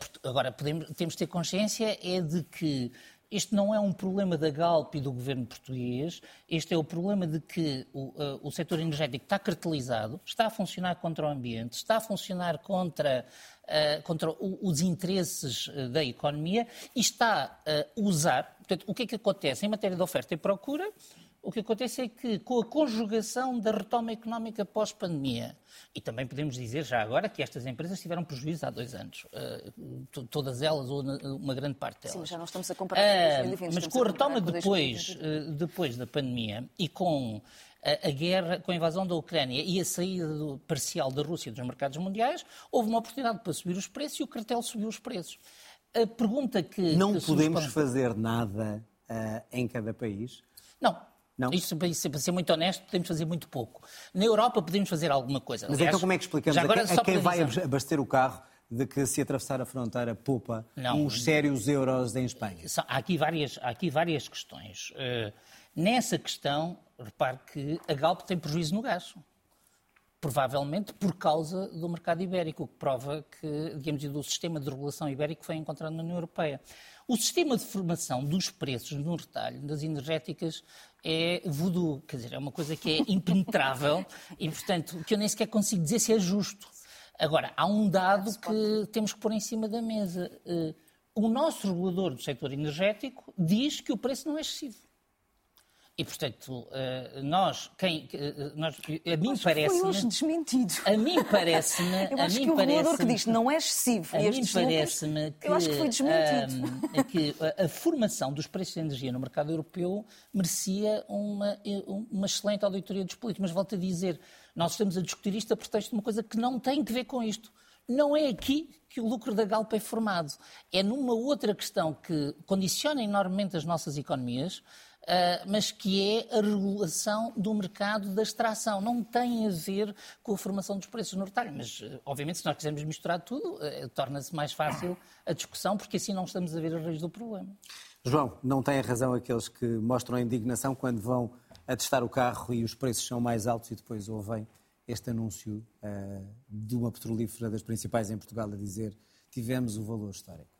Podemos. 0.00 0.22
Uh, 0.24 0.28
agora, 0.28 0.50
podemos, 0.50 0.90
temos 0.96 1.14
de 1.14 1.18
ter 1.18 1.26
consciência 1.26 1.98
é 2.02 2.20
de 2.20 2.42
que 2.44 2.92
este 3.30 3.54
não 3.54 3.72
é 3.72 3.78
um 3.78 3.92
problema 3.92 4.36
da 4.36 4.50
Galp 4.50 4.94
e 4.96 5.00
do 5.00 5.12
governo 5.12 5.46
português, 5.46 6.20
este 6.48 6.74
é 6.74 6.76
o 6.76 6.82
problema 6.82 7.28
de 7.28 7.38
que 7.38 7.86
o, 7.92 8.08
uh, 8.08 8.40
o 8.42 8.50
setor 8.50 8.80
energético 8.80 9.24
está 9.24 9.38
cartelizado, 9.38 10.20
está 10.24 10.46
a 10.46 10.50
funcionar 10.50 10.96
contra 10.96 11.26
o 11.26 11.28
ambiente, 11.28 11.74
está 11.74 11.98
a 11.98 12.00
funcionar 12.00 12.58
contra, 12.58 13.24
uh, 13.64 14.02
contra 14.02 14.30
o, 14.32 14.58
os 14.62 14.80
interesses 14.80 15.68
uh, 15.68 15.88
da 15.90 16.04
economia 16.04 16.66
e 16.94 17.00
está 17.00 17.62
a 17.64 17.86
usar. 17.96 18.56
Portanto, 18.58 18.84
o 18.88 18.92
que 18.92 19.04
é 19.04 19.06
que 19.06 19.14
acontece? 19.14 19.64
Em 19.64 19.68
matéria 19.68 19.96
de 19.96 20.02
oferta 20.02 20.34
e 20.34 20.36
procura, 20.36 20.90
o 21.42 21.50
que 21.50 21.60
acontece 21.60 22.02
é 22.02 22.08
que, 22.08 22.38
com 22.38 22.60
a 22.60 22.64
conjugação 22.64 23.58
da 23.58 23.70
retoma 23.70 24.12
económica 24.12 24.64
pós-pandemia, 24.64 25.56
e 25.94 26.00
também 26.00 26.26
podemos 26.26 26.54
dizer 26.54 26.84
já 26.84 27.00
agora 27.00 27.28
que 27.30 27.42
estas 27.42 27.64
empresas 27.64 27.98
tiveram 27.98 28.22
prejuízo 28.22 28.66
há 28.66 28.70
dois 28.70 28.94
anos, 28.94 29.26
uh, 29.32 30.26
todas 30.26 30.60
elas, 30.60 30.90
ou 30.90 31.02
uma 31.36 31.54
grande 31.54 31.76
parte 31.76 32.02
delas. 32.02 32.18
Sim, 32.18 32.26
já 32.26 32.36
não 32.36 32.44
estamos 32.44 32.70
a 32.70 32.74
comparar 32.74 33.42
com 33.42 33.48
2020. 33.48 33.70
Uh, 33.70 33.74
mas 33.74 33.86
com 33.86 34.02
a 34.02 34.06
retoma 34.06 34.40
depois, 34.40 35.16
uh, 35.16 35.52
depois 35.52 35.96
da 35.96 36.06
pandemia 36.06 36.68
e 36.78 36.88
com 36.88 37.40
a, 37.82 38.08
a, 38.08 38.10
guerra, 38.10 38.60
com 38.60 38.70
a 38.70 38.74
invasão 38.74 39.06
da 39.06 39.14
Ucrânia 39.14 39.62
e 39.64 39.80
a 39.80 39.84
saída 39.84 40.28
do, 40.28 40.58
parcial 40.68 41.10
da 41.10 41.22
Rússia 41.22 41.50
dos 41.50 41.64
mercados 41.64 41.96
mundiais, 41.96 42.44
houve 42.70 42.90
uma 42.90 42.98
oportunidade 42.98 43.42
para 43.42 43.52
subir 43.54 43.76
os 43.78 43.86
preços 43.86 44.20
e 44.20 44.22
o 44.22 44.26
cartel 44.26 44.60
subiu 44.60 44.88
os 44.88 44.98
preços. 44.98 45.38
A 45.94 46.06
pergunta 46.06 46.62
que. 46.62 46.94
Não 46.96 47.14
que 47.14 47.24
podemos 47.24 47.64
fazer 47.66 48.14
nada 48.14 48.84
em 49.50 49.66
cada 49.66 49.92
país? 49.92 50.42
Não, 50.80 50.96
não? 51.40 51.50
Isto, 51.52 51.76
para 51.76 52.20
ser 52.20 52.32
muito 52.32 52.52
honesto, 52.52 52.84
podemos 52.84 53.08
fazer 53.08 53.24
muito 53.24 53.48
pouco. 53.48 53.82
Na 54.12 54.24
Europa 54.24 54.60
podemos 54.60 54.88
fazer 54.88 55.10
alguma 55.10 55.40
coisa. 55.40 55.66
Mas 55.68 55.78
Aliás, 55.78 55.88
então 55.88 56.00
como 56.00 56.12
é 56.12 56.18
que 56.18 56.24
explicamos 56.24 56.56
a 56.58 56.68
quem, 56.68 56.98
a 56.98 57.02
quem 57.02 57.18
vai 57.18 57.40
abastecer 57.40 57.98
o 57.98 58.06
carro 58.06 58.42
de 58.70 58.86
que 58.86 59.04
se 59.06 59.22
atravessar 59.22 59.60
a 59.60 59.64
fronteira 59.64 60.14
poupa 60.14 60.66
não, 60.76 61.06
uns 61.06 61.24
sérios 61.24 61.66
euros 61.66 62.14
em 62.14 62.26
Espanha? 62.26 62.66
Há 62.86 62.98
aqui 62.98 63.16
várias, 63.16 63.58
há 63.62 63.70
aqui 63.70 63.88
várias 63.88 64.28
questões. 64.28 64.90
Uh, 64.90 65.32
nessa 65.74 66.18
questão, 66.18 66.78
repare 66.98 67.38
que 67.50 67.80
a 67.88 67.94
Galp 67.94 68.20
tem 68.20 68.36
prejuízo 68.36 68.74
no 68.74 68.82
gás. 68.82 69.14
Provavelmente 70.20 70.92
por 70.92 71.14
causa 71.16 71.68
do 71.68 71.88
mercado 71.88 72.22
ibérico, 72.22 72.64
o 72.64 72.68
que 72.68 72.74
prova 72.74 73.24
que, 73.40 73.74
digamos, 73.76 74.02
do 74.04 74.22
sistema 74.22 74.60
de 74.60 74.68
regulação 74.68 75.08
ibérico 75.08 75.40
que 75.40 75.46
foi 75.46 75.56
encontrado 75.56 75.94
na 75.94 76.02
União 76.02 76.16
Europeia. 76.16 76.60
O 77.08 77.16
sistema 77.16 77.56
de 77.56 77.64
formação 77.64 78.24
dos 78.24 78.50
preços 78.50 78.98
no 78.98 79.16
retalho 79.16 79.60
das 79.62 79.82
energéticas 79.82 80.62
é 81.04 81.40
voodoo, 81.46 82.02
quer 82.02 82.16
dizer, 82.16 82.34
é 82.34 82.38
uma 82.38 82.52
coisa 82.52 82.76
que 82.76 82.98
é 82.98 83.04
impenetrável 83.10 84.04
e, 84.38 84.48
portanto, 84.50 85.02
que 85.06 85.14
eu 85.14 85.18
nem 85.18 85.26
sequer 85.26 85.46
consigo 85.46 85.82
dizer 85.82 85.98
se 85.98 86.12
é 86.12 86.18
justo. 86.18 86.68
Agora, 87.18 87.52
há 87.56 87.66
um 87.66 87.88
dado 87.88 88.30
que 88.38 88.86
temos 88.92 89.12
que 89.12 89.20
pôr 89.20 89.32
em 89.32 89.40
cima 89.40 89.68
da 89.68 89.82
mesa. 89.82 90.30
Eh, 90.46 90.74
o 91.14 91.28
nosso 91.28 91.66
regulador 91.66 92.14
do 92.14 92.22
setor 92.22 92.52
energético 92.52 93.34
diz 93.36 93.80
que 93.80 93.92
o 93.92 93.96
preço 93.96 94.28
não 94.28 94.38
é 94.38 94.40
excessivo. 94.40 94.78
E, 96.00 96.04
portanto, 96.04 96.66
eh, 96.72 97.20
nós, 97.22 97.70
quem, 97.76 98.08
eh, 98.14 98.52
nós, 98.56 98.74
a 99.06 99.16
mim 99.18 99.36
parece-me... 99.36 99.80
Foi 99.80 99.88
hoje 99.90 100.06
desmentido. 100.06 100.72
A 100.86 100.96
mim 100.96 101.22
parece-me... 101.24 102.04
Eu 102.10 102.22
acho 102.22 102.36
a 102.36 102.40
mim 102.40 102.46
que 102.46 102.50
o 102.50 102.56
regulador 102.56 102.96
que 102.96 103.04
diz 103.04 103.26
não 103.26 103.50
é 103.50 103.56
excessivo. 103.56 104.16
A 104.16 104.20
mim 104.20 104.46
parece-me 104.50 105.30
que... 105.32 105.46
Eu 105.46 105.52
acho 105.52 105.68
que 105.68 105.76
foi 105.76 105.88
desmentido. 105.90 106.66
Um, 106.66 107.02
que 107.04 107.36
a, 107.38 107.64
a, 107.66 107.68
formação 107.68 108.32
dos 108.32 108.46
preços 108.46 108.72
de 108.72 108.80
energia 108.80 109.12
no 109.12 109.20
mercado 109.20 109.52
europeu 109.52 110.06
merecia 110.32 111.04
uma, 111.06 111.60
uma 112.10 112.24
excelente 112.24 112.64
auditoria 112.64 113.04
dos 113.04 113.16
políticos. 113.16 113.42
Mas 113.42 113.50
volto 113.50 113.74
a 113.74 113.78
dizer, 113.78 114.18
nós 114.56 114.72
estamos 114.72 114.96
a 114.96 115.02
discutir 115.02 115.34
isto 115.34 115.52
a 115.52 115.56
pretexto 115.56 115.90
de 115.90 115.96
uma 115.96 116.02
coisa 116.02 116.22
que 116.22 116.38
não 116.38 116.58
tem 116.58 116.82
que 116.82 116.94
ver 116.94 117.04
com 117.04 117.22
isto. 117.22 117.52
Não 117.86 118.16
é 118.16 118.28
aqui 118.28 118.70
que 118.88 119.02
o 119.02 119.06
lucro 119.06 119.34
da 119.34 119.44
Galp 119.44 119.72
é 119.74 119.80
formado. 119.80 120.32
É 120.72 120.82
numa 120.82 121.12
outra 121.12 121.54
questão 121.54 121.92
que 121.92 122.34
condiciona 122.46 123.02
enormemente 123.02 123.54
as 123.54 123.66
nossas 123.66 123.98
economias, 123.98 124.62
mas 125.46 125.70
que 125.70 126.18
é 126.18 126.38
a 126.38 126.40
regulação 126.40 127.32
do 127.36 127.52
mercado 127.54 128.14
da 128.14 128.22
extração. 128.22 128.80
Não 128.80 129.02
tem 129.02 129.46
a 129.46 129.50
ver 129.50 129.94
com 130.22 130.34
a 130.34 130.36
formação 130.36 130.78
dos 130.78 130.86
preços 130.86 131.14
no 131.14 131.24
retalho. 131.24 131.52
Mas, 131.52 131.80
uh, 131.80 132.00
obviamente, 132.04 132.38
se 132.38 132.44
nós 132.44 132.56
quisermos 132.56 132.82
misturar 132.84 133.20
tudo, 133.20 133.56
uh, 133.56 133.88
torna-se 133.90 134.34
mais 134.34 134.52
fácil 134.52 134.96
a 135.26 135.32
discussão, 135.32 135.76
porque 135.76 135.96
assim 135.96 136.12
não 136.12 136.24
estamos 136.24 136.54
a 136.54 136.60
ver 136.60 136.74
as 136.74 136.84
raiz 136.84 137.00
do 137.00 137.08
problema. 137.08 137.48
João, 138.04 138.38
não 138.42 138.62
têm 138.62 138.80
razão 138.80 139.12
aqueles 139.12 139.48
que 139.48 139.66
mostram 139.66 140.16
a 140.16 140.20
indignação 140.20 140.74
quando 140.74 141.00
vão 141.00 141.32
a 141.66 141.76
testar 141.76 142.02
o 142.02 142.08
carro 142.08 142.54
e 142.54 142.64
os 142.64 142.74
preços 142.74 143.06
são 143.06 143.20
mais 143.20 143.46
altos 143.46 143.70
e 143.70 143.74
depois 143.74 144.08
ouvem 144.08 144.46
este 144.88 145.10
anúncio 145.10 145.64
de 146.48 146.74
uma 146.74 146.90
petrolífera 146.90 147.50
das 147.50 147.62
principais 147.62 148.10
em 148.10 148.16
Portugal 148.16 148.50
a 148.50 148.56
dizer 148.56 148.96
tivemos 149.30 149.76
o 149.76 149.84
valor 149.84 150.10
histórico. 150.10 150.59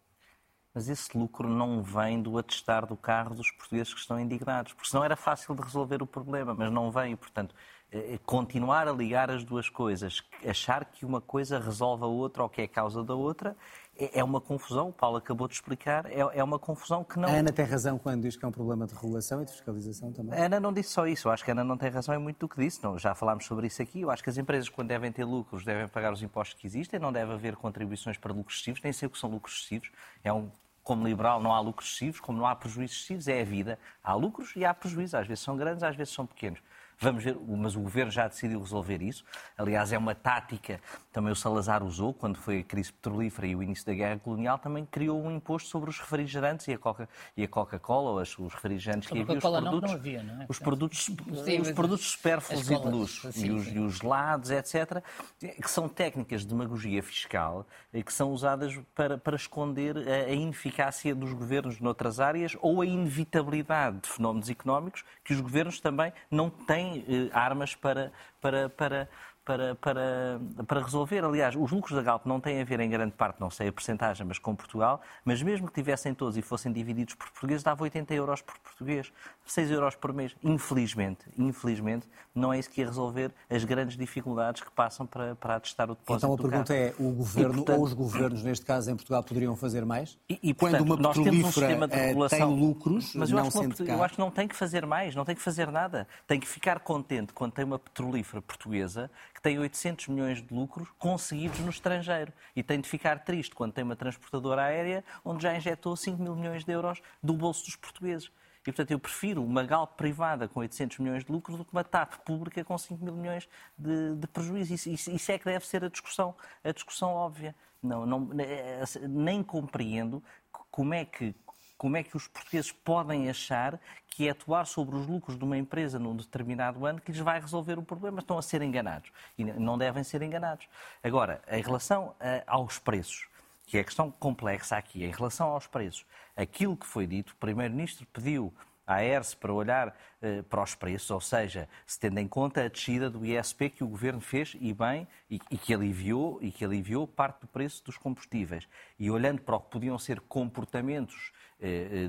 Mas 0.75 0.89
esse 0.89 1.17
lucro 1.19 1.49
não 1.49 1.83
vem 1.83 2.23
do 2.23 2.39
atestar 2.39 2.87
do 2.87 2.97
carro 2.97 3.35
dos 3.35 3.51
portugueses 3.51 3.93
que 3.93 4.01
estão 4.01 4.21
indignados, 4.21 4.73
porque 4.73 4.89
senão 4.89 5.05
era 5.05 5.17
fácil 5.17 5.55
de 5.55 5.63
resolver 5.63 6.03
o 6.03 6.07
problema, 6.07 6.55
mas 6.55 6.71
não 6.71 6.91
vem. 6.93 7.17
Portanto, 7.17 7.55
eh, 7.91 8.15
eh, 8.15 8.19
continuar 8.25 8.87
a 8.87 8.93
ligar 8.93 9.31
as 9.31 9.43
duas 9.43 9.69
coisas, 9.69 10.23
achar 10.47 10.85
que 10.85 11.05
uma 11.05 11.21
coisa 11.21 11.59
resolve 11.59 12.05
a 12.05 12.07
outra 12.07 12.45
ou 12.45 12.49
que 12.49 12.63
é 12.63 12.69
causa 12.69 13.03
da 13.03 13.15
outra, 13.15 13.57
é, 14.01 14.21
é 14.21 14.25
uma 14.25 14.41
confusão. 14.41 14.89
O 14.89 14.93
Paulo 14.93 15.19
acabou 15.19 15.47
de 15.47 15.55
explicar, 15.55 16.07
é, 16.07 16.19
é 16.19 16.43
uma 16.43 16.59
confusão 16.59 17.05
que 17.05 17.19
não. 17.19 17.29
A 17.29 17.33
Ana 17.33 17.53
tem 17.53 17.65
razão 17.65 17.99
quando 17.99 18.23
diz 18.23 18.37
que 18.37 18.45
é 18.45 18.49
um 18.49 18.53
problema 18.53 18.87
de 18.87 18.95
regulação 18.95 19.43
e 19.43 19.45
de 19.45 19.53
fiscalização 19.53 20.11
também. 20.13 20.39
A 20.39 20.47
Ana 20.47 20.59
não 20.59 20.73
disse 20.73 20.91
só 20.91 21.07
isso. 21.07 21.29
Eu 21.29 21.33
acho 21.33 21.45
que 21.45 21.51
a 21.51 21.55
Ana 21.55 21.63
não 21.63 21.77
tem 21.77 21.91
razão, 21.91 22.15
é 22.15 22.19
muito 22.19 22.39
do 22.39 22.49
que 22.49 22.59
disse. 22.59 22.83
Não, 22.83 22.99
já 22.99 23.15
falámos 23.15 23.45
sobre 23.45 23.67
isso 23.67 23.83
aqui. 23.83 24.01
Eu 24.01 24.11
acho 24.11 24.23
que 24.23 24.31
as 24.31 24.39
empresas, 24.39 24.69
quando 24.69 24.89
devem 24.89 25.13
ter 25.13 25.25
lucros, 25.25 25.65
devem 25.65 25.87
pagar 25.87 26.13
os 26.13 26.23
impostos 26.23 26.59
que 26.59 26.67
existem, 26.67 26.99
não 26.99 27.13
deve 27.13 27.33
haver 27.33 27.57
contribuições 27.57 28.17
para 28.17 28.33
lucros 28.33 28.57
excessivos, 28.57 28.81
nem 28.83 28.93
sei 28.93 29.07
o 29.07 29.11
que 29.11 29.19
são 29.19 29.31
lucros 29.31 29.57
excessivos. 29.57 29.91
É 30.25 30.33
um 30.33 30.51
como 30.83 31.07
liberal 31.07 31.41
não 31.41 31.53
há 31.53 31.61
lucros 31.61 31.89
excessivos, 31.89 32.21
como 32.21 32.39
não 32.39 32.47
há 32.47 32.57
prejuízos 32.57 32.97
excessivos, 32.97 33.29
é 33.29 33.43
a 33.43 33.45
vida. 33.45 33.79
Há 34.03 34.15
lucros 34.15 34.57
e 34.57 34.65
há 34.65 34.73
prejuízos, 34.73 35.15
às 35.15 35.27
vezes 35.27 35.45
são 35.45 35.57
grandes, 35.57 35.83
às 35.83 35.95
vezes 35.95 36.13
são 36.13 36.27
pequenos. 36.27 36.59
Vamos 37.01 37.25
ver, 37.25 37.37
mas 37.47 37.75
o 37.75 37.81
governo 37.81 38.13
já 38.13 38.29
decidiu 38.29 38.61
resolver 38.61 39.01
isso. 39.01 39.25
Aliás, 39.57 39.91
é 39.91 39.97
uma 39.97 40.15
tática 40.15 40.79
também 41.13 41.33
o 41.33 41.37
Salazar 41.37 41.83
usou 41.83 42.15
quando 42.15 42.37
foi 42.37 42.61
a 42.61 42.63
crise 42.63 42.93
petrolífera 42.93 43.47
e 43.47 43.57
o 43.57 43.63
início 43.63 43.85
da 43.85 43.95
guerra 43.95 44.19
colonial, 44.19 44.59
também 44.59 44.85
criou 44.85 45.21
um 45.21 45.31
imposto 45.31 45.69
sobre 45.69 45.91
os 45.91 45.99
refrigerantes 45.99 46.69
e 46.69 46.73
a 46.73 46.79
Coca 46.79 47.09
e 47.37 47.43
a 47.43 47.49
Coca-Cola, 47.49 48.23
os, 48.23 48.37
refrigerantes 48.55 49.09
que 49.09 49.19
havia, 49.19 49.37
os 49.37 49.41
produtos, 49.41 49.65
não, 49.65 49.81
não 49.81 49.95
havia, 49.95 50.23
não 50.23 50.43
é? 50.43 50.47
os 50.49 50.59
produtos, 50.59 51.11
os 51.61 51.73
produtos 51.73 52.11
supérfluos 52.11 52.71
e 52.71 52.79
de 52.79 52.87
luxo 52.87 53.31
e 53.35 53.51
os, 53.51 53.67
e 53.67 53.79
os 53.79 54.03
lados, 54.03 54.51
etc, 54.51 55.03
que 55.39 55.71
são 55.71 55.89
técnicas 55.89 56.43
de 56.43 56.49
demagogia 56.49 57.03
fiscal 57.03 57.67
e 57.93 58.03
que 58.03 58.13
são 58.13 58.31
usadas 58.33 58.79
para, 58.95 59.19
para 59.19 59.37
esconder 59.37 59.97
a, 59.97 60.31
a 60.31 60.33
ineficácia 60.33 61.15
dos 61.15 61.33
governos 61.33 61.81
noutras 61.81 62.21
áreas 62.21 62.57
ou 62.61 62.83
a 62.83 62.87
inevitabilidade 62.87 64.01
de 64.01 64.09
fenómenos 64.09 64.49
económicos 64.49 65.03
que 65.25 65.33
os 65.33 65.41
governos 65.41 65.81
também 65.81 66.13
não 66.31 66.51
têm 66.51 66.90
eh, 66.97 67.31
armas 67.33 67.75
para, 67.75 68.13
para, 68.41 68.69
para 68.69 69.09
para, 69.51 69.75
para, 69.75 70.41
para 70.65 70.81
resolver. 70.81 71.25
Aliás, 71.25 71.57
os 71.57 71.73
lucros 71.73 71.97
da 71.97 72.03
Galp 72.03 72.25
não 72.25 72.39
têm 72.39 72.61
a 72.61 72.65
ver 72.65 72.79
em 72.79 72.89
grande 72.89 73.13
parte, 73.13 73.41
não 73.41 73.51
sei 73.51 73.67
a 73.69 73.73
percentagem, 73.73 74.25
mas 74.25 74.39
com 74.39 74.55
Portugal, 74.55 75.01
mas 75.25 75.43
mesmo 75.43 75.67
que 75.67 75.75
tivessem 75.75 76.15
todos 76.15 76.37
e 76.37 76.43
fossem 76.43 76.73
divididos 76.73 77.15
por 77.15 77.29
portugueses, 77.31 77.65
dava 77.65 77.83
80 77.83 78.15
euros 78.15 78.43
por 78.43 78.57
português, 78.59 79.13
6 79.45 79.73
euros 79.73 79.97
por 79.97 80.13
mês. 80.13 80.37
Infelizmente, 80.45 81.25
infelizmente, 81.37 82.09
não 82.33 82.53
é 82.53 82.61
isso 82.61 82.71
que 82.71 82.81
ia 82.81 82.87
resolver 82.87 83.33
as 83.49 83.65
grandes 83.65 83.97
dificuldades 83.97 84.63
que 84.63 84.71
passam 84.71 85.05
para, 85.05 85.35
para 85.35 85.57
atestar 85.57 85.91
o 85.91 85.97
depósito 85.97 86.27
Então 86.27 86.35
a 86.35 86.49
pergunta 86.49 86.73
é, 86.73 86.95
o 86.97 87.11
governo 87.11 87.55
e, 87.55 87.57
portanto, 87.57 87.79
ou 87.79 87.85
os 87.85 87.93
governos, 87.93 88.45
neste 88.45 88.65
caso 88.65 88.91
em 88.91 88.95
Portugal, 88.95 89.25
poderiam 89.25 89.57
fazer 89.57 89.85
mais? 89.85 90.17
E, 90.29 90.39
e 90.41 90.55
portanto, 90.55 90.85
Quando 90.85 90.93
uma 90.93 91.03
nós 91.03 91.19
temos 91.19 91.45
um 91.45 91.53
sistema 91.53 91.89
de 91.89 91.97
regulação... 91.97 92.39
tem 92.39 92.61
lucros, 92.61 93.15
mas 93.17 93.31
eu 93.31 93.37
não 93.37 93.47
acho, 93.49 93.69
que 93.71 93.91
eu 93.91 94.03
acho 94.05 94.15
que 94.15 94.21
não 94.21 94.31
tem 94.31 94.47
que 94.47 94.55
fazer 94.55 94.87
mais, 94.87 95.17
não 95.17 95.25
tem 95.25 95.35
que 95.35 95.43
fazer 95.43 95.73
nada. 95.73 96.07
Tem 96.29 96.39
que 96.39 96.47
ficar 96.47 96.79
contente 96.79 97.33
quando 97.33 97.53
tem 97.53 97.65
uma 97.65 97.81
petrolífera 97.81 98.41
portuguesa 98.41 99.11
que 99.41 99.43
tem 99.43 99.59
800 99.59 100.09
milhões 100.09 100.43
de 100.43 100.53
lucros 100.55 100.89
conseguidos 100.99 101.59
no 101.61 101.71
estrangeiro. 101.71 102.31
E 102.55 102.63
tem 102.63 102.79
de 102.79 102.89
ficar 102.89 103.21
triste 103.21 103.55
quando 103.55 103.73
tem 103.73 103.83
uma 103.83 103.97
transportadora 103.97 104.65
aérea 104.65 105.03
onde 105.25 105.43
já 105.43 105.57
injetou 105.57 105.97
5 105.97 106.23
mil 106.23 106.37
milhões 106.37 106.63
de 106.63 106.73
euros 106.73 107.01
do 107.23 107.33
bolso 107.33 107.65
dos 107.65 107.75
portugueses. 107.75 108.31
E, 108.61 108.65
portanto, 108.65 108.91
eu 108.91 108.99
prefiro 108.99 109.43
uma 109.43 109.65
Galp 109.65 109.97
privada 109.97 110.47
com 110.47 110.61
800 110.61 110.99
milhões 110.99 111.25
de 111.25 111.33
lucros 111.33 111.57
do 111.57 111.65
que 111.65 111.73
uma 111.73 111.83
TAP 111.83 112.17
pública 112.27 112.63
com 112.63 112.77
5 112.77 113.03
mil 113.03 113.15
milhões 113.15 113.49
de, 113.79 114.15
de 114.17 114.27
prejuízo. 114.27 114.75
Isso, 114.75 114.91
isso, 114.91 115.11
isso, 115.11 115.33
é 115.33 115.39
que 115.39 115.47
deve 115.47 115.67
ser 115.67 115.83
a 115.83 115.89
discussão, 115.89 116.35
a 116.63 116.71
discussão 116.71 117.11
óbvia. 117.11 117.55
Não, 117.83 118.05
não, 118.05 118.29
nem 119.09 119.43
compreendo 119.43 120.23
como 120.71 120.93
é 120.93 121.07
que 121.07 121.35
como 121.81 121.97
é 121.97 122.03
que 122.03 122.15
os 122.15 122.29
portugueses 122.29 122.71
podem 122.71 123.31
achar 123.31 123.81
que 124.09 124.29
é 124.29 124.33
atuar 124.33 124.67
sobre 124.67 124.97
os 124.97 125.07
lucros 125.07 125.39
de 125.39 125.43
uma 125.43 125.57
empresa 125.57 125.99
num 125.99 126.15
determinado 126.15 126.85
ano 126.85 127.01
que 127.01 127.11
lhes 127.11 127.23
vai 127.23 127.41
resolver 127.41 127.79
o 127.79 127.83
problema? 127.83 128.21
Estão 128.21 128.37
a 128.37 128.43
ser 128.43 128.61
enganados. 128.61 129.11
E 129.39 129.45
não 129.45 129.79
devem 129.79 130.05
ser 130.05 130.21
enganados. 130.21 130.69
Agora, 131.03 131.41
em 131.51 131.63
relação 131.63 132.15
a, 132.21 132.43
aos 132.55 132.79
preços, 132.79 133.27
que 133.65 133.79
é 133.79 133.81
a 133.81 133.85
questão 133.85 134.11
complexa 134.11 134.77
aqui, 134.77 135.05
em 135.05 135.11
relação 135.11 135.49
aos 135.49 135.67
preços, 135.67 136.05
aquilo 136.37 136.77
que 136.77 136.87
foi 136.87 137.07
dito, 137.07 137.33
o 137.33 137.37
Primeiro-Ministro 137.37 138.07
pediu 138.13 138.53
à 138.87 139.03
ERSE 139.03 139.35
para 139.35 139.53
olhar 139.55 139.97
eh, 140.21 140.43
para 140.43 140.63
os 140.63 140.75
preços, 140.75 141.11
ou 141.11 141.21
seja, 141.21 141.67
se 141.87 141.99
tendo 141.99 142.19
em 142.19 142.29
conta 142.29 142.65
a 142.65 142.69
descida 142.69 143.09
do 143.09 143.25
ISP 143.25 143.71
que 143.71 143.85
o 143.85 143.89
Governo 143.89 144.21
fez 144.21 144.55
e 144.61 144.75
bem, 144.75 145.09
e, 145.31 145.41
e, 145.51 145.57
que 145.57 145.73
aliviou, 145.73 146.39
e 146.43 146.51
que 146.51 146.65
aliviou 146.65 147.07
parte 147.07 147.41
do 147.41 147.47
preço 147.47 147.83
dos 147.85 147.97
combustíveis. 147.97 148.69
E 148.99 149.11
olhando 149.11 149.41
para 149.41 149.57
o 149.57 149.61
que 149.61 149.71
podiam 149.71 149.99
ser 149.99 150.21
comportamentos 150.21 151.33
eh, 151.37 151.40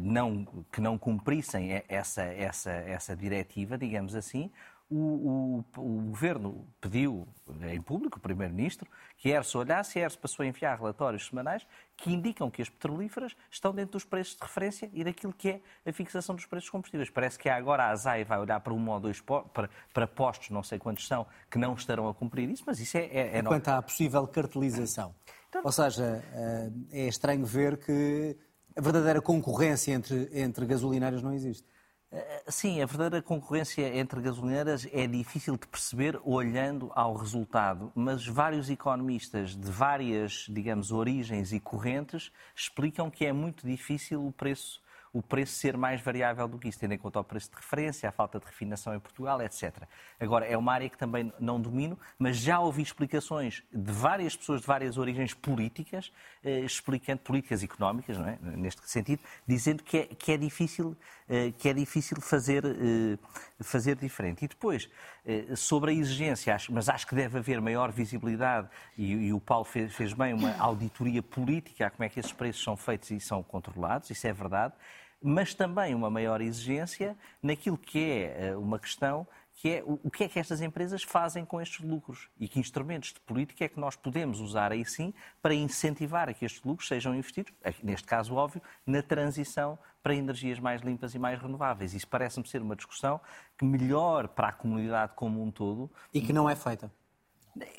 não, 0.01 0.45
que 0.71 0.79
não 0.79 0.97
cumprissem 0.97 1.83
essa, 1.87 2.23
essa, 2.23 2.71
essa 2.71 3.15
diretiva, 3.15 3.77
digamos 3.77 4.15
assim, 4.15 4.49
o, 4.91 5.63
o, 5.75 5.81
o, 5.81 6.01
Governo 6.09 6.67
pediu 6.81 7.25
em 7.61 7.81
público, 7.81 8.17
o 8.17 8.21
Primeiro-Ministro, 8.21 8.89
que 9.17 9.31
a 9.31 9.37
ERSE 9.37 9.57
olhasse 9.57 9.97
e 9.97 10.01
a 10.01 10.05
ERSE 10.05 10.17
passou 10.17 10.43
a 10.43 10.47
enviar 10.47 10.77
relatórios 10.77 11.27
semanais 11.27 11.65
que 11.95 12.11
indicam 12.11 12.51
que 12.51 12.61
as 12.61 12.69
petrolíferas 12.69 13.33
estão 13.49 13.73
dentro 13.73 13.93
dos 13.93 14.03
preços 14.03 14.35
de 14.35 14.41
referência 14.41 14.89
e 14.93 15.03
daquilo 15.03 15.31
que 15.31 15.49
é 15.49 15.61
a 15.89 15.93
fixação 15.93 16.35
dos 16.35 16.45
preços 16.45 16.65
dos 16.65 16.71
combustíveis. 16.71 17.09
Parece 17.09 17.39
que 17.39 17.47
agora 17.47 17.85
a 17.85 17.91
ASAI 17.91 18.25
vai 18.25 18.39
olhar 18.39 18.59
para 18.59 18.73
um 18.73 18.89
ou 18.89 18.99
dois 18.99 19.21
para, 19.21 19.69
para 19.93 20.07
postos, 20.07 20.49
não 20.49 20.61
sei 20.61 20.77
quantos 20.77 21.07
são, 21.07 21.25
que 21.49 21.57
não 21.57 21.73
estarão 21.73 22.09
a 22.09 22.13
cumprir 22.13 22.49
isso, 22.49 22.63
mas 22.67 22.77
isso 22.81 22.97
é... 22.97 23.05
é, 23.05 23.37
é 23.37 23.43
Quanto 23.43 23.69
à 23.69 23.81
possível 23.81 24.27
cartelização. 24.27 25.15
Então... 25.47 25.61
Ou 25.63 25.71
seja, 25.71 26.23
eh, 26.33 26.71
é 26.91 27.07
estranho 27.07 27.45
ver 27.45 27.77
que 27.77 28.37
a 28.75 28.81
verdadeira 28.81 29.21
concorrência 29.21 29.91
entre, 29.93 30.29
entre 30.33 30.65
gasolinários 30.65 31.21
não 31.21 31.33
existe. 31.33 31.65
Eh, 32.11 32.43
sim, 32.49 32.81
a 32.81 32.85
verdadeira 32.85 33.23
concorrência 33.23 33.97
entre 33.97 34.21
gasolineiras 34.21 34.87
é 34.91 35.07
difícil 35.07 35.55
de 35.57 35.65
perceber 35.65 36.19
olhando 36.25 36.91
ao 36.93 37.15
resultado, 37.15 37.91
mas 37.95 38.27
vários 38.27 38.69
economistas 38.69 39.55
de 39.55 39.71
várias, 39.71 40.45
digamos, 40.49 40.91
origens 40.91 41.53
e 41.53 41.59
correntes 41.59 42.31
explicam 42.53 43.09
que 43.09 43.25
é 43.25 43.31
muito 43.31 43.65
difícil 43.65 44.25
o 44.25 44.31
preço 44.31 44.81
o 45.13 45.21
preço 45.21 45.53
ser 45.53 45.75
mais 45.75 46.01
variável 46.01 46.47
do 46.47 46.57
que 46.57 46.69
isso, 46.69 46.79
tendo 46.79 46.93
em 46.93 46.97
conta 46.97 47.19
o 47.19 47.23
preço 47.23 47.49
de 47.49 47.57
referência, 47.57 48.07
a 48.07 48.11
falta 48.11 48.39
de 48.39 48.45
refinação 48.45 48.95
em 48.95 48.99
Portugal, 48.99 49.41
etc. 49.41 49.83
Agora, 50.19 50.45
é 50.45 50.57
uma 50.57 50.71
área 50.71 50.89
que 50.89 50.97
também 50.97 51.33
não 51.39 51.59
domino, 51.59 51.99
mas 52.17 52.37
já 52.37 52.59
ouvi 52.59 52.81
explicações 52.81 53.61
de 53.73 53.91
várias 53.91 54.35
pessoas 54.35 54.61
de 54.61 54.67
várias 54.67 54.97
origens 54.97 55.33
políticas, 55.33 56.13
eh, 56.43 56.61
explicando 56.61 57.19
políticas 57.21 57.61
económicas, 57.61 58.17
não 58.17 58.27
é? 58.27 58.37
neste 58.41 58.89
sentido, 58.89 59.21
dizendo 59.45 59.83
que 59.83 59.97
é, 59.97 60.05
que 60.05 60.31
é 60.31 60.37
difícil, 60.37 60.95
eh, 61.27 61.51
que 61.57 61.67
é 61.67 61.73
difícil 61.73 62.21
fazer, 62.21 62.63
eh, 62.65 63.17
fazer 63.59 63.97
diferente. 63.97 64.45
E 64.45 64.47
depois, 64.47 64.89
sobre 65.55 65.91
a 65.91 65.93
exigência, 65.93 66.57
mas 66.71 66.89
acho 66.89 67.05
que 67.05 67.13
deve 67.13 67.37
haver 67.37 67.61
maior 67.61 67.91
visibilidade, 67.91 68.67
e, 68.97 69.11
e 69.11 69.33
o 69.33 69.39
Paulo 69.39 69.65
fez, 69.65 69.93
fez 69.93 70.13
bem 70.13 70.33
uma 70.33 70.57
auditoria 70.57 71.21
política 71.21 71.85
a 71.85 71.89
como 71.91 72.03
é 72.03 72.09
que 72.09 72.19
esses 72.19 72.33
preços 72.33 72.63
são 72.63 72.75
feitos 72.75 73.11
e 73.11 73.19
são 73.19 73.43
controlados, 73.43 74.09
isso 74.09 74.25
é 74.25 74.33
verdade 74.33 74.73
mas 75.21 75.53
também 75.53 75.93
uma 75.93 76.09
maior 76.09 76.41
exigência 76.41 77.15
naquilo 77.41 77.77
que 77.77 77.99
é 77.99 78.47
eh, 78.47 78.57
uma 78.57 78.79
questão 78.79 79.27
que 79.61 79.69
é 79.69 79.83
o 79.85 80.09
que 80.09 80.23
é 80.23 80.27
que 80.27 80.39
estas 80.39 80.59
empresas 80.59 81.03
fazem 81.03 81.45
com 81.45 81.61
estes 81.61 81.85
lucros 81.85 82.29
e 82.39 82.47
que 82.47 82.59
instrumentos 82.59 83.13
de 83.13 83.19
política 83.19 83.65
é 83.65 83.69
que 83.69 83.79
nós 83.79 83.95
podemos 83.95 84.39
usar 84.39 84.71
aí 84.71 84.83
sim 84.83 85.13
para 85.39 85.53
incentivar 85.53 86.27
a 86.27 86.33
que 86.33 86.45
estes 86.45 86.63
lucros 86.63 86.87
sejam 86.87 87.13
investidos, 87.13 87.53
neste 87.83 88.07
caso 88.07 88.33
óbvio, 88.33 88.59
na 88.87 89.03
transição 89.03 89.77
para 90.01 90.15
energias 90.15 90.59
mais 90.59 90.81
limpas 90.81 91.13
e 91.13 91.19
mais 91.19 91.39
renováveis. 91.39 91.93
Isso 91.93 92.07
parece-me 92.07 92.47
ser 92.47 92.61
uma 92.61 92.75
discussão 92.75 93.21
que 93.55 93.63
melhor 93.63 94.29
para 94.29 94.47
a 94.47 94.51
comunidade 94.51 95.13
como 95.15 95.43
um 95.43 95.51
todo. 95.51 95.91
E 96.11 96.21
que 96.21 96.33
não 96.33 96.49
é 96.49 96.55
feita. 96.55 96.91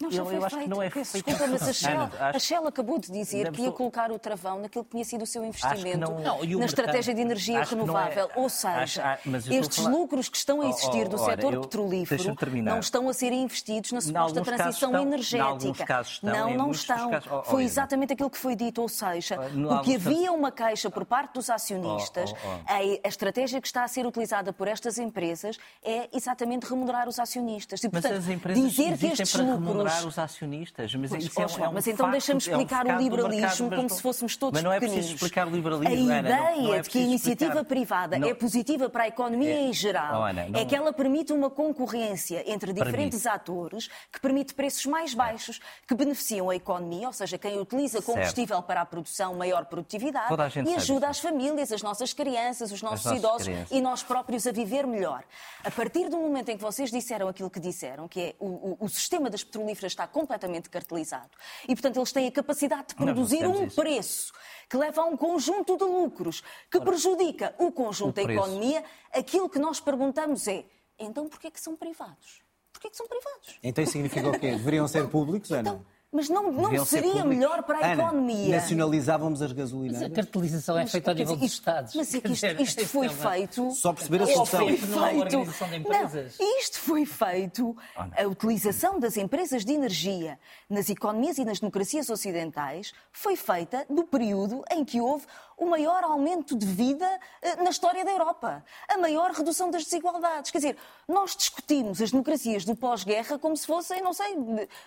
Não, 0.00 0.10
já 0.10 0.20
eu, 0.20 0.26
foi 0.26 0.36
eu 0.36 0.44
acho 0.44 0.58
que 0.58 0.68
não 0.68 0.82
é 0.82 0.90
feito. 0.90 1.12
Desculpa, 1.12 1.46
mas 1.46 1.62
a 1.62 1.72
Shell, 1.72 2.10
a 2.20 2.38
Shell 2.38 2.66
acabou 2.66 2.98
de 2.98 3.10
dizer 3.10 3.50
que 3.52 3.62
ia 3.62 3.72
colocar 3.72 4.12
o 4.12 4.18
travão 4.18 4.60
naquilo 4.60 4.84
que 4.84 4.90
tinha 4.90 5.04
sido 5.04 5.22
o 5.22 5.26
seu 5.26 5.42
investimento 5.44 5.98
não, 5.98 6.20
não, 6.20 6.58
na 6.58 6.66
estratégia 6.66 7.14
de 7.14 7.20
energia 7.20 7.60
é- 7.60 7.64
renovável. 7.64 8.30
É, 8.34 8.38
Ou 8.38 8.50
seja, 8.50 9.12
acho, 9.14 9.28
estes 9.50 9.78
lucros 9.86 10.28
que 10.28 10.36
estão 10.36 10.60
a 10.60 10.66
existir 10.68 11.04
oh, 11.04 11.06
oh, 11.06 11.08
do 11.08 11.18
setor 11.18 11.54
eu, 11.54 11.60
petrolífero 11.62 12.36
não 12.62 12.80
estão 12.80 13.08
a 13.08 13.14
ser 13.14 13.32
investidos 13.32 13.92
na 13.92 14.00
suposta 14.00 14.42
transição 14.42 14.90
estão, 14.90 15.02
energética. 15.02 16.00
Estão, 16.02 16.30
não, 16.30 16.54
não 16.54 16.70
estão. 16.70 17.10
Casos, 17.10 17.30
oh, 17.32 17.42
foi 17.42 17.64
exatamente 17.64 18.12
aquilo 18.12 18.30
que 18.30 18.38
foi 18.38 18.54
dito. 18.54 18.82
Ou 18.82 18.88
seja, 18.88 19.38
porque 19.38 19.94
havia 19.94 20.32
uma 20.32 20.50
queixa 20.52 20.90
por 20.90 21.04
parte 21.06 21.34
dos 21.34 21.48
acionistas, 21.48 22.34
a, 22.66 22.76
a 23.04 23.08
estratégia 23.08 23.60
que 23.60 23.66
está 23.66 23.84
a 23.84 23.88
ser 23.88 24.04
utilizada 24.04 24.52
por 24.52 24.68
estas 24.68 24.98
empresas 24.98 25.58
é 25.82 26.08
exatamente 26.12 26.66
remunerar 26.66 27.08
os 27.08 27.18
acionistas. 27.18 27.82
E, 27.82 27.88
portanto, 27.88 28.20
dizer 28.20 28.98
que 28.98 29.06
estes 29.06 29.34
lucros 29.34 29.61
remunerar 29.66 30.06
os 30.06 30.18
acionistas. 30.18 30.94
Mas, 30.94 31.10
pois, 31.10 31.24
isso 31.24 31.40
é, 31.40 31.46
um, 31.46 31.64
é 31.64 31.68
um 31.68 31.72
mas 31.72 31.86
então 31.86 32.10
deixa-me 32.10 32.38
explicar 32.38 32.86
é 32.86 32.92
um 32.92 32.96
o 32.96 33.00
liberalismo 33.00 33.68
mercado, 33.68 33.76
como 33.76 33.90
se 33.90 34.02
fôssemos 34.02 34.36
todos 34.36 34.54
Mas 34.54 34.64
não 34.64 34.72
é 34.72 34.78
preciso 34.78 35.14
explicar 35.14 35.46
o 35.46 35.50
liberalismo, 35.50 36.10
A 36.10 36.14
Ana, 36.16 36.28
ideia 36.28 36.52
não, 36.56 36.62
não 36.62 36.74
é 36.74 36.80
de 36.80 36.90
que 36.90 36.98
a 36.98 37.02
iniciativa 37.02 37.44
explicar. 37.44 37.64
privada 37.64 38.18
não. 38.18 38.28
é 38.28 38.34
positiva 38.34 38.88
para 38.88 39.04
a 39.04 39.08
economia 39.08 39.54
é. 39.54 39.60
em 39.62 39.72
geral 39.72 40.20
oh, 40.20 40.24
Ana, 40.24 40.46
é 40.54 40.64
que 40.64 40.74
ela 40.74 40.92
permite 40.92 41.32
uma 41.32 41.50
concorrência 41.50 42.42
entre 42.50 42.72
diferentes 42.72 43.22
permite. 43.22 43.28
atores 43.28 43.88
que 44.10 44.20
permite 44.20 44.54
preços 44.54 44.86
mais 44.86 45.14
baixos, 45.14 45.60
que 45.86 45.94
beneficiam 45.94 46.50
a 46.50 46.56
economia, 46.56 47.06
ou 47.06 47.12
seja, 47.12 47.38
quem 47.38 47.58
utiliza 47.58 48.02
combustível 48.02 48.56
certo. 48.56 48.66
para 48.66 48.80
a 48.80 48.84
produção, 48.84 49.34
maior 49.34 49.64
produtividade, 49.66 50.32
e 50.66 50.74
ajuda 50.74 51.08
as 51.08 51.18
famílias, 51.18 51.72
as 51.72 51.82
nossas 51.82 52.12
crianças, 52.12 52.72
os 52.72 52.82
nossos 52.82 53.10
idosos 53.12 53.48
e 53.70 53.80
nós 53.80 54.02
próprios 54.02 54.46
a 54.46 54.52
viver 54.52 54.86
melhor. 54.86 55.22
A 55.64 55.70
partir 55.70 56.08
do 56.08 56.16
momento 56.16 56.48
em 56.48 56.56
que 56.56 56.62
vocês 56.62 56.90
disseram 56.90 57.28
aquilo 57.28 57.50
que 57.50 57.60
disseram, 57.60 58.08
que 58.08 58.20
é 58.20 58.34
o, 58.38 58.46
o, 58.46 58.76
o 58.80 58.88
sistema 58.88 59.30
das 59.30 59.44
petrolíferas 59.52 59.92
está 59.92 60.06
completamente 60.06 60.70
cartelizado. 60.70 61.30
E, 61.68 61.74
portanto, 61.74 61.98
eles 61.98 62.12
têm 62.12 62.26
a 62.26 62.32
capacidade 62.32 62.88
de 62.88 62.94
produzir 62.94 63.46
um 63.46 63.68
preço 63.68 64.32
que 64.68 64.76
leva 64.76 65.02
a 65.02 65.04
um 65.04 65.16
conjunto 65.16 65.76
de 65.76 65.84
lucros 65.84 66.42
que 66.70 66.78
Ora, 66.78 66.86
prejudica 66.86 67.54
o 67.58 67.70
conjunto 67.70 68.20
o 68.20 68.26
da 68.26 68.32
economia. 68.32 68.82
Aquilo 69.12 69.48
que 69.48 69.58
nós 69.58 69.78
perguntamos 69.78 70.48
é, 70.48 70.64
então 70.98 71.28
porquê 71.28 71.50
que 71.50 71.60
são 71.60 71.76
privados? 71.76 72.42
Porquê 72.72 72.88
que 72.88 72.96
são 72.96 73.06
privados? 73.06 73.58
Então 73.62 73.84
isso 73.84 73.92
significa 73.92 74.28
o 74.28 74.32
quê? 74.32 74.52
Deveriam 74.56 74.88
ser 74.88 75.06
públicos, 75.08 75.50
então, 75.50 75.74
Ana? 75.74 75.86
Mas 76.12 76.28
não, 76.28 76.52
não 76.52 76.84
seria 76.84 77.24
melhor 77.24 77.62
para 77.62 77.78
a 77.78 77.92
Ana, 77.92 78.02
economia? 78.02 78.56
nacionalizávamos 78.56 79.40
as 79.40 79.50
gasolinas. 79.50 80.02
a 80.02 80.10
cartelização 80.10 80.78
é 80.78 80.86
feita 80.86 81.10
ao 81.10 81.16
nível 81.16 81.36
dos 81.36 81.50
Estados. 81.50 81.94
Mas 81.94 82.14
é 82.14 82.20
que 82.20 82.32
isto, 82.32 82.46
isto 82.60 82.86
foi 82.86 83.08
feito... 83.08 83.70
Só 83.70 83.94
perceber 83.94 84.22
a 84.22 84.26
solução. 84.26 84.60
Foi 84.60 84.76
feito, 84.76 85.36
não, 85.38 86.58
isto 86.58 86.78
foi 86.80 87.06
feito, 87.06 87.74
a 87.96 88.26
utilização 88.26 89.00
das 89.00 89.16
empresas 89.16 89.64
de 89.64 89.72
energia 89.72 90.38
nas 90.68 90.90
economias 90.90 91.38
e 91.38 91.46
nas 91.46 91.58
democracias 91.58 92.10
ocidentais 92.10 92.92
foi 93.10 93.34
feita 93.34 93.86
no 93.88 94.04
período 94.04 94.62
em 94.70 94.84
que 94.84 95.00
houve 95.00 95.24
o 95.62 95.70
maior 95.70 96.02
aumento 96.02 96.56
de 96.56 96.66
vida 96.66 97.08
eh, 97.40 97.56
na 97.62 97.70
história 97.70 98.04
da 98.04 98.10
Europa, 98.10 98.64
a 98.88 98.98
maior 98.98 99.30
redução 99.30 99.70
das 99.70 99.84
desigualdades. 99.84 100.50
Quer 100.50 100.58
dizer, 100.58 100.76
nós 101.06 101.36
discutimos 101.36 102.02
as 102.02 102.10
democracias 102.10 102.64
do 102.64 102.74
pós-guerra 102.74 103.38
como 103.38 103.56
se 103.56 103.64
fossem, 103.64 104.02
não 104.02 104.12
sei, 104.12 104.36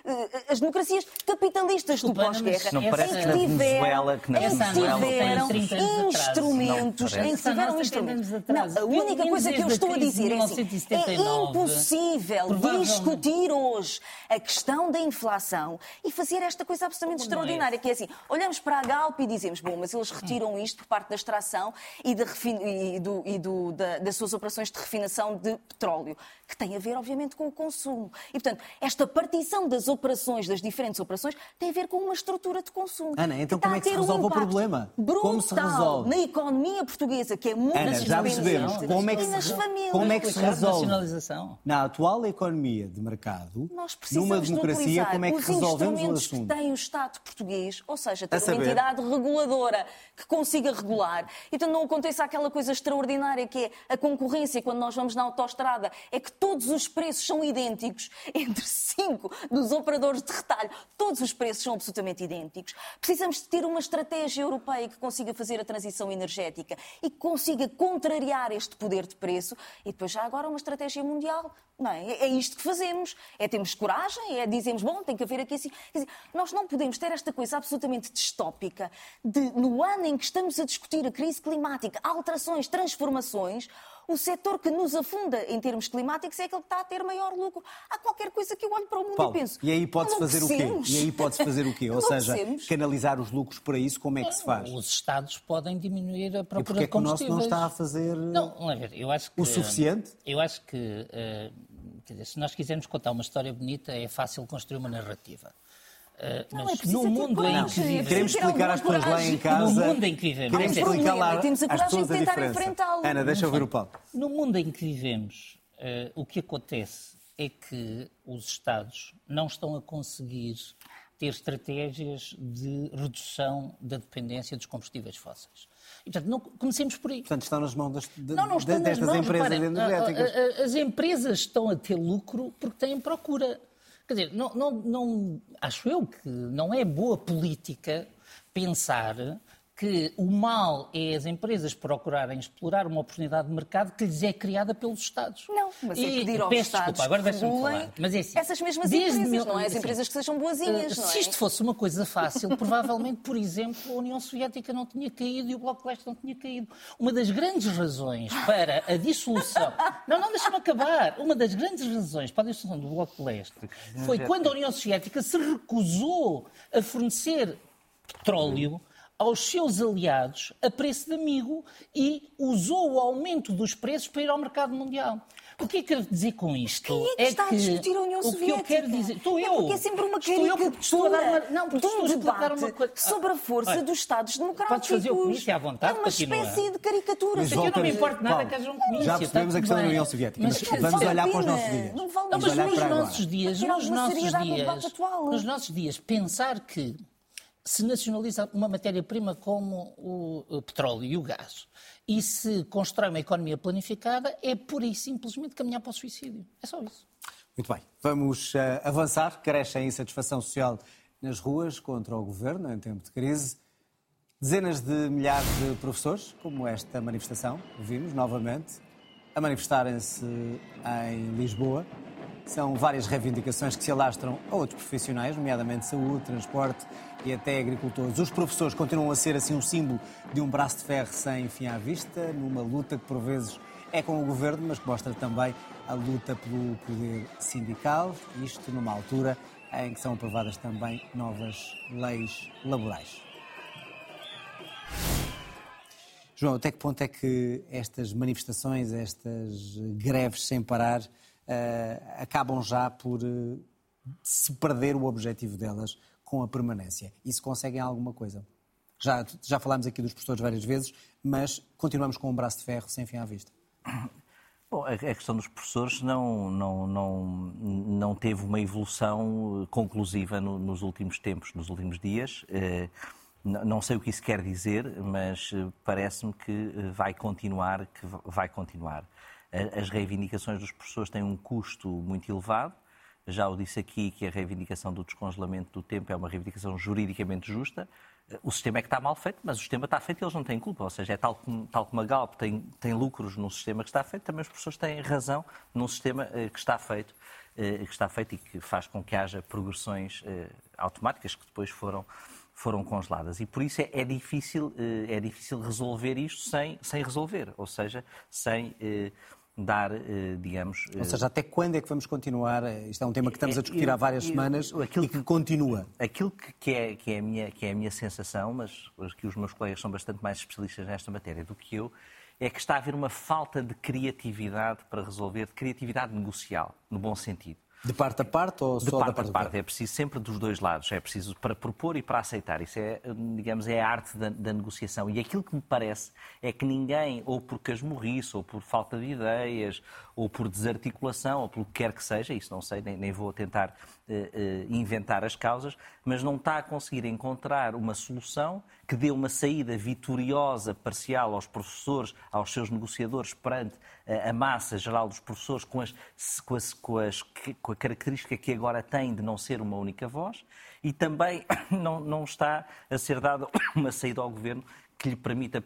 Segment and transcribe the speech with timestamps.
[0.03, 2.71] eh, as democracias capitalistas do pós-guerra.
[2.73, 5.51] Não parece que na Venezuela, que na Venezuela tiveram
[6.09, 8.29] instrumentos, em que tiveram instrumentos.
[8.29, 12.49] Não, a única coisa que eu estou a dizer é assim, é impossível
[12.81, 18.09] discutir hoje a questão da inflação e fazer esta coisa absolutamente extraordinária, que é assim,
[18.27, 21.73] olhamos para a Galp e dizemos, bom, mas eles retiram isto por parte da extração
[22.03, 22.57] e, refin...
[22.57, 26.79] e, do, e do, da, das suas operações de refinação de petróleo, que tem a
[26.79, 28.11] ver, obviamente, com o consumo.
[28.29, 32.61] E, portanto, esta partição das operações, das diferentes operações, tem a ver com uma estrutura
[32.61, 33.13] de consumo.
[33.17, 34.93] Ana, então como é que se resolve um o problema?
[35.21, 36.09] Como se resolve?
[36.09, 38.77] Na economia portuguesa, que é muito Ana, já percebemos.
[38.77, 39.53] Como é que se,
[39.91, 40.87] como é que se resolve?
[41.63, 43.69] Na atual economia de mercado,
[44.11, 46.47] numa democracia, como é que resolvemos o assunto?
[46.47, 51.27] que tem o Estado português, ou seja, ter uma entidade reguladora que consiga regular.
[51.51, 55.91] Então não aconteça aquela coisa extraordinária que é a concorrência quando nós vamos na autoestrada,
[56.11, 61.33] é que todos os preços são idênticos entre cinco dos operadores de retalho, todos os
[61.33, 62.75] preços são absolutamente idênticos.
[62.99, 67.67] Precisamos de ter uma estratégia europeia que consiga fazer a transição energética e que consiga
[67.67, 71.55] contrariar este poder de preço e depois já agora uma estratégia mundial.
[71.77, 72.05] Não é?
[72.05, 73.15] é isto que fazemos.
[73.37, 75.69] É termos coragem, é dizemos, bom, tem que haver aqui assim.
[75.91, 78.89] Quer dizer, nós não podemos ter esta coisa absolutamente distópica
[79.23, 83.67] de, no ano em que estamos a discutir a crise climática, alterações, transformações,
[84.07, 87.33] O setor que nos afunda em termos climáticos é aquele que está a ter maior
[87.33, 87.63] lucro.
[87.89, 89.59] Há qualquer coisa que eu olho para o mundo Paulo, e penso.
[89.63, 90.67] e aí pode-se fazer o quê?
[90.87, 91.89] E aí pode-se fazer o quê?
[91.89, 92.35] Ou seja,
[92.67, 94.71] canalizar os lucros para isso, como é que se faz?
[94.71, 97.19] Os Estados podem diminuir a procura e porque é de combustíveis.
[97.19, 100.11] que o nosso não está a fazer não, é ver, eu acho que, o suficiente?
[100.25, 101.53] Eu acho que, uh,
[102.05, 105.53] dizer, se nós quisermos contar uma história bonita, é fácil construir uma narrativa.
[106.15, 108.07] Uh, não, mas é no mundo em que vivemos.
[108.07, 109.65] Queremos explicar às pessoas lá em casa.
[109.65, 110.51] No mundo em que vivemos.
[110.51, 112.59] Queremos explicar lá pessoas a diferença.
[113.03, 113.91] Ana, deixa eu ver o Paulo.
[114.13, 119.75] No mundo em que vivemos, uh, o que acontece é que os Estados não estão
[119.75, 120.55] a conseguir
[121.17, 125.67] ter estratégias de redução da dependência dos combustíveis fósseis.
[126.05, 127.21] E, portanto, não, comecemos por aí.
[127.21, 130.59] Portanto, estão nas mãos das, de, não, não destas mãos, empresas reparem, energéticas.
[130.59, 133.59] As empresas estão a ter lucro porque têm procura.
[134.07, 138.07] Quer dizer, não, não, não, acho eu que não é boa política
[138.53, 139.15] pensar
[139.75, 144.31] que o mal é as empresas procurarem explorar uma oportunidade de mercado que lhes é
[144.31, 145.45] criada pelos Estados.
[145.49, 147.93] Não, mas é pedir aos peço Estados desculpa, agora deixa-me falar.
[147.99, 149.63] Mas é assim, essas mesmas empresas, mil, não é?
[149.63, 151.11] As assim, empresas que sejam boazinhas, uh, não é?
[151.11, 155.49] Se isto fosse uma coisa fácil, provavelmente, por exemplo, a União Soviética não tinha caído
[155.49, 156.69] e o Bloco de Leste não tinha caído.
[156.97, 159.73] Uma das grandes razões para a dissolução...
[160.07, 161.19] Não, não, deixa-me acabar.
[161.19, 163.53] Uma das grandes razões para a dissolução do Bloco de Leste
[164.05, 167.57] foi quando a União Soviética se recusou a fornecer
[168.07, 168.79] petróleo
[169.17, 171.63] aos seus aliados a preço de amigo
[171.95, 175.19] e usou o aumento dos preços para ir ao mercado mundial.
[175.57, 176.83] O que é que eu quero dizer com isto?
[176.85, 178.55] Quem é que está que a discutir a União o Soviética?
[178.55, 179.45] que eu quero dizer, estou eu.
[179.45, 181.79] É porque é sempre uma estou eu porque estou a dar uma, caricatura não, porque
[181.79, 182.93] de um estou a explicar debate uma coisa.
[182.97, 184.75] sobre a força Olha, dos Estados democráticos.
[184.75, 186.37] Podes fazer o comício à vontade, É uma continua.
[186.37, 187.41] espécie de caricatura.
[187.41, 189.05] Mas que eu não me importo nada Paulo, que haja um comício.
[189.05, 190.05] Já percebemos a questão da União.
[190.05, 191.95] Soviética, Mas, mas vamos olhar para os nossos dias.
[191.95, 194.33] Não vale Não, mas nos nossos dias, nos nossos dias,
[195.31, 196.97] nos nossos dias, pensar que
[197.67, 201.67] se nacionaliza uma matéria-prima como o, petróleo e o gás
[202.07, 206.45] e se constrói uma economia planificada, é pura e simplesmente caminhar para o suicídio.
[206.61, 207.07] É só isso.
[207.57, 209.41] Muito bem, vamos uh, avançar.
[209.41, 210.77] Cresce a insatisfação social
[211.19, 213.57] nas ruas contra o governo em tempo de crise.
[214.39, 218.75] Dezenas de milhares de professores, como esta manifestação, vimos novamente,
[219.33, 220.25] a manifestarem-se
[221.09, 221.85] em Lisboa.
[222.45, 226.85] São várias reivindicações que se alastram a outros profissionais, nomeadamente saúde, transporte
[227.25, 228.19] e até agricultores.
[228.19, 229.99] Os professores continuam a ser assim um símbolo
[230.33, 233.59] de um braço de ferro sem fim à vista, numa luta que por vezes
[233.91, 235.53] é com o governo, mas que mostra também
[235.87, 239.37] a luta pelo poder sindical, isto numa altura
[239.73, 241.57] em que são aprovadas também novas
[241.91, 243.21] leis laborais.
[246.35, 251.05] João, até que ponto é que estas manifestações, estas greves sem parar, uh,
[252.17, 253.63] acabam já por uh,
[254.21, 255.97] se perder o objetivo delas
[256.35, 257.13] com a permanência?
[257.23, 258.45] E se conseguem alguma coisa?
[258.99, 262.89] Já, já falámos aqui dos professores várias vezes, mas continuamos com um braço de ferro
[262.89, 263.51] sem fim à vista.
[264.69, 270.81] Bom, a questão dos professores não, não, não, não teve uma evolução conclusiva no, nos
[270.81, 272.43] últimos tempos, nos últimos dias.
[272.49, 272.89] Eh,
[273.43, 275.53] não sei o que isso quer dizer, mas
[275.85, 276.51] parece-me que
[276.91, 279.07] vai continuar, que vai continuar.
[279.79, 282.73] As reivindicações dos professores têm um custo muito elevado.
[283.27, 287.51] Já o disse aqui que a reivindicação do descongelamento do tempo é uma reivindicação juridicamente
[287.51, 287.89] justa.
[288.43, 290.43] O sistema é que está mal feito, mas o sistema está feito e eles não
[290.43, 290.83] têm culpa.
[290.83, 293.89] Ou seja, é tal como, tal como a Galp tem, tem lucros num sistema que
[293.89, 297.15] está feito, também os professores têm razão num sistema que está feito,
[297.55, 300.23] que está feito e que faz com que haja progressões
[300.77, 302.05] automáticas que depois foram
[302.55, 303.41] foram congeladas.
[303.41, 304.73] E por isso é, é, difícil,
[305.09, 309.11] é difícil resolver isto sem, sem resolver, ou seja, sem eh,
[309.57, 310.85] dar, eh, digamos...
[310.97, 312.63] Ou seja, até quando é que vamos continuar?
[312.89, 315.87] Isto é um tema que estamos a discutir há várias semanas aquilo e que continua.
[315.97, 319.25] Aquilo que, que, é, que, é a minha, que é a minha sensação, mas que
[319.25, 321.91] os meus colegas são bastante mais especialistas nesta matéria do que eu,
[322.39, 326.99] é que está a haver uma falta de criatividade para resolver, de criatividade negocial, no
[326.99, 327.57] bom sentido.
[327.85, 329.57] De parte a parte ou de só parte da parte a parte?
[329.57, 330.91] É preciso sempre dos dois lados.
[330.91, 332.59] É preciso para propor e para aceitar.
[332.59, 332.99] Isso é,
[333.35, 335.07] digamos, é a arte da, da negociação.
[335.07, 336.11] E aquilo que me parece
[336.41, 339.83] é que ninguém, ou por casmurrice, ou por falta de ideias,
[340.15, 343.31] ou por desarticulação, ou pelo que quer que seja, isso não sei, nem, nem vou
[343.31, 343.75] tentar
[344.09, 349.11] uh, uh, inventar as causas, mas não está a conseguir encontrar uma solução que dê
[349.11, 353.77] uma saída vitoriosa, parcial aos professores, aos seus negociadores perante
[354.23, 355.93] a massa geral dos professores com, as,
[356.45, 357.21] com, as, com, as,
[357.61, 360.45] com, a característica que agora tem de não ser uma única voz
[360.83, 364.63] e também não, não está a ser dada uma saída ao governo
[365.05, 365.63] que lhe permita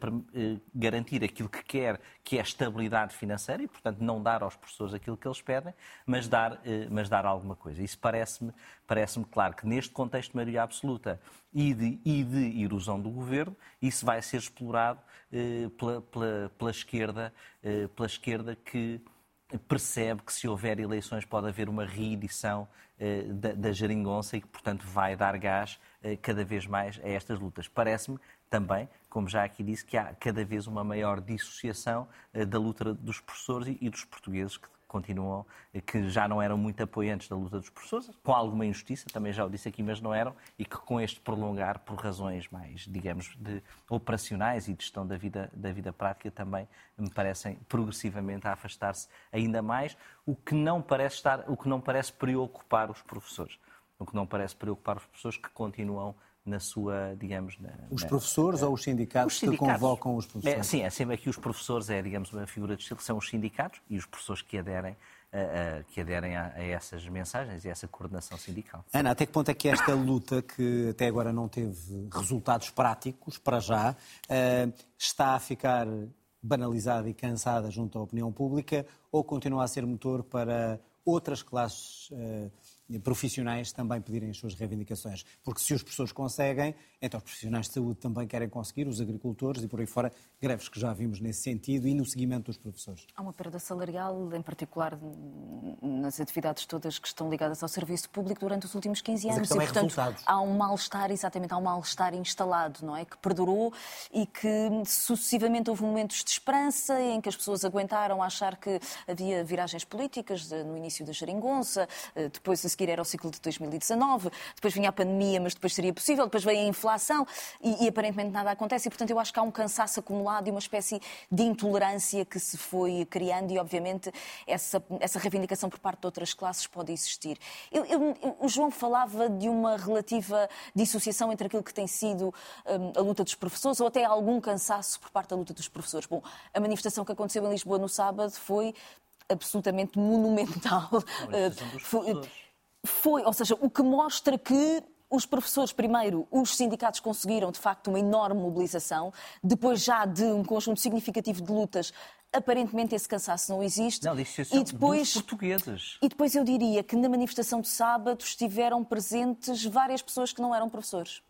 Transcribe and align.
garantir 0.76 1.24
aquilo 1.24 1.48
que 1.48 1.64
quer, 1.64 2.02
que 2.26 2.38
é 2.38 2.42
estabilidade 2.42 3.16
financeira 3.16 3.64
e, 3.64 3.68
portanto, 3.70 4.00
não 4.02 4.22
dar 4.22 4.44
aos 4.44 4.54
professores 4.58 4.94
aquilo 4.94 5.16
que 5.16 5.26
eles 5.26 5.42
pedem, 5.42 5.74
mas 6.06 6.28
dar, 6.28 6.60
mas 6.92 7.08
dar 7.08 7.26
alguma 7.26 7.56
coisa. 7.56 7.82
Isso 7.82 7.98
parece-me 7.98 8.52
parece 8.86 9.24
claro 9.32 9.56
que 9.56 9.66
neste 9.66 9.94
contexto 9.94 10.32
de 10.32 10.36
maioria 10.36 10.64
absoluta 10.64 11.22
e 11.54 11.74
de, 11.74 12.00
e 12.04 12.22
de 12.22 12.62
erosão 12.62 13.00
do 13.00 13.10
governo, 13.10 13.56
isso 13.82 14.06
vai 14.06 14.22
ser 14.22 14.38
explorado 14.38 15.00
pela, 15.78 16.02
pela, 16.02 16.52
pela 16.58 16.72
esquerda, 16.72 17.34
pela 17.96 18.08
esquerda 18.08 18.58
que 18.58 19.02
percebe 19.70 20.22
que 20.22 20.34
se 20.34 20.48
houver 20.48 20.80
eleições 20.80 21.24
pode 21.24 21.48
haver 21.48 21.70
uma 21.70 21.86
reedição 21.86 22.68
eh, 23.02 23.24
da, 23.30 23.54
da 23.54 23.72
geringonça 23.72 24.36
e 24.36 24.42
que, 24.42 24.48
portanto, 24.48 24.86
vai 24.86 25.16
dar 25.16 25.38
gás 25.38 25.80
eh, 26.04 26.18
cada 26.18 26.44
vez 26.44 26.68
mais 26.68 27.00
a 27.02 27.08
estas 27.08 27.40
lutas. 27.40 27.66
Parece-me 27.66 28.20
também, 28.50 28.90
como 29.10 29.28
já 29.30 29.44
aqui 29.44 29.64
disse, 29.64 29.86
que 29.86 29.98
há 29.98 30.14
cada 30.16 30.44
vez 30.44 30.68
uma 30.68 30.84
maior 30.84 31.22
dissociação 31.22 32.08
eh, 32.34 32.46
da 32.46 32.58
luta 32.58 32.94
dos 32.94 33.20
professores 33.20 33.78
e, 33.80 33.90
dos 33.90 34.04
portugueses 34.06 34.58
que 34.58 34.68
continuam, 34.90 35.46
que 35.86 36.10
já 36.10 36.28
não 36.28 36.42
eram 36.42 36.58
muito 36.58 36.82
apoiantes 36.82 37.30
da 37.30 37.36
luta 37.36 37.60
dos 37.60 37.70
professores, 37.70 38.10
com 38.24 38.34
alguma 38.34 38.66
injustiça, 38.66 39.06
também 39.14 39.32
já 39.32 39.46
o 39.46 39.50
disse 39.50 39.70
aqui, 39.70 39.84
mas 39.84 40.02
não 40.02 40.12
eram, 40.12 40.36
e 40.58 40.66
que 40.66 40.78
com 40.78 41.00
este 41.00 41.20
prolongar, 41.20 41.78
por 41.80 41.96
razões 41.96 42.50
mais, 42.50 42.82
digamos, 42.88 43.36
de 43.38 43.62
operacionais 43.88 44.68
e 44.68 44.74
de 44.74 44.84
gestão 44.84 45.06
da 45.06 45.16
vida, 45.16 45.50
da 45.54 45.72
vida 45.72 45.94
prática, 45.94 46.32
também 46.32 46.68
me 46.98 47.10
parecem 47.10 47.56
progressivamente 47.70 48.48
a 48.48 48.54
afastar-se 48.54 49.08
ainda 49.32 49.62
mais, 49.62 49.96
o 50.26 50.36
que 50.36 50.56
não 50.56 50.82
parece 50.82 51.18
estar, 51.18 51.46
o 51.48 51.56
que 51.56 51.70
não 51.70 51.80
parece 51.80 52.12
preocupar 52.12 52.90
os 52.90 53.02
professores, 53.04 53.60
o 54.00 54.08
que 54.08 54.16
não 54.16 54.26
parece 54.26 54.56
preocupar 54.56 54.98
os 54.98 55.06
professores 55.06 55.38
que 55.38 55.50
continuam 55.50 56.16
na 56.46 56.60
sua, 56.60 57.16
digamos... 57.20 57.58
Na, 57.60 57.70
os 57.90 58.04
na, 58.04 58.08
professores 58.08 58.62
ou 58.62 58.74
os 58.74 58.84
sindicatos, 58.84 59.34
os 59.34 59.40
sindicatos, 59.40 59.74
que 59.74 59.80
convocam 59.80 60.16
os 60.16 60.26
professores? 60.26 60.60
É, 60.60 60.64
sim, 60.64 60.82
é 60.82 60.90
sempre 60.90 61.16
aqui 61.16 61.30
os 61.30 61.38
professores, 61.38 61.90
é, 61.90 62.02
digamos, 62.02 62.32
uma 62.32 62.48
figura 62.48 62.76
de 62.76 62.82
estilo, 62.82 63.02
são 63.02 63.18
os 63.18 63.30
sindicatos 63.30 63.82
e 63.90 63.98
os 63.98 64.06
professores 64.06 64.42
que 64.42 64.58
aderem, 64.58 64.96
a, 65.32 65.38
a, 65.80 65.84
que 65.84 66.02
aderem 66.02 66.36
a, 66.36 66.54
a, 66.56 66.64
essas 66.64 67.08
mensagens 67.08 67.66
e 67.66 67.70
a 67.70 67.72
essa 67.72 67.88
coordenação 67.88 68.38
sindical. 68.38 68.84
Ana, 68.94 69.12
até 69.12 69.26
que 69.26 69.32
ponto 69.32 69.50
é 69.50 69.54
que 69.54 69.68
esta 69.68 69.94
luta, 69.94 70.42
que 70.42 70.90
até 70.90 71.08
agora 71.08 71.32
não 71.32 71.48
teve 71.48 72.08
resultados 72.12 72.70
práticos, 72.70 73.38
para 73.38 73.60
já, 73.60 73.92
uh, 73.92 74.74
está 74.98 75.36
a 75.36 75.40
ficar 75.40 75.88
banalizada 76.42 77.10
e 77.10 77.14
cansada 77.14 77.70
junto 77.70 78.00
à 78.00 78.02
opinião 78.02 78.32
pública 78.32 78.86
ou 79.12 79.24
continua 79.24 79.64
a 79.64 79.68
ser 79.68 79.86
motor 79.86 80.24
para 80.24 80.80
outras 81.06 81.42
classes 81.44 82.10
uh, 82.12 82.52
profissionais 82.98 83.72
também 83.72 84.02
pedirem 84.02 84.30
as 84.30 84.38
suas 84.38 84.56
reivindicações. 84.56 85.24
Porque 85.44 85.62
se 85.62 85.74
os 85.74 85.84
professores 85.84 86.12
conseguem, 86.12 86.74
então 87.02 87.18
os 87.20 87.24
profissionais 87.24 87.68
de 87.68 87.74
saúde 87.74 88.00
também 88.00 88.28
querem 88.28 88.50
conseguir, 88.50 88.88
os 88.88 89.00
agricultores 89.00 89.62
e 89.64 89.68
por 89.68 89.80
aí 89.80 89.86
fora, 89.86 90.12
greves 90.42 90.68
que 90.70 90.80
já 90.80 90.94
vimos 90.94 91.20
nesse 91.20 91.42
sentido 91.42 91.88
e 91.88 91.94
no 91.94 92.06
seguimento 92.06 92.46
dos 92.46 92.58
professores. 92.58 93.06
Há 93.16 93.22
uma 93.22 93.34
perda 93.34 93.60
salarial, 93.60 94.34
em 94.34 94.42
particular 94.42 94.98
nas 95.82 96.20
atividades 96.20 96.66
todas 96.66 96.98
que 96.98 97.08
estão 97.08 97.30
ligadas 97.30 97.62
ao 97.62 97.70
serviço 97.70 98.10
público 98.10 98.40
durante 98.40 98.66
os 98.66 98.74
últimos 98.74 99.02
15 99.02 99.30
anos. 99.30 99.50
Mas 99.50 99.52
a 99.52 99.56
e, 99.56 99.58
é 99.58 99.62
portanto, 99.62 99.84
resultados. 99.84 100.24
há 100.26 100.42
um 100.42 100.58
mal-estar, 100.58 101.12
exatamente, 101.12 101.54
há 101.54 101.58
um 101.58 101.62
mal-estar 101.62 102.14
instalado, 102.14 102.86
não 102.86 102.96
é? 102.96 103.06
Que 103.06 103.18
perdurou 103.18 103.74
e 104.12 104.26
que 104.26 104.70
sucessivamente 104.86 105.70
houve 105.70 105.84
momentos 105.84 106.24
de 106.24 106.32
esperança 106.32 107.00
em 107.02 107.20
que 107.22 107.30
as 107.30 107.36
pessoas 107.36 107.66
aguentaram 107.66 108.24
achar 108.24 108.56
que 108.58 108.80
havia 109.08 109.44
viragens 109.44 109.84
políticas 109.84 110.50
no 110.50 110.78
início 110.78 111.06
da 111.06 111.12
geringonça, 111.12 111.88
eh, 112.16 112.30
depois 112.30 112.64
a 112.64 112.68
seguir 112.80 112.90
era 112.90 113.02
o 113.02 113.06
ciclo 113.06 113.30
de 113.30 113.40
2019, 113.42 114.32
depois 114.56 114.74
vinha 114.74 114.90
a 114.90 114.92
pandemia, 114.92 115.40
mas 115.42 115.54
depois 115.54 115.74
seria 115.74 115.94
possível, 115.94 116.26
depois 116.26 116.44
veio 116.44 116.60
a 116.60 116.64
inflação 116.64 117.28
e, 117.62 117.86
e 117.86 117.88
aparentemente 117.90 118.32
nada 118.32 118.52
acontece. 118.52 118.88
E, 118.88 118.90
portanto, 118.90 119.10
eu 119.10 119.20
acho 119.20 119.34
que 119.34 119.40
há 119.40 119.44
um 119.44 119.52
cansaço 119.52 120.00
acumulado 120.00 120.48
e 120.48 120.52
uma 120.52 120.60
espécie 120.60 121.02
de 121.30 121.44
intolerância 121.44 122.24
que 122.24 122.40
se 122.40 122.58
foi 122.58 123.06
criando 123.10 123.52
e, 123.52 123.60
obviamente, 123.60 124.12
essa, 124.48 124.82
essa 125.00 125.20
reivindicação 125.20 125.70
por 125.70 125.80
parte 125.80 126.00
de 126.00 126.08
outras 126.08 126.34
classes 126.34 126.66
pode 126.68 126.92
existir. 126.92 127.38
Eu, 127.72 127.86
eu, 127.86 128.38
o 128.40 128.48
João 128.48 128.72
falava 128.72 129.30
de 129.30 129.50
uma 129.50 129.78
relativa 129.78 130.50
dissociação 130.74 131.32
entre 131.32 131.48
aquilo 131.48 131.64
que 131.64 131.74
tem 131.74 131.88
sido 131.88 132.34
um, 132.66 133.00
a 133.00 133.02
luta 133.02 133.24
dos 133.24 133.36
professores 133.36 133.80
ou 133.80 133.88
até 133.88 134.06
algum 134.06 134.40
cansaço 134.40 135.00
por 135.00 135.10
parte 135.10 135.30
da 135.30 135.36
luta 135.36 135.54
dos 135.54 135.68
professores. 135.68 136.08
Bom, 136.08 136.22
a 136.54 136.60
manifestação 136.60 137.04
que 137.04 137.12
aconteceu 137.12 137.46
em 137.46 137.50
Lisboa 137.50 137.78
no 137.78 137.90
sábado 137.90 138.32
foi 138.32 138.74
absolutamente 139.30 139.98
monumental. 139.98 140.90
Foi, 141.80 142.22
foi, 142.86 143.24
ou 143.24 143.34
seja, 143.34 143.58
o 143.60 143.70
que 143.70 143.82
mostra 143.82 144.38
que 144.38 144.84
os 145.10 145.26
professores, 145.26 145.74
primeiro, 145.74 146.28
os 146.30 146.56
sindicatos 146.56 147.00
conseguiram, 147.00 147.52
de 147.52 147.60
facto, 147.60 147.88
uma 147.88 148.00
enorme 148.00 148.40
mobilização. 148.40 149.12
Depois, 149.44 149.84
já 149.84 150.06
de 150.06 150.24
um 150.24 150.44
conjunto 150.44 150.80
significativo 150.80 151.42
de 151.42 151.52
lutas, 151.52 151.92
aparentemente 152.32 152.94
esse 152.94 153.08
cansaço 153.08 153.52
não 153.52 153.64
existe. 153.64 154.06
Não, 154.06 154.16
e 154.20 154.64
depois, 154.64 155.14
portugueses. 155.14 155.98
E 156.02 156.08
depois 156.08 156.36
eu 156.36 156.44
diria 156.44 156.84
que 156.84 156.96
na 156.96 157.10
manifestação 157.10 157.60
de 157.60 157.68
sábado 157.68 158.24
estiveram 158.24 158.84
presentes 158.84 159.66
várias 159.66 160.02
pessoas 160.02 160.32
que 160.32 160.42
não 160.42 160.54
eram 160.54 160.70
professores 160.70 161.24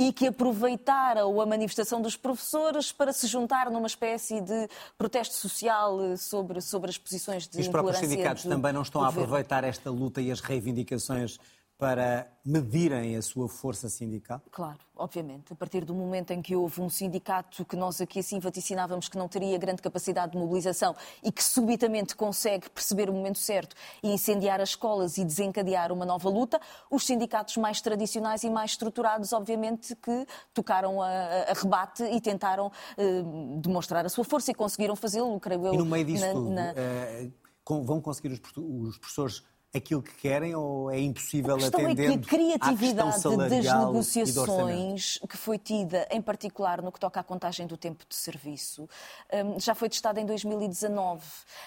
e 0.00 0.14
que 0.14 0.28
aproveitaram 0.28 1.38
a 1.38 1.44
manifestação 1.44 2.00
dos 2.00 2.16
professores 2.16 2.90
para 2.90 3.12
se 3.12 3.26
juntar 3.26 3.70
numa 3.70 3.86
espécie 3.86 4.40
de 4.40 4.66
protesto 4.96 5.34
social 5.34 6.16
sobre, 6.16 6.62
sobre 6.62 6.88
as 6.88 6.96
posições 6.96 7.46
de 7.46 7.58
e 7.58 7.60
os 7.60 7.68
próprios 7.68 7.98
sindicatos 7.98 8.44
também 8.44 8.72
não 8.72 8.80
estão 8.80 9.04
a 9.04 9.08
aproveitar 9.08 9.62
esta 9.62 9.90
luta 9.90 10.22
e 10.22 10.32
as 10.32 10.40
reivindicações 10.40 11.38
para 11.80 12.30
medirem 12.44 13.16
a 13.16 13.22
sua 13.22 13.48
força 13.48 13.88
sindical? 13.88 14.42
Claro, 14.50 14.78
obviamente. 14.94 15.50
A 15.50 15.56
partir 15.56 15.82
do 15.82 15.94
momento 15.94 16.30
em 16.30 16.42
que 16.42 16.54
houve 16.54 16.82
um 16.82 16.90
sindicato 16.90 17.64
que 17.64 17.74
nós 17.74 18.02
aqui 18.02 18.18
assim 18.18 18.38
vaticinávamos 18.38 19.08
que 19.08 19.16
não 19.16 19.26
teria 19.26 19.56
grande 19.56 19.80
capacidade 19.80 20.32
de 20.32 20.38
mobilização 20.38 20.94
e 21.24 21.32
que 21.32 21.42
subitamente 21.42 22.14
consegue 22.14 22.68
perceber 22.68 23.08
o 23.08 23.14
momento 23.14 23.38
certo 23.38 23.74
e 24.02 24.12
incendiar 24.12 24.60
as 24.60 24.70
escolas 24.70 25.16
e 25.16 25.24
desencadear 25.24 25.90
uma 25.90 26.04
nova 26.04 26.28
luta, 26.28 26.60
os 26.90 27.06
sindicatos 27.06 27.56
mais 27.56 27.80
tradicionais 27.80 28.44
e 28.44 28.50
mais 28.50 28.72
estruturados, 28.72 29.32
obviamente, 29.32 29.96
que 29.96 30.26
tocaram 30.52 31.00
a, 31.00 31.08
a 31.48 31.52
rebate 31.54 32.02
e 32.02 32.20
tentaram 32.20 32.70
eh, 32.98 33.22
demonstrar 33.58 34.04
a 34.04 34.10
sua 34.10 34.24
força 34.24 34.50
e 34.50 34.54
conseguiram 34.54 34.94
fazê-lo, 34.94 35.40
creio 35.40 35.68
eu. 35.68 35.74
E 35.74 35.78
no 35.78 35.86
meio 35.86 36.04
disso 36.04 36.26
na, 36.26 36.32
tudo, 36.32 36.50
na... 36.50 36.72
Eh, 36.76 37.30
vão 37.66 38.02
conseguir 38.02 38.32
os, 38.32 38.40
os 38.56 38.98
professores 38.98 39.42
aquilo 39.72 40.02
que 40.02 40.12
querem 40.14 40.54
ou 40.54 40.90
é 40.90 40.98
impossível 40.98 41.54
atender 41.54 42.10
é 42.10 42.18
que 42.18 42.24
a 42.24 42.28
criatividade 42.28 43.22
das 43.22 43.64
negociações 43.64 45.18
que 45.28 45.36
foi 45.36 45.58
tida, 45.58 46.08
em 46.10 46.20
particular 46.20 46.82
no 46.82 46.90
que 46.90 46.98
toca 46.98 47.20
à 47.20 47.22
contagem 47.22 47.66
do 47.66 47.76
tempo 47.76 48.04
de 48.08 48.16
serviço, 48.16 48.88
hum, 49.32 49.60
já 49.60 49.74
foi 49.74 49.88
testada 49.88 50.20
em 50.20 50.26
2019. 50.26 51.22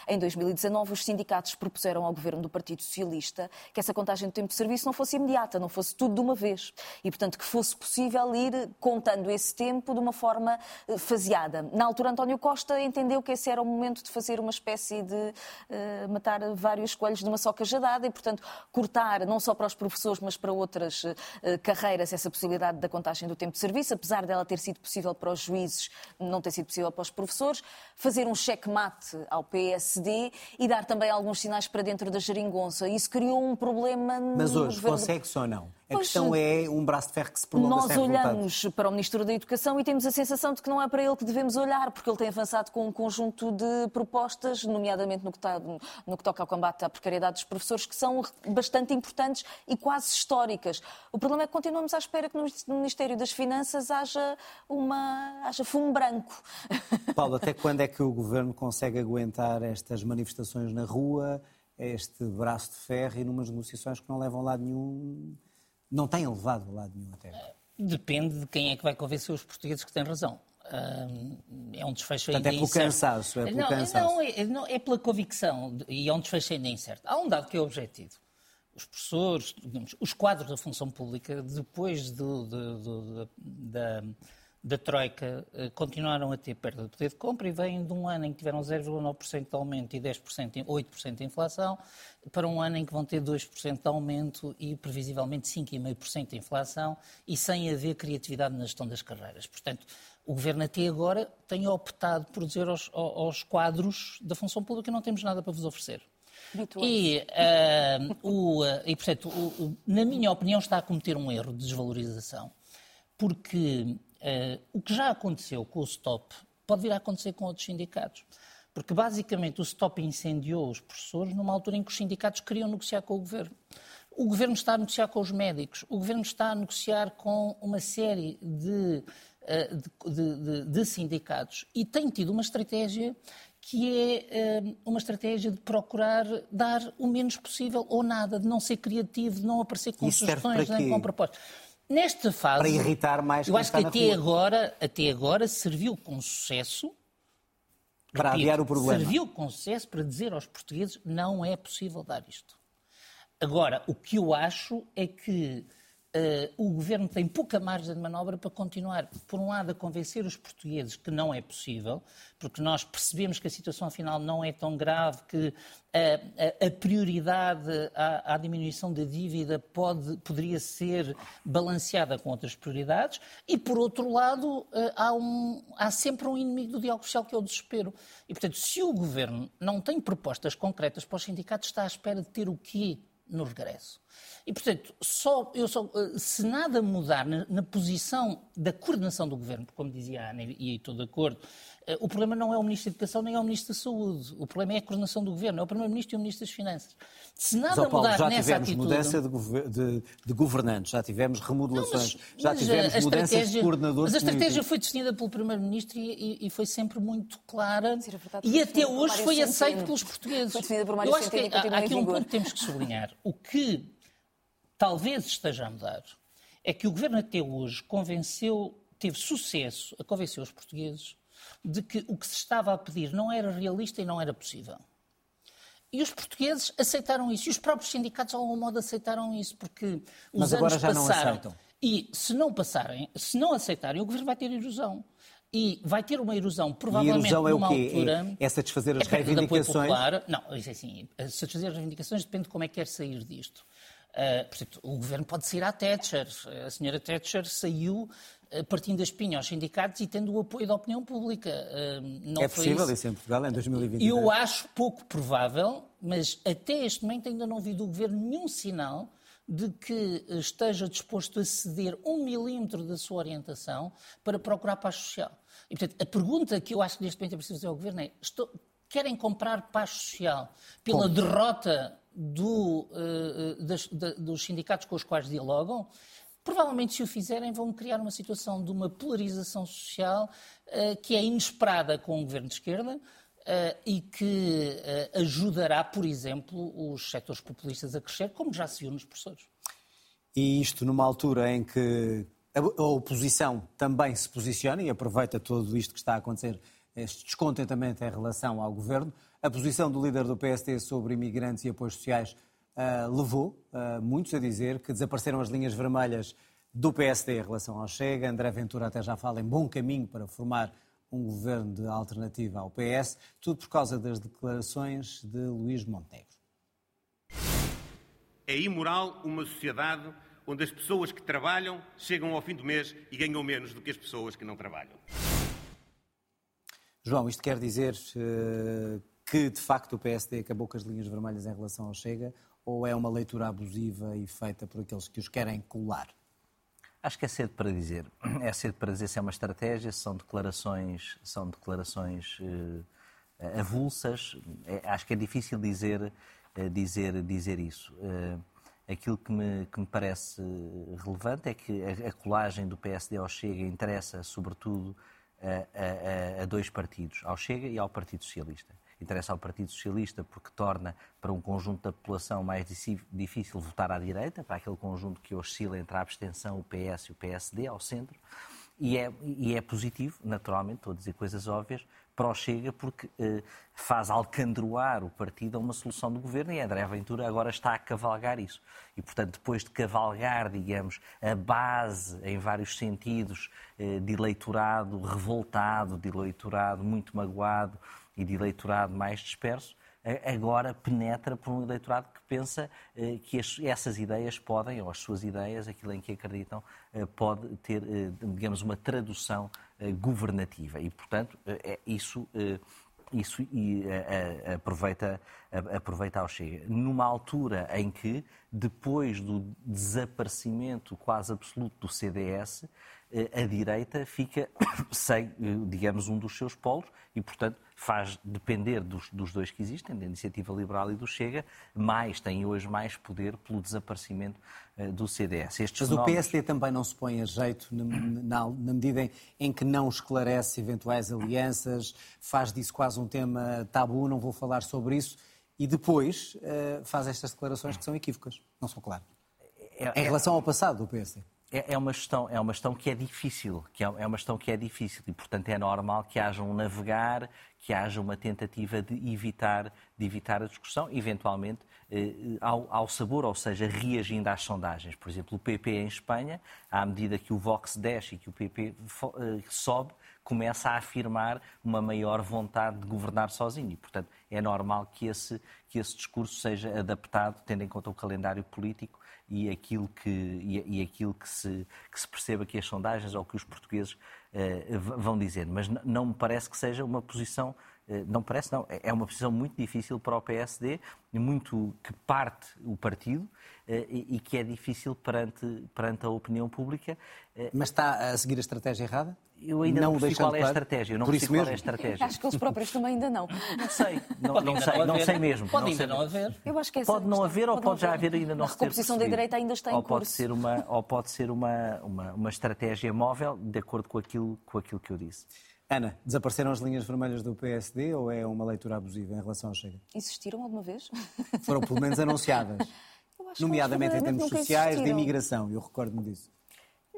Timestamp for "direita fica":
413.45-414.49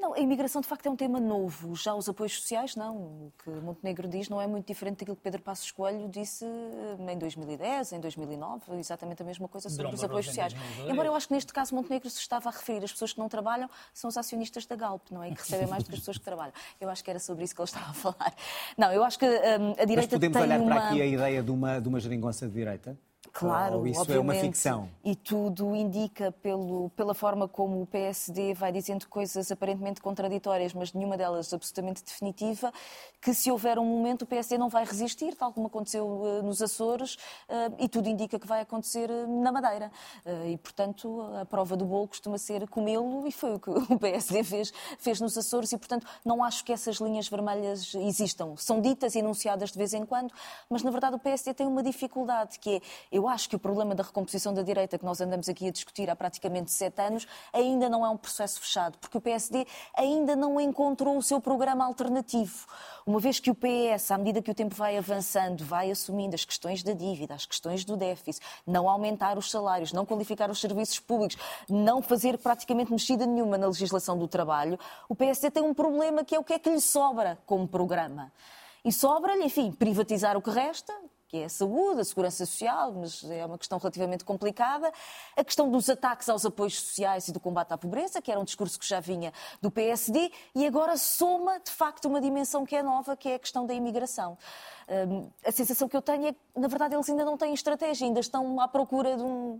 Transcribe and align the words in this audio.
Não, 0.06 0.14
a 0.14 0.20
imigração 0.20 0.60
de 0.60 0.68
facto 0.68 0.86
é 0.86 0.90
um 0.90 0.94
tema 0.94 1.18
novo. 1.18 1.74
Já 1.74 1.92
os 1.92 2.08
apoios 2.08 2.36
sociais, 2.36 2.76
não. 2.76 2.94
O 2.96 3.32
que 3.42 3.50
Montenegro 3.50 4.06
diz 4.06 4.28
não 4.28 4.40
é 4.40 4.46
muito 4.46 4.64
diferente 4.64 4.98
daquilo 5.00 5.16
que 5.16 5.22
Pedro 5.22 5.42
Passos 5.42 5.72
Coelho 5.72 6.08
disse 6.08 6.44
eh, 6.44 7.12
em 7.12 7.18
2010, 7.18 7.94
em 7.94 7.98
2009, 7.98 8.78
exatamente 8.78 9.22
a 9.22 9.24
mesma 9.24 9.48
coisa 9.48 9.68
sobre 9.68 9.92
os 9.92 10.04
apoios 10.04 10.26
sociais. 10.26 10.54
Embora 10.88 11.08
eu 11.08 11.14
acho 11.14 11.26
que 11.26 11.34
neste 11.34 11.52
caso 11.52 11.74
Montenegro 11.74 12.08
se 12.08 12.20
estava 12.20 12.48
a 12.48 12.52
referir, 12.52 12.84
as 12.84 12.92
pessoas 12.92 13.14
que 13.14 13.18
não 13.18 13.28
trabalham 13.28 13.68
são 13.92 14.06
os 14.06 14.16
acionistas 14.16 14.64
da 14.64 14.76
Galp, 14.76 15.02
não 15.10 15.24
é? 15.24 15.32
Que 15.32 15.40
recebem 15.40 15.66
mais 15.66 15.82
do 15.82 15.88
que 15.88 15.94
as 15.94 15.98
pessoas 15.98 16.18
que 16.18 16.24
trabalham. 16.24 16.52
Eu 16.80 16.88
acho 16.88 17.02
que 17.02 17.10
era 17.10 17.18
sobre 17.18 17.42
isso 17.42 17.52
que 17.52 17.60
ele 17.60 17.66
estava 17.66 17.90
a 17.90 17.94
falar. 17.94 18.34
Não, 18.78 18.92
eu 18.92 19.02
acho 19.02 19.18
que 19.18 19.26
um, 19.26 19.72
a 19.72 19.84
direita 19.84 20.02
Mas 20.02 20.06
podemos 20.06 20.40
olhar 20.40 20.60
uma... 20.60 20.72
para 20.72 20.88
aqui 20.90 21.02
a 21.02 21.06
ideia 21.06 21.42
de 21.42 21.50
uma, 21.50 21.80
de 21.80 21.88
uma 21.88 21.98
geringonça 21.98 22.46
de 22.46 22.52
direita? 22.54 22.96
Claro, 23.38 23.80
Ou 23.80 23.86
isso 23.86 24.00
obviamente. 24.00 24.36
é 24.38 24.40
uma 24.40 24.42
ficção? 24.46 24.88
E 25.04 25.14
tudo 25.14 25.76
indica, 25.76 26.32
pelo, 26.32 26.88
pela 26.96 27.12
forma 27.12 27.46
como 27.46 27.82
o 27.82 27.86
PSD 27.86 28.54
vai 28.54 28.72
dizendo 28.72 29.06
coisas 29.08 29.52
aparentemente 29.52 30.00
contraditórias, 30.00 30.72
mas 30.72 30.94
nenhuma 30.94 31.18
delas 31.18 31.52
absolutamente 31.52 32.02
definitiva, 32.02 32.72
que 33.20 33.34
se 33.34 33.50
houver 33.50 33.78
um 33.78 33.84
momento 33.84 34.22
o 34.22 34.26
PSD 34.26 34.56
não 34.56 34.70
vai 34.70 34.86
resistir, 34.86 35.34
tal 35.34 35.52
como 35.52 35.66
aconteceu 35.66 36.06
uh, 36.06 36.42
nos 36.42 36.62
Açores, 36.62 37.16
uh, 37.16 37.74
e 37.78 37.86
tudo 37.88 38.08
indica 38.08 38.38
que 38.38 38.46
vai 38.46 38.62
acontecer 38.62 39.10
uh, 39.10 39.42
na 39.42 39.52
Madeira. 39.52 39.92
e, 40.46 40.56
portanto, 40.56 41.20
a 41.38 41.44
prova 41.44 41.76
do 41.76 41.84
bolo 41.84 42.08
costuma 42.08 42.38
ser 42.38 42.66
comê-lo, 42.68 43.26
e 43.26 43.32
foi 43.32 43.54
o 43.54 43.60
que 43.60 43.68
o 43.92 43.98
PSD 43.98 44.44
fez, 44.44 44.72
fez 44.98 45.20
nos 45.20 45.36
Açores, 45.36 45.72
e, 45.72 45.76
portanto, 45.76 46.06
não 46.24 46.42
acho 46.42 46.64
que 46.64 46.72
essas 46.72 46.96
linhas 46.96 47.28
vermelhas 47.28 47.94
existam. 47.94 48.54
São 48.56 48.80
ditas 48.80 49.14
e 49.14 49.18
enunciadas 49.18 49.72
de 49.72 49.76
vez 49.76 49.92
em 49.92 50.06
quando, 50.06 50.32
mas, 50.70 50.82
na 50.82 50.90
verdade, 50.90 51.16
o 51.16 51.18
PSD 51.18 51.52
tem 51.52 51.66
uma 51.66 51.82
dificuldade, 51.82 52.58
que 52.58 52.76
é, 52.76 52.80
eu 53.12 53.25
eu 53.26 53.28
acho 53.28 53.48
que 53.48 53.56
o 53.56 53.58
problema 53.58 53.92
da 53.92 54.04
recomposição 54.04 54.54
da 54.54 54.62
direita 54.62 54.96
que 54.96 55.04
nós 55.04 55.20
andamos 55.20 55.48
aqui 55.48 55.66
a 55.66 55.72
discutir 55.72 56.08
há 56.08 56.14
praticamente 56.14 56.70
sete 56.70 57.02
anos 57.02 57.26
ainda 57.52 57.88
não 57.88 58.06
é 58.06 58.08
um 58.08 58.16
processo 58.16 58.60
fechado, 58.60 58.96
porque 58.98 59.18
o 59.18 59.20
PSD 59.20 59.66
ainda 59.96 60.36
não 60.36 60.60
encontrou 60.60 61.16
o 61.16 61.22
seu 61.22 61.40
programa 61.40 61.84
alternativo. 61.84 62.66
Uma 63.04 63.18
vez 63.18 63.40
que 63.40 63.50
o 63.50 63.54
PS, 63.54 64.12
à 64.12 64.18
medida 64.18 64.40
que 64.40 64.50
o 64.50 64.54
tempo 64.54 64.76
vai 64.76 64.96
avançando, 64.96 65.64
vai 65.64 65.90
assumindo 65.90 66.36
as 66.36 66.44
questões 66.44 66.84
da 66.84 66.92
dívida, 66.92 67.34
as 67.34 67.44
questões 67.44 67.84
do 67.84 67.96
déficit, 67.96 68.46
não 68.64 68.88
aumentar 68.88 69.36
os 69.36 69.50
salários, 69.50 69.92
não 69.92 70.06
qualificar 70.06 70.48
os 70.48 70.60
serviços 70.60 71.00
públicos, 71.00 71.36
não 71.68 72.00
fazer 72.00 72.38
praticamente 72.38 72.92
mexida 72.92 73.26
nenhuma 73.26 73.58
na 73.58 73.66
legislação 73.66 74.16
do 74.16 74.28
trabalho, 74.28 74.78
o 75.08 75.16
PSD 75.16 75.50
tem 75.50 75.64
um 75.64 75.74
problema 75.74 76.24
que 76.24 76.36
é 76.36 76.38
o 76.38 76.44
que 76.44 76.52
é 76.52 76.60
que 76.60 76.70
lhe 76.70 76.80
sobra 76.80 77.36
como 77.44 77.66
programa. 77.66 78.32
E 78.84 78.92
sobra-lhe, 78.92 79.46
enfim, 79.46 79.72
privatizar 79.72 80.36
o 80.36 80.42
que 80.42 80.50
resta, 80.50 80.94
que 81.28 81.38
é 81.38 81.44
a 81.46 81.48
saúde, 81.48 82.00
a 82.00 82.04
segurança 82.04 82.46
social, 82.46 82.92
mas 82.92 83.24
é 83.24 83.44
uma 83.44 83.58
questão 83.58 83.78
relativamente 83.78 84.24
complicada. 84.24 84.92
A 85.36 85.44
questão 85.44 85.70
dos 85.70 85.88
ataques 85.88 86.28
aos 86.28 86.44
apoios 86.46 86.80
sociais 86.80 87.28
e 87.28 87.32
do 87.32 87.40
combate 87.40 87.72
à 87.72 87.78
pobreza, 87.78 88.22
que 88.22 88.30
era 88.30 88.38
um 88.38 88.44
discurso 88.44 88.78
que 88.78 88.86
já 88.86 89.00
vinha 89.00 89.32
do 89.60 89.70
PSD, 89.70 90.30
e 90.54 90.66
agora 90.66 90.96
soma, 90.96 91.58
de 91.60 91.70
facto, 91.70 92.06
uma 92.06 92.20
dimensão 92.20 92.64
que 92.64 92.76
é 92.76 92.82
nova, 92.82 93.16
que 93.16 93.28
é 93.28 93.34
a 93.34 93.38
questão 93.38 93.66
da 93.66 93.74
imigração. 93.74 94.38
Hum, 94.88 95.28
a 95.44 95.50
sensação 95.50 95.88
que 95.88 95.96
eu 95.96 96.02
tenho 96.02 96.28
é 96.28 96.32
que, 96.32 96.38
na 96.54 96.68
verdade, 96.68 96.94
eles 96.94 97.08
ainda 97.08 97.24
não 97.24 97.36
têm 97.36 97.52
estratégia, 97.52 98.06
ainda 98.06 98.20
estão 98.20 98.60
à 98.60 98.68
procura 98.68 99.16
de 99.16 99.22
um. 99.22 99.58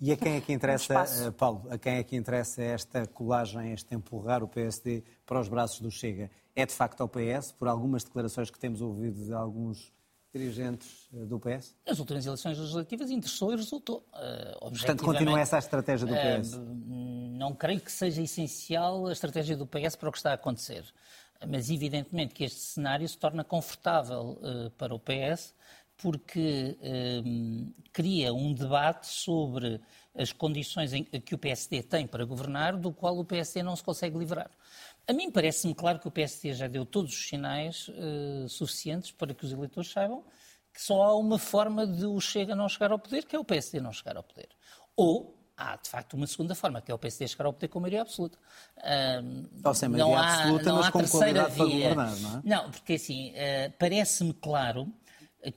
E 0.00 0.12
a 0.12 0.16
quem 0.16 0.36
é 0.36 0.40
que 0.40 0.52
interessa, 0.52 1.28
um 1.28 1.32
Paulo, 1.32 1.66
a 1.70 1.76
quem 1.76 1.96
é 1.96 2.04
que 2.04 2.14
interessa 2.14 2.62
esta 2.62 3.04
colagem, 3.06 3.72
este 3.72 3.96
empurrar 3.96 4.44
o 4.44 4.48
PSD 4.48 5.02
para 5.26 5.40
os 5.40 5.48
braços 5.48 5.80
do 5.80 5.90
Chega? 5.90 6.30
É 6.54 6.64
de 6.64 6.72
facto 6.72 7.00
ao 7.00 7.08
PS, 7.08 7.50
por 7.50 7.66
algumas 7.66 8.04
declarações 8.04 8.48
que 8.48 8.58
temos 8.58 8.80
ouvido 8.80 9.24
de 9.24 9.32
alguns 9.32 9.92
dirigentes 10.32 11.08
eh, 11.12 11.24
do 11.24 11.38
PS? 11.38 11.74
As 11.86 11.98
últimas 11.98 12.26
eleições 12.26 12.58
legislativas 12.58 13.10
interessou 13.10 13.52
e 13.52 13.56
resultou. 13.56 14.06
Uh, 14.12 14.70
Portanto, 14.70 15.02
continua 15.02 15.40
essa 15.40 15.56
a 15.56 15.58
estratégia 15.58 16.06
do 16.06 16.14
PS? 16.14 16.54
Uh, 16.54 16.60
não 17.38 17.54
creio 17.54 17.80
que 17.80 17.90
seja 17.90 18.22
essencial 18.22 19.06
a 19.06 19.12
estratégia 19.12 19.56
do 19.56 19.66
PS 19.66 19.96
para 19.96 20.08
o 20.08 20.12
que 20.12 20.18
está 20.18 20.30
a 20.32 20.34
acontecer. 20.34 20.84
Mas, 21.46 21.70
evidentemente, 21.70 22.34
que 22.34 22.44
este 22.44 22.58
cenário 22.58 23.08
se 23.08 23.16
torna 23.16 23.44
confortável 23.44 24.38
uh, 24.42 24.70
para 24.72 24.94
o 24.94 24.98
PS 24.98 25.54
porque 26.00 26.78
cria 27.92 28.32
um 28.32 28.54
debate 28.54 29.08
sobre 29.08 29.80
as 30.16 30.32
condições 30.32 30.92
em, 30.92 31.02
que 31.02 31.34
o 31.34 31.38
PSD 31.38 31.82
tem 31.82 32.06
para 32.06 32.24
governar, 32.24 32.76
do 32.76 32.92
qual 32.92 33.18
o 33.18 33.24
PSD 33.24 33.64
não 33.64 33.74
se 33.74 33.82
consegue 33.82 34.16
livrar. 34.16 34.48
A 35.08 35.12
mim 35.14 35.30
parece-me 35.30 35.74
claro 35.74 35.98
que 35.98 36.06
o 36.06 36.10
PSD 36.10 36.52
já 36.52 36.68
deu 36.68 36.84
todos 36.84 37.14
os 37.14 37.28
sinais 37.28 37.88
uh, 37.88 38.46
suficientes 38.48 39.10
para 39.10 39.32
que 39.32 39.44
os 39.44 39.52
eleitores 39.52 39.90
saibam 39.90 40.22
que 40.72 40.82
só 40.82 41.02
há 41.02 41.16
uma 41.16 41.38
forma 41.38 41.86
de 41.86 42.04
o 42.04 42.20
Chega 42.20 42.54
não 42.54 42.68
chegar 42.68 42.92
ao 42.92 42.98
poder, 42.98 43.24
que 43.24 43.34
é 43.34 43.38
o 43.38 43.44
PSD 43.44 43.80
não 43.80 43.90
chegar 43.90 44.18
ao 44.18 44.22
poder. 44.22 44.48
Ou 44.94 45.34
há 45.56 45.76
de 45.76 45.88
facto 45.88 46.14
uma 46.14 46.26
segunda 46.26 46.54
forma, 46.54 46.80
que 46.80 46.92
é 46.92 46.94
o 46.94 46.98
PSD 46.98 47.26
chegar 47.26 47.46
ao 47.46 47.52
poder 47.52 47.68
com 47.68 47.80
maioria 47.80 48.02
absoluta. 48.02 48.38
Ou 49.64 49.74
sem 49.74 49.88
maioria 49.88 50.14
não 50.14 50.22
há, 50.22 50.34
absoluta, 50.34 50.64
não 50.68 50.76
mas 50.76 50.86
há 50.86 50.92
com 50.92 50.98
terceira 51.00 51.48
via. 51.48 51.64
governar, 51.64 52.16
não 52.20 52.38
é? 52.38 52.42
Não, 52.44 52.70
porque 52.70 52.92
assim, 52.92 53.30
uh, 53.30 53.72
parece-me 53.78 54.34
claro 54.34 54.92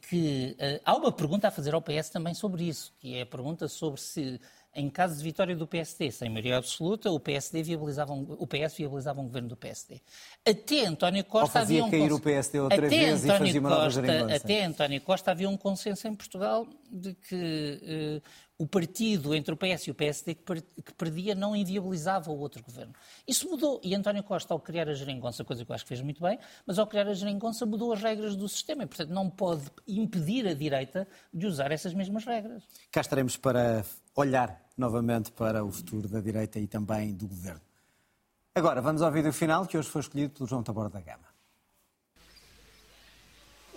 que 0.09 0.55
uh, 0.59 0.81
há 0.85 0.95
uma 0.95 1.11
pergunta 1.11 1.47
a 1.47 1.51
fazer 1.51 1.73
ao 1.73 1.81
PS 1.81 2.09
também 2.09 2.33
sobre 2.33 2.63
isso, 2.63 2.93
que 2.99 3.15
é 3.15 3.21
a 3.21 3.25
pergunta 3.25 3.67
sobre 3.67 3.99
se 3.99 4.39
em 4.73 4.89
caso 4.89 5.17
de 5.17 5.23
vitória 5.23 5.55
do 5.55 5.67
PSD 5.67 6.11
sem 6.11 6.29
maioria 6.29 6.57
absoluta, 6.57 7.11
o 7.11 7.19
PSD 7.19 7.61
viabilizava 7.63 8.13
um, 8.13 8.25
o 8.39 8.47
PS 8.47 8.75
viabilizava 8.77 9.19
um 9.19 9.25
governo 9.25 9.49
do 9.49 9.57
PSD. 9.57 10.01
Até 10.47 10.85
António 10.85 11.23
Costa 11.25 11.45
Ou 11.45 11.49
fazia 11.49 11.83
havia 11.83 11.85
um 11.85 11.91
cair 11.91 12.09
cons... 12.09 12.19
o 12.19 12.21
PSD 12.21 12.59
outra 12.59 12.87
até 12.87 12.89
vez 12.89 13.23
António 13.23 13.35
e 13.35 13.39
fazia 13.39 13.59
uma 13.59 13.69
nova 13.69 13.83
Costa, 13.83 14.01
geringonça. 14.01 14.35
Até 14.35 14.63
António 14.63 15.01
Costa 15.01 15.31
havia 15.31 15.49
um 15.49 15.57
consenso 15.57 16.07
em 16.07 16.15
Portugal 16.15 16.67
de 16.89 17.13
que 17.13 18.21
uh, 18.23 18.29
o 18.61 18.67
partido 18.67 19.33
entre 19.33 19.53
o 19.53 19.57
PS 19.57 19.87
e 19.87 19.91
o 19.91 19.95
PSD 19.95 20.35
que 20.35 20.93
perdia 20.95 21.33
não 21.33 21.55
inviabilizava 21.55 22.31
o 22.31 22.37
outro 22.37 22.63
governo. 22.63 22.93
Isso 23.27 23.49
mudou 23.49 23.81
e 23.83 23.95
António 23.95 24.23
Costa, 24.23 24.53
ao 24.53 24.59
criar 24.59 24.87
a 24.87 24.93
geringonça, 24.93 25.43
coisa 25.43 25.65
que 25.65 25.71
eu 25.71 25.75
acho 25.75 25.83
que 25.83 25.89
fez 25.89 26.01
muito 26.01 26.21
bem, 26.21 26.37
mas 26.65 26.77
ao 26.77 26.85
criar 26.85 27.07
a 27.07 27.13
geringonça 27.13 27.65
mudou 27.65 27.91
as 27.91 28.01
regras 28.01 28.35
do 28.35 28.47
sistema 28.47 28.83
e, 28.83 28.85
portanto, 28.85 29.09
não 29.09 29.29
pode 29.29 29.63
impedir 29.87 30.47
a 30.47 30.53
direita 30.53 31.07
de 31.33 31.47
usar 31.47 31.71
essas 31.71 31.93
mesmas 31.95 32.23
regras. 32.23 32.63
Cá 32.91 33.01
estaremos 33.01 33.35
para 33.35 33.83
olhar 34.15 34.61
novamente 34.77 35.31
para 35.31 35.63
o 35.63 35.71
futuro 35.71 36.07
da 36.07 36.19
direita 36.19 36.59
e 36.59 36.67
também 36.67 37.13
do 37.13 37.27
governo. 37.27 37.61
Agora, 38.53 38.81
vamos 38.81 39.01
ao 39.01 39.11
vídeo 39.11 39.31
final 39.31 39.65
que 39.65 39.77
hoje 39.77 39.89
foi 39.89 40.01
escolhido 40.01 40.33
pelo 40.33 40.49
João 40.49 40.63
Tabor 40.63 40.89
da 40.89 40.99
Gama. 40.99 41.31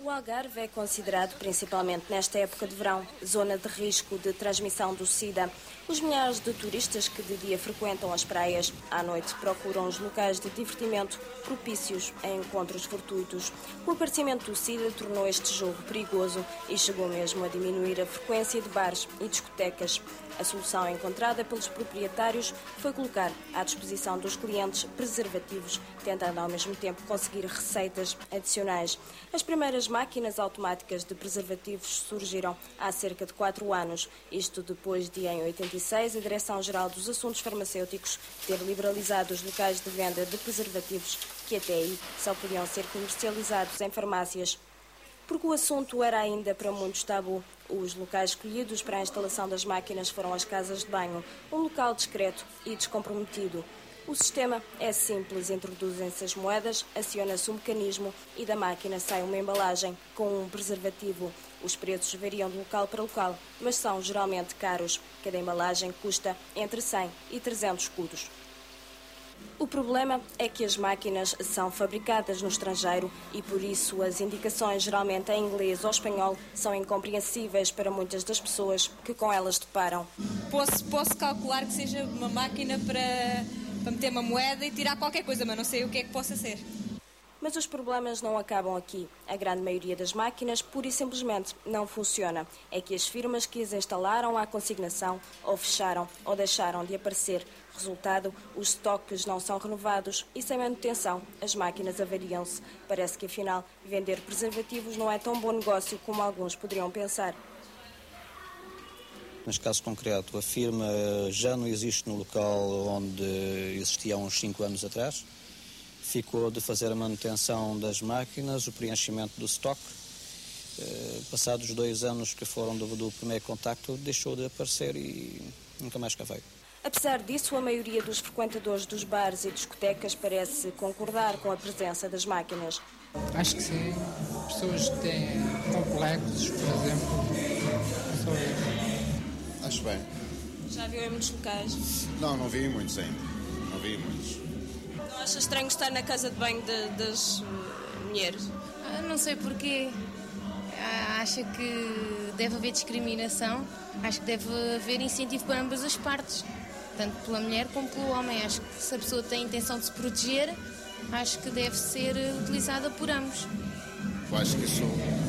O 0.05 0.09
Algarve 0.11 0.59
é 0.59 0.67
considerado, 0.67 1.35
principalmente 1.39 2.05
nesta 2.11 2.37
época 2.37 2.67
de 2.67 2.75
verão, 2.75 3.07
zona 3.25 3.57
de 3.57 3.67
risco 3.67 4.19
de 4.19 4.33
transmissão 4.33 4.93
do 4.93 5.03
SIDA. 5.03 5.49
Os 5.87 5.99
milhares 5.99 6.39
de 6.39 6.53
turistas 6.53 7.07
que 7.07 7.23
de 7.23 7.35
dia 7.37 7.57
frequentam 7.57 8.13
as 8.13 8.23
praias, 8.23 8.71
à 8.91 9.01
noite 9.01 9.33
procuram 9.39 9.87
os 9.87 9.97
locais 9.97 10.39
de 10.39 10.47
divertimento 10.51 11.19
propícios 11.43 12.13
a 12.21 12.27
encontros 12.27 12.85
fortuitos. 12.85 13.51
O 13.87 13.91
aparecimento 13.91 14.45
do 14.45 14.55
SIDA 14.55 14.91
tornou 14.91 15.27
este 15.27 15.51
jogo 15.51 15.81
perigoso 15.87 16.45
e 16.69 16.77
chegou 16.77 17.07
mesmo 17.07 17.43
a 17.43 17.47
diminuir 17.47 17.99
a 17.99 18.05
frequência 18.05 18.61
de 18.61 18.69
bares 18.69 19.07
e 19.19 19.27
discotecas. 19.27 19.99
A 20.37 20.43
solução 20.43 20.89
encontrada 20.89 21.45
pelos 21.45 21.67
proprietários 21.67 22.53
foi 22.77 22.91
colocar 22.91 23.31
à 23.53 23.63
disposição 23.63 24.17
dos 24.17 24.35
clientes 24.35 24.83
preservativos, 24.97 25.79
tentando 26.03 26.39
ao 26.39 26.49
mesmo 26.49 26.75
tempo 26.75 27.01
conseguir 27.03 27.45
receitas 27.45 28.17
adicionais. 28.31 28.99
As 29.31 29.41
primeiras 29.41 29.87
máquinas 29.87 30.37
automáticas 30.37 31.03
de 31.03 31.15
preservativos 31.15 31.87
surgiram 31.87 32.55
há 32.77 32.91
cerca 32.91 33.25
de 33.25 33.33
quatro 33.33 33.73
anos, 33.73 34.09
isto 34.31 34.61
depois 34.61 35.09
de, 35.09 35.25
em 35.25 35.43
86, 35.43 36.17
a 36.17 36.19
Direção-Geral 36.19 36.89
dos 36.89 37.07
Assuntos 37.07 37.39
Farmacêuticos 37.39 38.19
ter 38.45 38.57
liberalizado 38.57 39.33
os 39.33 39.41
locais 39.41 39.79
de 39.79 39.89
venda 39.89 40.25
de 40.25 40.37
preservativos 40.37 41.17
que 41.47 41.55
até 41.55 41.73
aí 41.73 41.99
só 42.17 42.33
podiam 42.33 42.65
ser 42.65 42.83
comercializados 42.87 43.79
em 43.79 43.91
farmácias 43.91 44.57
porque 45.27 45.47
o 45.47 45.53
assunto 45.53 46.03
era 46.03 46.19
ainda 46.19 46.53
para 46.53 46.71
muitos 46.71 47.03
tabu. 47.03 47.43
Os 47.69 47.95
locais 47.95 48.31
escolhidos 48.31 48.81
para 48.81 48.97
a 48.97 49.01
instalação 49.01 49.49
das 49.49 49.65
máquinas 49.65 50.09
foram 50.09 50.33
as 50.33 50.45
casas 50.45 50.81
de 50.83 50.87
banho, 50.87 51.23
um 51.51 51.57
local 51.57 51.93
discreto 51.95 52.45
e 52.65 52.75
descomprometido. 52.75 53.63
O 54.07 54.13
sistema 54.13 54.61
é 54.79 54.91
simples, 54.91 55.49
introduzem-se 55.49 56.23
as 56.23 56.35
moedas, 56.35 56.85
aciona-se 56.95 57.49
um 57.49 57.55
mecanismo 57.55 58.13
e 58.37 58.45
da 58.45 58.55
máquina 58.55 58.99
sai 58.99 59.23
uma 59.23 59.35
embalagem 59.35 59.97
com 60.13 60.43
um 60.43 60.47
preservativo. 60.47 61.33
Os 61.63 61.75
preços 61.75 62.13
variam 62.13 62.47
de 62.47 62.55
local 62.55 62.87
para 62.87 63.01
local, 63.01 63.35
mas 63.59 63.75
são 63.75 63.99
geralmente 64.03 64.53
caros. 64.53 65.01
Cada 65.23 65.39
embalagem 65.39 65.91
custa 66.03 66.37
entre 66.55 66.81
100 66.81 67.09
e 67.31 67.39
300 67.39 67.85
escudos. 67.85 68.29
O 69.57 69.67
problema 69.67 70.19
é 70.37 70.49
que 70.49 70.65
as 70.65 70.77
máquinas 70.77 71.35
são 71.41 71.71
fabricadas 71.71 72.41
no 72.41 72.47
estrangeiro 72.47 73.11
e 73.33 73.41
por 73.41 73.63
isso 73.63 74.01
as 74.01 74.19
indicações, 74.19 74.83
geralmente 74.83 75.31
em 75.31 75.45
inglês 75.45 75.83
ou 75.83 75.91
espanhol, 75.91 76.37
são 76.53 76.75
incompreensíveis 76.75 77.71
para 77.71 77.89
muitas 77.89 78.23
das 78.23 78.39
pessoas 78.39 78.91
que 79.03 79.13
com 79.13 79.31
elas 79.31 79.57
deparam. 79.57 80.05
Posso, 80.51 80.83
posso 80.85 81.15
calcular 81.17 81.65
que 81.65 81.73
seja 81.73 82.03
uma 82.03 82.29
máquina 82.29 82.79
para, 82.79 83.45
para 83.83 83.91
meter 83.91 84.11
uma 84.11 84.21
moeda 84.21 84.65
e 84.65 84.71
tirar 84.71 84.97
qualquer 84.97 85.23
coisa, 85.23 85.45
mas 85.45 85.57
não 85.57 85.63
sei 85.63 85.83
o 85.83 85.89
que 85.89 85.99
é 85.99 86.03
que 86.03 86.11
possa 86.11 86.35
ser. 86.35 86.59
Mas 87.45 87.55
os 87.55 87.67
problemas 87.67 88.23
não 88.23 88.39
acabam 88.39 88.75
aqui. 88.75 89.07
A 89.27 89.35
grande 89.35 89.61
maioria 89.61 89.95
das 89.95 90.13
máquinas, 90.13 90.63
pura 90.63 90.87
e 90.87 90.91
simplesmente, 90.91 91.55
não 91.63 91.85
funciona. 91.85 92.47
É 92.71 92.81
que 92.81 92.95
as 92.95 93.07
firmas 93.07 93.45
que 93.45 93.61
as 93.61 93.71
instalaram 93.71 94.35
à 94.35 94.47
consignação 94.47 95.21
ou 95.43 95.55
fecharam 95.55 96.09
ou 96.25 96.35
deixaram 96.35 96.83
de 96.83 96.95
aparecer. 96.95 97.45
Resultado, 97.77 98.33
os 98.55 98.69
estoques 98.69 99.25
não 99.25 99.39
são 99.39 99.57
renovados 99.57 100.25
e, 100.33 100.41
sem 100.41 100.57
manutenção, 100.57 101.21
as 101.41 101.53
máquinas 101.55 101.99
avariam-se. 101.99 102.61
Parece 102.87 103.17
que, 103.17 103.25
afinal, 103.25 103.67
vender 103.85 104.21
preservativos 104.21 104.95
não 104.95 105.11
é 105.11 105.19
tão 105.19 105.39
bom 105.39 105.51
negócio 105.51 105.99
como 106.05 106.21
alguns 106.21 106.55
poderiam 106.55 106.89
pensar. 106.89 107.35
Neste 109.45 109.61
caso 109.61 109.83
concreto, 109.83 110.37
a 110.37 110.41
firma 110.41 110.87
já 111.29 111.55
não 111.55 111.67
existe 111.67 112.09
no 112.09 112.15
local 112.15 112.87
onde 112.87 113.23
existia 113.75 114.15
há 114.15 114.17
uns 114.17 114.39
5 114.39 114.63
anos 114.63 114.83
atrás. 114.83 115.23
Ficou 116.01 116.49
de 116.49 116.61
fazer 116.61 116.91
a 116.91 116.95
manutenção 116.95 117.77
das 117.79 118.01
máquinas, 118.01 118.67
o 118.67 118.71
preenchimento 118.71 119.33
do 119.37 119.45
estoque. 119.45 119.81
Eh, 120.77 121.21
passados 121.29 121.73
dois 121.73 122.03
anos 122.03 122.33
que 122.33 122.43
foram 122.43 122.75
do, 122.75 122.95
do 122.95 123.11
primeiro 123.11 123.43
contacto, 123.45 123.95
deixou 123.97 124.35
de 124.35 124.45
aparecer 124.45 124.95
e 124.95 125.41
nunca 125.79 125.99
mais 125.99 126.15
cá 126.15 126.23
veio. 126.23 126.43
Apesar 126.85 127.17
disso, 127.17 127.55
a 127.55 127.61
maioria 127.61 127.99
dos 128.03 128.19
frequentadores 128.19 128.85
dos 128.85 129.03
bares 129.03 129.43
e 129.43 129.49
discotecas 129.49 130.13
parece 130.13 130.69
concordar 130.73 131.35
com 131.37 131.51
a 131.51 131.57
presença 131.57 132.07
das 132.07 132.27
máquinas. 132.27 132.79
Acho 133.33 133.55
que 133.55 133.63
sim. 133.63 133.95
Pessoas 134.47 134.89
que 134.89 134.99
têm 134.99 135.41
complexos, 135.73 136.49
por 136.49 136.59
exemplo. 136.59 137.07
Só 138.23 139.67
Acho 139.67 139.81
bem. 139.81 139.99
Já 140.69 140.85
viu 140.85 141.01
em 141.01 141.09
muitos 141.09 141.31
locais? 141.31 142.07
Não, 142.21 142.37
não 142.37 142.47
vi 142.47 142.69
muitos 142.69 142.99
ainda. 142.99 143.19
Não 143.71 143.79
vi 143.79 143.97
muitos. 143.97 144.37
Não 144.95 145.17
acha 145.23 145.39
estranho 145.39 145.67
estar 145.67 145.89
na 145.89 146.03
casa 146.03 146.29
de 146.29 146.35
banho 146.35 146.61
de, 146.61 146.87
das 147.03 147.39
uh, 147.39 147.45
mulheres? 148.09 148.51
Ah, 148.85 149.01
não 149.01 149.17
sei 149.17 149.35
porquê. 149.35 149.89
Ah, 150.77 151.21
acho 151.23 151.43
que 151.43 152.31
deve 152.37 152.57
haver 152.57 152.71
discriminação. 152.71 153.65
Acho 154.03 154.19
que 154.19 154.25
deve 154.27 154.75
haver 154.75 155.01
incentivo 155.01 155.45
para 155.45 155.61
ambas 155.61 155.83
as 155.83 155.97
partes. 155.97 156.45
Tanto 156.97 157.15
pela 157.25 157.39
mulher 157.39 157.67
como 157.73 157.87
pelo 157.89 158.09
homem. 158.09 158.43
Acho 158.43 158.61
que 158.61 158.81
se 158.81 158.95
a 158.95 158.99
pessoa 158.99 159.23
tem 159.23 159.43
a 159.43 159.45
intenção 159.45 159.77
de 159.79 159.85
se 159.85 159.91
proteger, 159.91 160.53
acho 161.11 161.39
que 161.39 161.49
deve 161.49 161.75
ser 161.75 162.15
utilizada 162.41 162.89
por 162.89 163.09
ambos. 163.09 163.47
Eu 164.31 164.37
acho 164.37 164.55
que 164.57 164.65
isso 164.65 164.83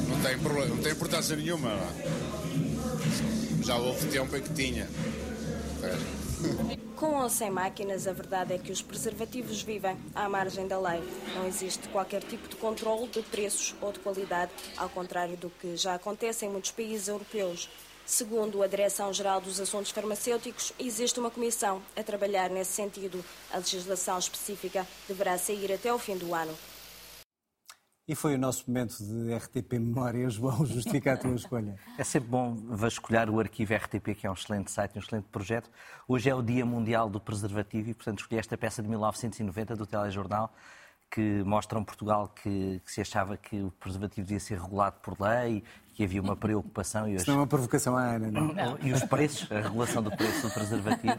não 0.08 0.20
tem, 0.22 0.38
problema, 0.38 0.74
não 0.74 0.82
tem 0.82 0.92
importância 0.92 1.36
nenhuma. 1.36 1.70
É? 1.70 3.64
Já 3.64 3.76
houve 3.76 4.06
tempo 4.08 4.36
em 4.36 4.42
que 4.42 4.54
tinha. 4.54 4.88
Com 6.96 7.14
ou 7.14 7.28
sem 7.28 7.50
máquinas, 7.50 8.06
a 8.06 8.12
verdade 8.12 8.54
é 8.54 8.58
que 8.58 8.72
os 8.72 8.80
preservativos 8.80 9.60
vivem 9.60 9.98
à 10.14 10.30
margem 10.30 10.66
da 10.66 10.80
lei. 10.80 11.02
Não 11.34 11.46
existe 11.46 11.86
qualquer 11.88 12.22
tipo 12.22 12.48
de 12.48 12.56
controle 12.56 13.06
de 13.08 13.20
preços 13.20 13.74
ou 13.82 13.92
de 13.92 13.98
qualidade, 13.98 14.50
ao 14.78 14.88
contrário 14.88 15.36
do 15.36 15.50
que 15.50 15.76
já 15.76 15.94
acontece 15.94 16.46
em 16.46 16.48
muitos 16.48 16.70
países 16.70 17.08
europeus. 17.08 17.68
Segundo 18.06 18.62
a 18.62 18.68
Direção-Geral 18.68 19.40
dos 19.40 19.58
Assuntos 19.58 19.90
Farmacêuticos, 19.90 20.72
existe 20.78 21.18
uma 21.18 21.28
comissão 21.28 21.82
a 21.96 22.04
trabalhar 22.04 22.48
nesse 22.50 22.70
sentido. 22.70 23.22
A 23.52 23.56
legislação 23.56 24.16
específica 24.16 24.86
deverá 25.08 25.36
sair 25.36 25.72
até 25.72 25.92
o 25.92 25.98
fim 25.98 26.16
do 26.16 26.32
ano. 26.32 26.54
E 28.06 28.14
foi 28.14 28.36
o 28.36 28.38
nosso 28.38 28.62
momento 28.68 28.96
de 28.96 29.34
RTP 29.34 29.72
Memória. 29.72 30.30
João, 30.30 30.64
justifica 30.64 31.14
a 31.14 31.16
tua 31.16 31.34
escolha. 31.34 31.74
É 31.98 32.04
sempre 32.04 32.28
bom 32.28 32.54
vasculhar 32.54 33.28
o 33.28 33.40
arquivo 33.40 33.74
RTP, 33.74 34.14
que 34.14 34.24
é 34.24 34.30
um 34.30 34.34
excelente 34.34 34.70
site, 34.70 34.94
um 34.94 35.00
excelente 35.00 35.26
projeto. 35.32 35.68
Hoje 36.06 36.30
é 36.30 36.34
o 36.34 36.40
Dia 36.40 36.64
Mundial 36.64 37.10
do 37.10 37.18
Preservativo 37.18 37.90
e, 37.90 37.94
portanto, 37.94 38.20
escolhi 38.20 38.38
esta 38.38 38.56
peça 38.56 38.80
de 38.80 38.88
1990 38.88 39.74
do 39.74 39.84
telejornal 39.84 40.54
que 41.10 41.42
mostra 41.44 41.78
um 41.78 41.84
Portugal 41.84 42.28
que, 42.28 42.80
que, 42.84 42.92
se 42.92 43.00
achava 43.00 43.36
que 43.36 43.62
o 43.62 43.70
preservativo 43.70 44.26
devia 44.26 44.40
ser 44.40 44.60
regulado 44.60 44.96
por 45.00 45.16
lei, 45.20 45.62
que 45.96 46.04
havia 46.04 46.20
uma 46.20 46.36
preocupação. 46.36 47.08
E 47.08 47.12
hoje... 47.12 47.22
Isso 47.22 47.30
não 47.30 47.38
é 47.38 47.40
uma 47.40 47.46
provocação 47.46 47.96
à 47.96 48.02
Ana, 48.02 48.30
não? 48.30 48.52
não. 48.52 48.78
E 48.82 48.92
os 48.92 49.02
preços, 49.04 49.50
a 49.50 49.62
regulação 49.62 50.02
do 50.02 50.10
preço 50.14 50.46
do 50.46 50.52
preservativo. 50.52 51.18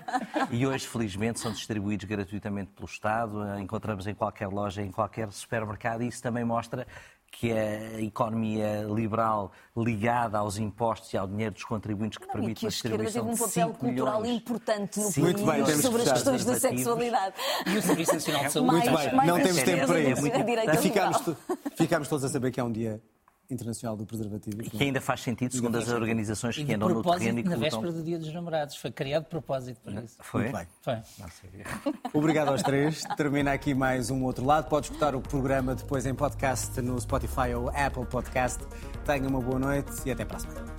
E 0.52 0.68
hoje, 0.68 0.88
felizmente, 0.88 1.40
são 1.40 1.52
distribuídos 1.52 2.08
gratuitamente 2.08 2.70
pelo 2.76 2.88
Estado, 2.88 3.60
encontramos 3.60 4.06
em 4.06 4.14
qualquer 4.14 4.48
loja, 4.48 4.84
em 4.84 4.92
qualquer 4.92 5.32
supermercado, 5.32 6.04
e 6.04 6.08
isso 6.08 6.22
também 6.22 6.46
mostra 6.46 6.86
que 7.32 7.52
a 7.52 8.00
economia 8.00 8.84
liberal 8.84 9.52
ligada 9.76 10.38
aos 10.38 10.60
impostos 10.60 11.12
e 11.12 11.18
ao 11.18 11.28
dinheiro 11.28 11.56
dos 11.56 11.64
contribuintes 11.64 12.20
que 12.20 12.28
não, 12.28 12.34
permite 12.34 12.66
a 12.66 12.70
distribuição 12.70 13.26
teve 13.26 13.44
um 13.44 13.48
papel 13.48 13.70
cultural 13.74 14.22
milhões. 14.22 14.42
importante 14.42 15.00
no 15.00 15.12
Sim. 15.12 15.24
Bem, 15.24 15.46
país 15.46 15.66
temos 15.66 15.82
sobre 15.82 16.02
as 16.04 16.08
que 16.08 16.14
questões 16.14 16.46
da 16.46 16.56
sexualidade. 16.60 17.36
E 17.66 17.78
o 17.78 17.82
Serviço 17.82 18.14
Nacional 18.14 18.46
de 18.46 18.52
Saúde. 18.52 18.72
Muito 18.72 18.92
Mais- 18.92 19.06
bem, 19.08 19.16
mais 19.16 19.30
não 19.30 19.40
temos 19.42 19.64
tempo 19.64 19.88
para 19.88 20.00
isso. 20.00 20.22
direita 20.22 20.74
E 20.76 20.78
ficámos, 20.78 21.22
ficámos 21.76 22.08
todos 22.08 22.24
a 22.24 22.30
saber 22.30 22.52
que 22.52 22.60
é 22.60 22.64
um 22.64 22.72
dia 22.72 23.02
Internacional 23.50 23.96
do 23.96 24.06
Preservativo. 24.06 24.62
E 24.62 24.70
que 24.70 24.84
ainda 24.84 25.00
faz 25.00 25.22
sentido, 25.22 25.54
segundo 25.54 25.78
as 25.78 25.88
organizações 25.90 26.58
que 26.58 26.74
andam 26.74 26.90
no 26.90 27.04
terreno 27.04 27.40
e 27.40 27.44
que 27.44 27.50
na 27.50 27.56
véspera 27.56 27.92
do 27.92 28.04
Dia 28.04 28.20
dos 28.20 28.34
Namorados. 28.34 28.76
Foi 28.76 28.92
criado 28.92 29.24
de 29.24 29.30
propósito 29.30 29.80
para 29.84 30.02
isso. 30.02 30.18
Foi? 30.20 30.44
Muito 30.44 30.58
bem. 30.58 30.68
Foi. 30.82 31.94
Obrigado 32.14 32.50
aos 32.50 32.62
três. 32.62 33.04
Termina 33.16 33.54
aqui 33.54 33.74
mais 33.74 34.10
um 34.10 34.24
outro 34.24 34.46
lado. 34.46 34.68
Pode 34.68 34.88
escutar 34.88 35.16
o 35.16 35.22
programa 35.22 35.76
depois 35.76 36.06
em 36.06 36.14
podcast 36.14 36.80
no 36.82 37.00
Spotify 37.00 37.54
ou 37.56 37.70
Apple 37.70 38.06
Podcast. 38.06 38.64
Tenha 39.06 39.28
uma 39.28 39.42
boa 39.42 39.60
noite 39.60 39.92
e 40.06 40.12
até 40.12 40.26
para 40.26 40.38
a 40.38 40.40
semana. 40.40 40.77